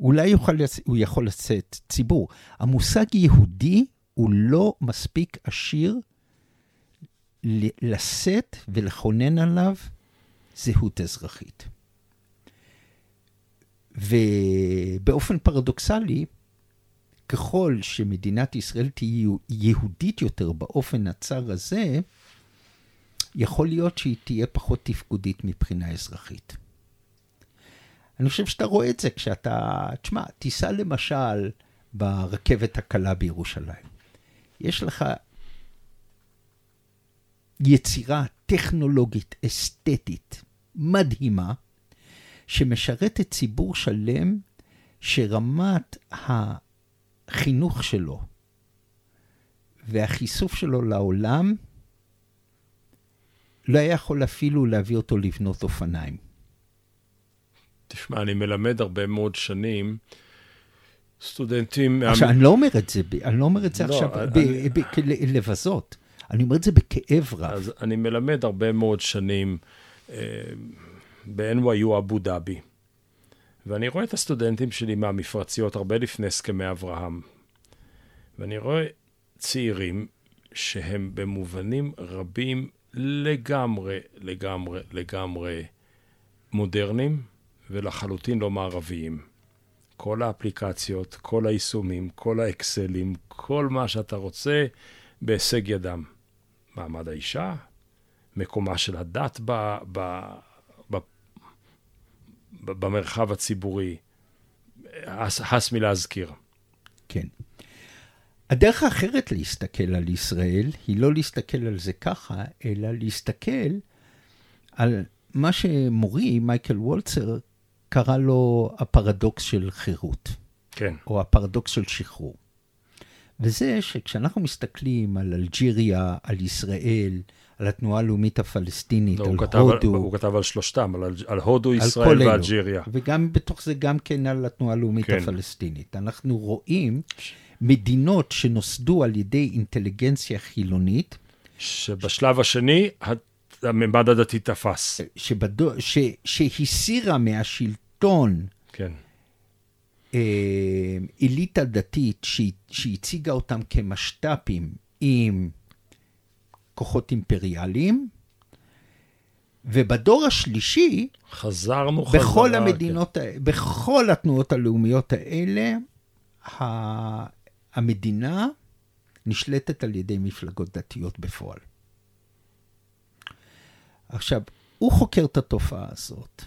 אולי 0.00 0.28
יוכל, 0.28 0.56
הוא 0.84 0.96
יכול 0.96 1.26
לשאת 1.26 1.80
ציבור. 1.88 2.28
המושג 2.58 3.14
יהודי 3.14 3.84
הוא 4.14 4.30
לא 4.32 4.74
מספיק 4.80 5.38
עשיר 5.44 5.96
לשאת 7.82 8.56
ולכונן 8.68 9.38
עליו 9.38 9.76
זהות 10.56 11.00
אזרחית. 11.00 11.68
ובאופן 13.96 15.38
פרדוקסלי, 15.38 16.24
ככל 17.28 17.78
שמדינת 17.82 18.56
ישראל 18.56 18.88
תהיה 18.88 19.28
יהודית 19.48 20.22
יותר 20.22 20.52
באופן 20.52 21.06
הצר 21.06 21.50
הזה, 21.50 22.00
יכול 23.34 23.68
להיות 23.68 23.98
שהיא 23.98 24.16
תהיה 24.24 24.46
פחות 24.46 24.80
תפקודית 24.82 25.44
מבחינה 25.44 25.90
אזרחית. 25.90 26.56
אני 28.20 28.28
חושב 28.28 28.46
שאתה 28.46 28.64
רואה 28.64 28.90
את 28.90 29.00
זה 29.00 29.10
כשאתה, 29.10 29.86
תשמע, 30.02 30.24
תיסע 30.38 30.72
למשל 30.72 31.50
ברכבת 31.92 32.78
הקלה 32.78 33.14
בירושלים. 33.14 33.86
יש 34.60 34.82
לך 34.82 35.04
יצירה 37.60 38.24
טכנולוגית, 38.46 39.34
אסתטית, 39.46 40.42
מדהימה, 40.74 41.52
שמשרתת 42.46 43.30
ציבור 43.30 43.74
שלם 43.74 44.38
שרמת 45.00 45.96
החינוך 47.28 47.84
שלו 47.84 48.22
והחיסוף 49.88 50.54
שלו 50.54 50.82
לעולם 50.82 51.54
לא 53.68 53.78
היה 53.78 53.92
יכול 53.92 54.24
אפילו 54.24 54.66
להביא 54.66 54.96
אותו 54.96 55.18
לבנות 55.18 55.62
אופניים. 55.62 56.16
תשמע, 57.88 58.22
אני 58.22 58.34
מלמד 58.34 58.80
הרבה 58.80 59.06
מאוד 59.06 59.34
שנים 59.34 59.96
סטודנטים... 61.20 62.02
עכשיו, 62.02 62.28
אני 62.28 62.40
לא 62.40 62.48
אומר 62.48 62.68
את 62.78 62.88
זה, 62.88 63.02
אני 63.24 63.38
לא 63.38 63.44
אומר 63.44 63.66
את 63.66 63.74
זה 63.74 63.86
לא, 63.86 63.94
עכשיו 63.94 64.10
לבזות. 65.26 65.96
אני 66.30 66.42
אומר 66.42 66.56
את 66.56 66.64
זה 66.64 66.72
בכאב 66.72 67.34
רב. 67.34 67.52
אז 67.52 67.72
אני 67.80 67.96
מלמד 67.96 68.44
הרבה 68.44 68.72
מאוד 68.72 69.00
שנים 69.00 69.58
אה, 70.10 70.16
ב-NYU 71.26 71.98
אבו 71.98 72.18
דאבי, 72.18 72.60
ואני 73.66 73.88
רואה 73.88 74.04
את 74.04 74.12
הסטודנטים 74.12 74.70
שלי 74.70 74.94
מהמפרציות 74.94 75.76
הרבה 75.76 75.98
לפני 75.98 76.26
הסכמי 76.26 76.70
אברהם, 76.70 77.20
ואני 78.38 78.58
רואה 78.58 78.86
צעירים 79.38 80.06
שהם 80.52 81.10
במובנים 81.14 81.92
רבים 81.98 82.70
לגמרי, 82.94 83.98
לגמרי, 84.14 84.80
לגמרי 84.92 85.64
מודרניים 86.52 87.22
ולחלוטין 87.70 88.38
לא 88.38 88.50
מערביים. 88.50 89.22
כל 89.96 90.22
האפליקציות, 90.22 91.14
כל 91.22 91.46
היישומים, 91.46 92.08
כל 92.08 92.40
האקסלים, 92.40 93.14
כל 93.28 93.68
מה 93.70 93.88
שאתה 93.88 94.16
רוצה 94.16 94.66
בהישג 95.22 95.68
ידם. 95.68 96.02
מעמד 96.76 97.08
האישה, 97.08 97.54
מקומה 98.36 98.78
של 98.78 98.96
הדת 98.96 99.40
ב, 99.44 99.76
ב, 99.92 100.24
במרחב 102.60 103.32
הציבורי. 103.32 103.96
הס, 105.06 105.72
מלהזכיר. 105.72 106.32
כן. 107.08 107.26
הדרך 108.50 108.82
האחרת 108.82 109.32
להסתכל 109.32 109.94
על 109.94 110.08
ישראל 110.08 110.70
היא 110.86 110.96
לא 110.96 111.14
להסתכל 111.14 111.66
על 111.66 111.78
זה 111.78 111.92
ככה, 111.92 112.44
אלא 112.64 112.88
להסתכל 112.92 113.70
על 114.72 115.04
מה 115.34 115.52
שמורי, 115.52 116.38
מייקל 116.38 116.78
וולצר, 116.78 117.38
קרא 117.88 118.16
לו 118.16 118.70
הפרדוקס 118.78 119.42
של 119.42 119.70
חירות. 119.70 120.28
כן. 120.70 120.94
או 121.06 121.20
הפרדוקס 121.20 121.70
של 121.70 121.84
שחרור. 121.84 122.34
וזה 123.40 123.82
שכשאנחנו 123.82 124.40
מסתכלים 124.40 125.16
על 125.16 125.34
אלג'יריה, 125.34 126.16
על 126.22 126.40
ישראל, 126.40 127.22
על 127.58 127.66
התנועה 127.66 128.00
הלאומית 128.00 128.38
הפלסטינית, 128.38 129.18
לא, 129.18 129.24
על 129.24 129.30
הוא 129.30 129.38
כתב, 129.38 129.58
הודו, 129.58 129.96
הוא 129.96 130.12
כתב 130.12 130.36
על 130.36 130.42
שלושתם, 130.42 130.94
על, 130.94 131.14
על 131.26 131.40
הודו, 131.40 131.70
על 131.70 131.76
ישראל. 131.76 132.28
ואלג'יריה. 132.28 132.82
וגם 132.92 133.32
בתוך 133.32 133.62
זה 133.62 133.74
גם 133.74 133.98
כן 133.98 134.26
על 134.26 134.44
התנועה 134.44 134.72
הלאומית 134.72 135.06
כן. 135.06 135.18
הפלסטינית. 135.22 135.96
אנחנו 135.96 136.36
רואים 136.36 137.02
מדינות 137.60 138.32
שנוסדו 138.32 139.04
על 139.04 139.16
ידי 139.16 139.50
אינטליגנציה 139.52 140.38
חילונית, 140.38 141.18
שבשלב 141.58 142.40
השני, 142.40 142.88
הממד 143.62 144.08
הדתי 144.08 144.38
תפס. 144.38 145.00
שבדו, 145.16 145.70
ש, 145.78 145.98
שהסירה 146.24 147.18
מהשלטון 147.18 148.46
כן. 148.72 148.92
אה, 150.14 150.98
אליטה 151.22 151.64
דתית 151.64 152.26
שהציגה 152.70 153.32
אותם 153.32 153.60
כמשת"פים 153.70 154.72
עם 155.00 155.50
כוחות 156.74 157.10
אימפריאליים, 157.10 158.08
ובדור 159.64 160.24
השלישי, 160.26 161.08
חזרנו 161.30 162.04
חזרה. 162.04 162.20
בכל 162.22 162.48
כן. 162.52 162.62
המדינות, 162.62 163.16
ה- 163.16 163.20
בכל 163.42 164.10
התנועות 164.10 164.52
הלאומיות 164.52 165.12
האלה, 165.12 165.76
ה- 166.44 167.26
המדינה 167.74 168.46
נשלטת 169.26 169.84
על 169.84 169.96
ידי 169.96 170.18
מפלגות 170.18 170.76
דתיות 170.76 171.18
בפועל. 171.18 171.58
עכשיו, 174.08 174.42
הוא 174.78 174.92
חוקר 174.92 175.24
את 175.24 175.36
התופעה 175.36 175.86
הזאת, 175.90 176.42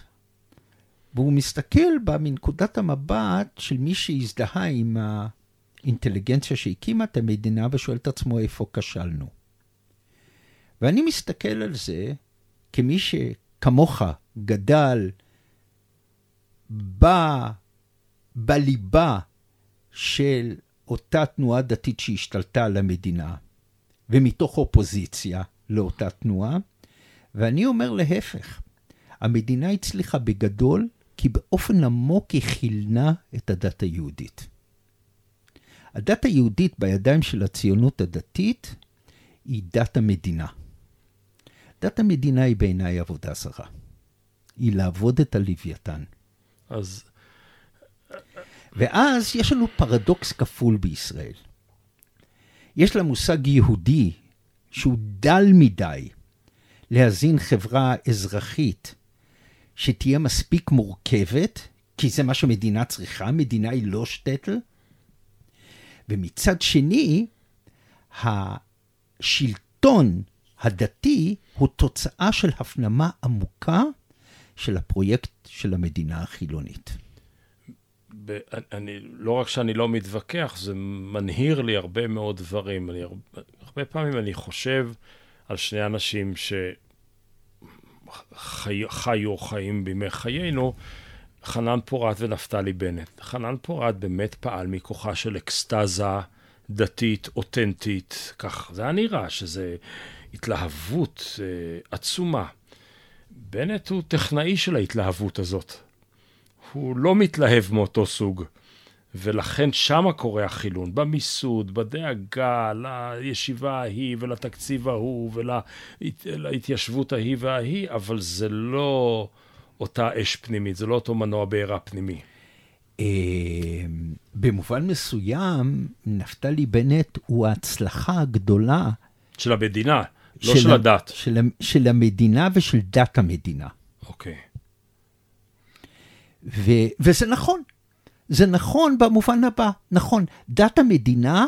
והוא 1.14 1.32
מסתכל 1.32 1.98
בה 2.04 2.18
מנקודת 2.18 2.78
המבט 2.78 3.48
של 3.58 3.76
מי 3.78 3.94
שהזדהה 3.94 4.64
עם 4.64 4.96
האינטליגנציה 5.84 6.56
שהקימה 6.56 7.04
את 7.04 7.16
המדינה 7.16 7.66
ושואל 7.72 7.96
את 7.96 8.06
עצמו 8.06 8.38
איפה 8.38 8.66
כשלנו. 8.72 9.37
ואני 10.82 11.02
מסתכל 11.02 11.62
על 11.62 11.74
זה 11.74 12.12
כמי 12.72 12.98
שכמוך 12.98 14.02
גדל 14.44 15.10
ב, 16.98 17.06
בליבה 18.36 19.18
של 19.92 20.54
אותה 20.88 21.26
תנועה 21.26 21.62
דתית 21.62 22.00
שהשתלטה 22.00 22.64
על 22.64 22.76
המדינה, 22.76 23.34
ומתוך 24.10 24.58
אופוזיציה 24.58 25.42
לאותה 25.70 26.10
תנועה, 26.10 26.56
ואני 27.34 27.66
אומר 27.66 27.90
להפך, 27.90 28.60
המדינה 29.20 29.70
הצליחה 29.70 30.18
בגדול 30.18 30.88
כי 31.16 31.28
באופן 31.28 31.84
עמוק 31.84 32.30
היא 32.30 32.42
חילנה 32.42 33.12
את 33.34 33.50
הדת 33.50 33.82
היהודית. 33.82 34.46
הדת 35.94 36.24
היהודית 36.24 36.74
בידיים 36.78 37.22
של 37.22 37.42
הציונות 37.42 38.00
הדתית 38.00 38.74
היא 39.44 39.62
דת 39.72 39.96
המדינה. 39.96 40.46
דת 41.82 41.98
המדינה 41.98 42.42
היא 42.42 42.56
בעיניי 42.56 42.98
עבודה 42.98 43.34
זרה. 43.34 43.66
היא 44.56 44.76
לעבוד 44.76 45.20
את 45.20 45.34
הלוויתן. 45.34 46.04
אז 46.68 47.04
ואז 48.72 49.36
יש 49.36 49.52
לנו 49.52 49.66
פרדוקס 49.76 50.32
כפול 50.32 50.76
בישראל. 50.76 51.32
יש 52.76 52.96
למושג 52.96 53.46
יהודי 53.46 54.12
שהוא 54.70 54.96
דל 55.00 55.44
מדי 55.54 56.08
להזין 56.90 57.38
חברה 57.38 57.94
אזרחית 58.08 58.94
שתהיה 59.76 60.18
מספיק 60.18 60.70
מורכבת, 60.70 61.68
כי 61.96 62.08
זה 62.08 62.22
מה 62.22 62.34
שמדינה 62.34 62.84
צריכה, 62.84 63.30
מדינה 63.30 63.70
היא 63.70 63.86
לא 63.86 64.06
שטטל. 64.06 64.58
ומצד 66.08 66.62
שני, 66.62 67.26
השלטון 68.22 70.22
הדתי 70.60 71.36
הוא 71.54 71.68
תוצאה 71.76 72.32
של 72.32 72.50
הפנמה 72.58 73.10
עמוקה 73.24 73.82
של 74.56 74.76
הפרויקט 74.76 75.30
של 75.46 75.74
המדינה 75.74 76.22
החילונית. 76.22 76.96
ב- 78.24 78.38
אני, 78.72 79.00
לא 79.00 79.32
רק 79.32 79.48
שאני 79.48 79.74
לא 79.74 79.88
מתווכח, 79.88 80.56
זה 80.58 80.74
מנהיר 80.74 81.62
לי 81.62 81.76
הרבה 81.76 82.06
מאוד 82.06 82.36
דברים. 82.36 82.90
אני, 82.90 83.02
הרבה, 83.60 83.84
פעמים 83.84 84.18
אני 84.18 84.34
חושב 84.34 84.90
על 85.48 85.56
שני 85.56 85.86
אנשים 85.86 86.32
שחיו 88.36 89.38
חיים 89.38 89.84
בימי 89.84 90.10
חיינו, 90.10 90.74
חנן 91.44 91.78
פורת 91.84 92.16
ונפתלי 92.18 92.72
בנט. 92.72 93.20
חנן 93.20 93.54
פורת 93.62 93.96
באמת 93.96 94.34
פעל 94.34 94.66
מכוחה 94.66 95.14
של 95.14 95.36
אקסטזה 95.36 96.04
דתית, 96.70 97.28
אותנטית, 97.36 98.34
כך 98.38 98.70
זה 98.72 98.82
היה 98.82 98.92
נראה, 98.92 99.30
שזה 99.30 99.76
התלהבות 100.34 101.40
אה, 101.42 101.44
עצומה. 101.90 102.46
בנט 103.30 103.88
הוא 103.88 104.02
טכנאי 104.08 104.56
של 104.56 104.76
ההתלהבות 104.76 105.38
הזאת. 105.38 105.72
הוא 106.72 106.96
לא 106.96 107.14
מתלהב 107.14 107.64
מאותו 107.70 108.06
סוג. 108.06 108.44
ולכן 109.14 109.72
שמה 109.72 110.12
קורה 110.12 110.44
החילון, 110.44 110.94
במיסוד, 110.94 111.74
בדאגה 111.74 112.72
לישיבה 113.20 113.80
ההיא 113.80 114.16
ולתקציב 114.20 114.88
ההוא 114.88 115.32
ולהתיישבות 116.24 117.12
ההיא 117.12 117.36
וההיא, 117.38 117.90
אבל 117.90 118.20
זה 118.20 118.48
לא 118.48 119.28
אותה 119.80 120.10
אש 120.22 120.36
פנימית, 120.36 120.76
זה 120.76 120.86
לא 120.86 120.94
אותו 120.94 121.14
מנוע 121.14 121.44
בעירה 121.44 121.78
פנימי. 121.78 122.20
אה, 123.00 123.06
במובן 124.34 124.86
מסוים, 124.86 125.88
נפתלי 126.06 126.66
בנט 126.66 127.18
הוא 127.26 127.46
ההצלחה 127.46 128.20
הגדולה 128.20 128.88
של 129.38 129.52
המדינה, 129.52 130.02
לא 130.42 130.56
של 130.56 130.70
ה- 130.70 130.74
הדת. 130.74 131.10
של, 131.14 131.38
של 131.60 131.88
המדינה 131.88 132.48
ושל 132.54 132.78
דת 132.90 133.18
המדינה. 133.18 133.68
אוקיי. 134.06 134.36
ו, 136.44 136.70
וזה 137.00 137.26
נכון. 137.26 137.62
זה 138.28 138.46
נכון 138.46 138.98
במובן 138.98 139.44
הבא. 139.44 139.70
נכון, 139.90 140.24
דת 140.48 140.78
המדינה 140.78 141.46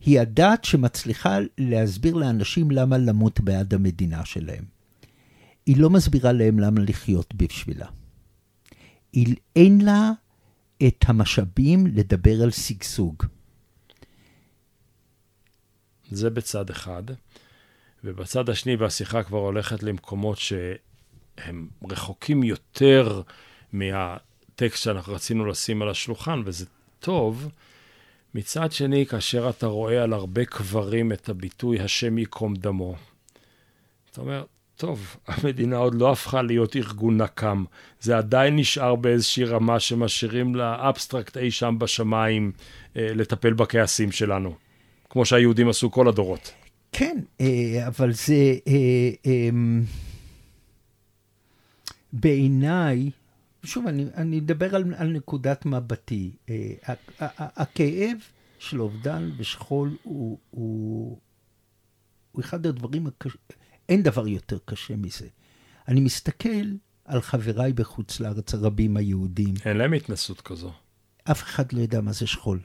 היא 0.00 0.20
הדת 0.20 0.64
שמצליחה 0.64 1.38
להסביר 1.58 2.14
לאנשים 2.14 2.70
למה 2.70 2.98
למות 2.98 3.40
בעד 3.40 3.74
המדינה 3.74 4.24
שלהם. 4.24 4.64
היא 5.66 5.76
לא 5.76 5.90
מסבירה 5.90 6.32
להם 6.32 6.58
למה 6.58 6.80
לחיות 6.80 7.34
בשבילה. 7.34 7.86
היא, 9.12 9.36
אין 9.56 9.80
לה 9.80 10.10
את 10.86 11.04
המשאבים 11.08 11.86
לדבר 11.86 12.42
על 12.42 12.50
שגשוג. 12.50 13.22
זה 16.10 16.30
בצד 16.30 16.70
אחד. 16.70 17.02
ובצד 18.04 18.48
השני, 18.48 18.76
והשיחה 18.76 19.22
כבר 19.22 19.38
הולכת 19.38 19.82
למקומות 19.82 20.38
שהם 20.38 21.68
רחוקים 21.90 22.42
יותר 22.42 23.22
מהטקסט 23.72 24.82
שאנחנו 24.82 25.14
רצינו 25.14 25.46
לשים 25.46 25.82
על 25.82 25.88
השולחן, 25.88 26.42
וזה 26.44 26.66
טוב. 27.00 27.48
מצד 28.34 28.72
שני, 28.72 29.06
כאשר 29.06 29.50
אתה 29.50 29.66
רואה 29.66 30.02
על 30.02 30.12
הרבה 30.12 30.44
קברים 30.44 31.12
את 31.12 31.28
הביטוי 31.28 31.80
השם 31.80 32.18
ייקום 32.18 32.54
דמו, 32.54 32.96
אתה 34.10 34.20
אומר, 34.20 34.44
טוב, 34.76 35.16
המדינה 35.26 35.76
עוד 35.76 35.94
לא 35.94 36.12
הפכה 36.12 36.42
להיות 36.42 36.76
ארגון 36.76 37.22
נקם. 37.22 37.64
זה 38.00 38.18
עדיין 38.18 38.56
נשאר 38.56 38.94
באיזושהי 38.94 39.44
רמה 39.44 39.80
שמשאירים 39.80 40.54
לאבסטרקט 40.54 41.36
אי 41.36 41.50
שם 41.50 41.76
בשמיים 41.78 42.52
אה, 42.96 43.08
לטפל 43.14 43.52
בכעסים 43.52 44.12
שלנו. 44.12 44.54
כמו 45.10 45.26
שהיהודים 45.26 45.68
עשו 45.68 45.90
כל 45.90 46.08
הדורות. 46.08 46.52
כן, 46.92 47.18
אה, 47.40 47.86
אבל 47.86 48.12
זה 48.12 48.54
אה, 48.66 49.10
אמ, 49.26 49.82
בעיניי, 52.12 53.10
שוב, 53.64 53.86
אני, 53.86 54.06
אני 54.14 54.38
אדבר 54.38 54.76
על, 54.76 54.94
על 54.96 55.08
נקודת 55.08 55.66
מבטי. 55.66 56.30
אה, 56.50 56.72
הכאב 57.38 58.16
של 58.58 58.80
אובדן 58.80 59.30
ושכול 59.36 59.96
הוא, 60.02 60.38
הוא, 60.50 61.18
הוא 62.32 62.40
אחד 62.40 62.66
הדברים 62.66 63.06
הקשים, 63.06 63.40
אין 63.88 64.02
דבר 64.02 64.28
יותר 64.28 64.58
קשה 64.64 64.96
מזה. 64.96 65.26
אני 65.88 66.00
מסתכל 66.00 66.66
על 67.04 67.20
חבריי 67.20 67.72
בחוץ 67.72 68.20
לארץ, 68.20 68.54
הרבים 68.54 68.96
היהודים, 68.96 69.54
אין 69.64 69.76
להם 69.76 69.92
התנסות 69.92 70.40
כזו. 70.40 70.72
אף 71.24 71.42
אחד 71.42 71.72
לא 71.72 71.80
יודע 71.80 72.00
מה 72.00 72.12
זה 72.12 72.26
שכול. 72.26 72.60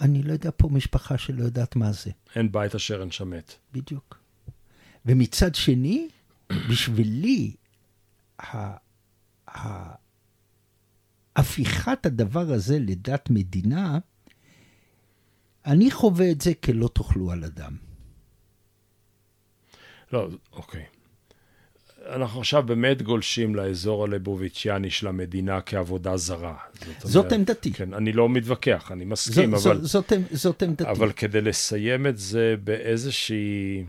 אני 0.00 0.22
לא 0.22 0.32
יודע 0.32 0.50
פה 0.56 0.68
משפחה 0.68 1.18
שלא 1.18 1.44
יודעת 1.44 1.76
מה 1.76 1.92
זה. 1.92 2.10
אין 2.36 2.52
בית 2.52 2.74
אשר 2.74 3.00
אין 3.00 3.10
שמת. 3.10 3.54
בדיוק. 3.72 4.18
ומצד 5.06 5.54
שני, 5.54 6.08
בשבילי, 6.70 7.54
הפיכת 11.36 12.06
הדבר 12.06 12.52
הזה 12.52 12.78
לדת 12.78 13.30
מדינה, 13.30 13.98
אני 15.66 15.90
חווה 15.90 16.30
את 16.30 16.40
זה 16.40 16.54
כלא 16.54 16.88
תאכלו 16.94 17.32
על 17.32 17.44
אדם. 17.44 17.76
לא, 20.12 20.28
אוקיי. 20.52 20.86
אנחנו 22.10 22.40
עכשיו 22.40 22.62
באמת 22.62 23.02
גולשים 23.02 23.54
לאזור 23.54 24.04
הלבוביץ'יאני 24.04 24.90
של 24.90 25.06
המדינה 25.06 25.60
כעבודה 25.60 26.16
זרה. 26.16 26.54
זאת, 26.80 27.10
זאת 27.10 27.32
עמדתי. 27.32 27.72
כן, 27.72 27.94
אני 27.94 28.12
לא 28.12 28.28
מתווכח, 28.28 28.92
אני 28.92 29.04
מסכים, 29.04 29.56
זו, 29.56 29.70
אבל... 29.72 29.80
זאת, 29.84 30.12
זאת 30.30 30.62
עמדתי. 30.62 30.90
אבל 30.90 31.12
כדי 31.12 31.40
לסיים 31.40 32.06
את 32.06 32.18
זה 32.18 32.54
באיזושהי... 32.64 33.84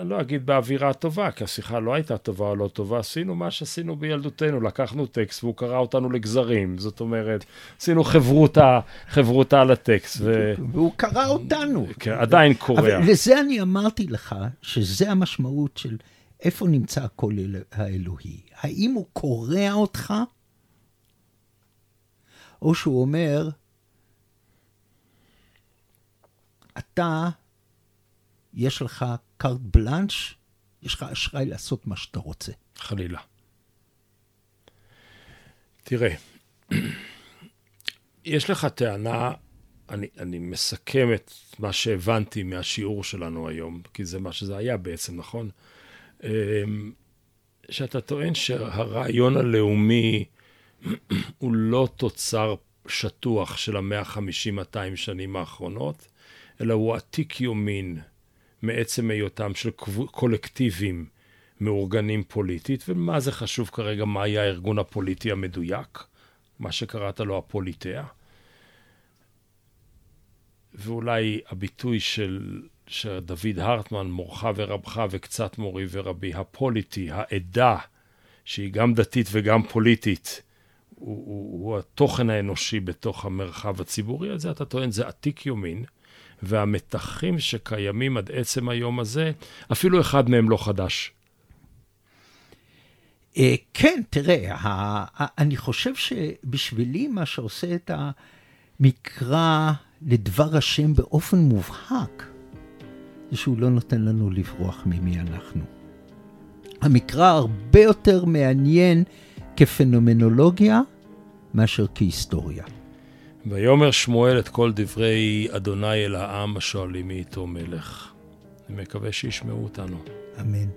אני 0.00 0.10
לא 0.10 0.20
אגיד 0.20 0.46
באווירה 0.46 0.92
טובה, 0.92 1.30
כי 1.30 1.44
השיחה 1.44 1.78
לא 1.78 1.94
הייתה 1.94 2.18
טובה 2.18 2.48
או 2.48 2.56
לא 2.56 2.68
טובה, 2.68 2.98
עשינו 2.98 3.34
מה 3.34 3.50
שעשינו 3.50 3.96
בילדותנו, 3.96 4.60
לקחנו 4.60 5.06
טקסט 5.06 5.44
והוא 5.44 5.56
קרא 5.56 5.78
אותנו 5.78 6.10
לגזרים, 6.10 6.78
זאת 6.78 7.00
אומרת, 7.00 7.44
עשינו 7.80 8.04
חברותה, 8.04 8.80
חברותה 9.08 9.60
על 9.60 9.70
הטקסט. 9.70 10.16
ו... 10.20 10.54
והוא 10.72 10.92
קרא 10.96 11.26
אותנו. 11.26 11.86
כן, 12.00 12.12
עדיין 12.12 12.54
קורא. 12.54 12.80
אבל 12.80 12.98
לזה 13.10 13.40
אני 13.40 13.60
אמרתי 13.60 14.06
לך, 14.06 14.34
שזה 14.62 15.10
המשמעות 15.10 15.76
של 15.76 15.96
איפה 16.44 16.66
נמצא 16.68 17.04
הקול 17.04 17.38
האלוהי. 17.72 18.40
האם 18.52 18.92
הוא 18.92 19.06
קורע 19.12 19.72
אותך, 19.72 20.14
או 22.62 22.74
שהוא 22.74 23.00
אומר, 23.00 23.48
אתה, 26.78 27.28
יש 28.54 28.82
לך 28.82 29.04
קארט 29.36 29.60
בלאנש, 29.60 30.34
יש 30.82 30.94
לך 30.94 31.02
אשראי 31.02 31.46
לעשות 31.46 31.86
מה 31.86 31.96
שאתה 31.96 32.18
רוצה. 32.18 32.52
חלילה. 32.76 33.20
תראה, 35.84 36.14
יש 38.24 38.50
לך 38.50 38.64
טענה, 38.64 39.32
אני, 39.88 40.06
אני 40.18 40.38
מסכם 40.38 41.08
את 41.14 41.32
מה 41.58 41.72
שהבנתי 41.72 42.42
מהשיעור 42.42 43.04
שלנו 43.04 43.48
היום, 43.48 43.82
כי 43.94 44.04
זה 44.04 44.20
מה 44.20 44.32
שזה 44.32 44.56
היה 44.56 44.76
בעצם, 44.76 45.16
נכון? 45.16 45.50
אמ, 46.22 46.92
שאתה 47.70 48.00
טוען 48.00 48.34
שהרעיון 48.34 49.36
הלאומי 49.36 50.24
הוא 51.38 51.54
לא 51.54 51.88
תוצר 51.96 52.54
שטוח 52.88 53.56
של 53.56 53.76
המאה 53.76 54.04
חמישים, 54.04 54.54
200 54.56 54.96
שנים 54.96 55.36
האחרונות, 55.36 56.08
אלא 56.60 56.74
הוא 56.74 56.94
עתיק 56.94 57.40
יומין 57.40 57.98
מעצם 58.62 59.10
היותם 59.10 59.54
של 59.54 59.70
קולקטיבים 60.10 61.06
מאורגנים 61.60 62.22
פוליטית, 62.28 62.84
ומה 62.88 63.20
זה 63.20 63.32
חשוב 63.32 63.68
כרגע, 63.72 64.04
מה 64.04 64.22
היה 64.22 64.42
הארגון 64.42 64.78
הפוליטי 64.78 65.32
המדויק, 65.32 66.04
מה 66.58 66.72
שקראת 66.72 67.20
לו 67.20 67.38
הפוליטאה. 67.38 68.04
ואולי 70.74 71.40
הביטוי 71.48 72.00
של, 72.00 72.62
של 72.86 73.18
דוד 73.20 73.58
הרטמן, 73.58 74.06
מורך 74.06 74.44
ורבך 74.56 75.02
וקצת 75.10 75.58
מורי 75.58 75.86
ורבי, 75.90 76.34
הפוליטי, 76.34 77.10
העדה, 77.10 77.76
שהיא 78.44 78.72
גם 78.72 78.94
דתית 78.94 79.26
וגם 79.32 79.62
פוליטית, 79.62 80.42
הוא, 80.94 81.16
הוא, 81.26 81.64
הוא 81.64 81.78
התוכן 81.78 82.30
האנושי 82.30 82.80
בתוך 82.80 83.24
המרחב 83.24 83.80
הציבורי 83.80 84.30
הזה, 84.30 84.50
אתה 84.50 84.64
טוען, 84.64 84.90
זה 84.90 85.08
עתיק 85.08 85.46
יומין. 85.46 85.84
והמתחים 86.42 87.38
שקיימים 87.38 88.16
עד 88.16 88.30
עצם 88.32 88.68
היום 88.68 89.00
הזה, 89.00 89.32
אפילו 89.72 90.00
אחד 90.00 90.30
מהם 90.30 90.50
לא 90.50 90.64
חדש. 90.64 91.12
אה, 93.36 93.54
כן, 93.74 94.02
תראה, 94.10 95.04
אני 95.38 95.56
חושב 95.56 95.94
שבשבילי 95.94 97.08
מה 97.08 97.26
שעושה 97.26 97.74
את 97.74 97.90
המקרא 98.80 99.72
לדבר 100.02 100.56
השם 100.56 100.94
באופן 100.94 101.36
מובהק, 101.36 102.33
זה 103.34 103.38
שהוא 103.38 103.58
לא 103.58 103.70
נותן 103.70 104.02
לנו 104.02 104.30
לברוח 104.30 104.82
ממי 104.86 105.20
אנחנו. 105.20 105.62
המקרא 106.80 107.26
הרבה 107.26 107.80
יותר 107.80 108.24
מעניין 108.24 109.04
כפנומנולוגיה 109.56 110.80
מאשר 111.54 111.86
כהיסטוריה. 111.94 112.64
ויאמר 113.46 113.90
שמואל 113.90 114.38
את 114.38 114.48
כל 114.48 114.72
דברי 114.74 115.48
אדוני 115.50 116.04
אל 116.06 116.14
העם 116.14 116.56
השואלים 116.56 117.08
מי 117.08 117.14
איתו 117.14 117.46
מלך. 117.46 118.12
אני 118.68 118.82
מקווה 118.82 119.12
שישמעו 119.12 119.64
אותנו. 119.64 119.96
אמן. 120.40 120.68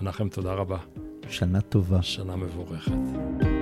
מנחם, 0.00 0.28
תודה 0.28 0.52
רבה. 0.52 0.78
שנה 1.30 1.60
טובה. 1.60 2.02
שנה 2.02 2.36
מבורכת. 2.36 3.53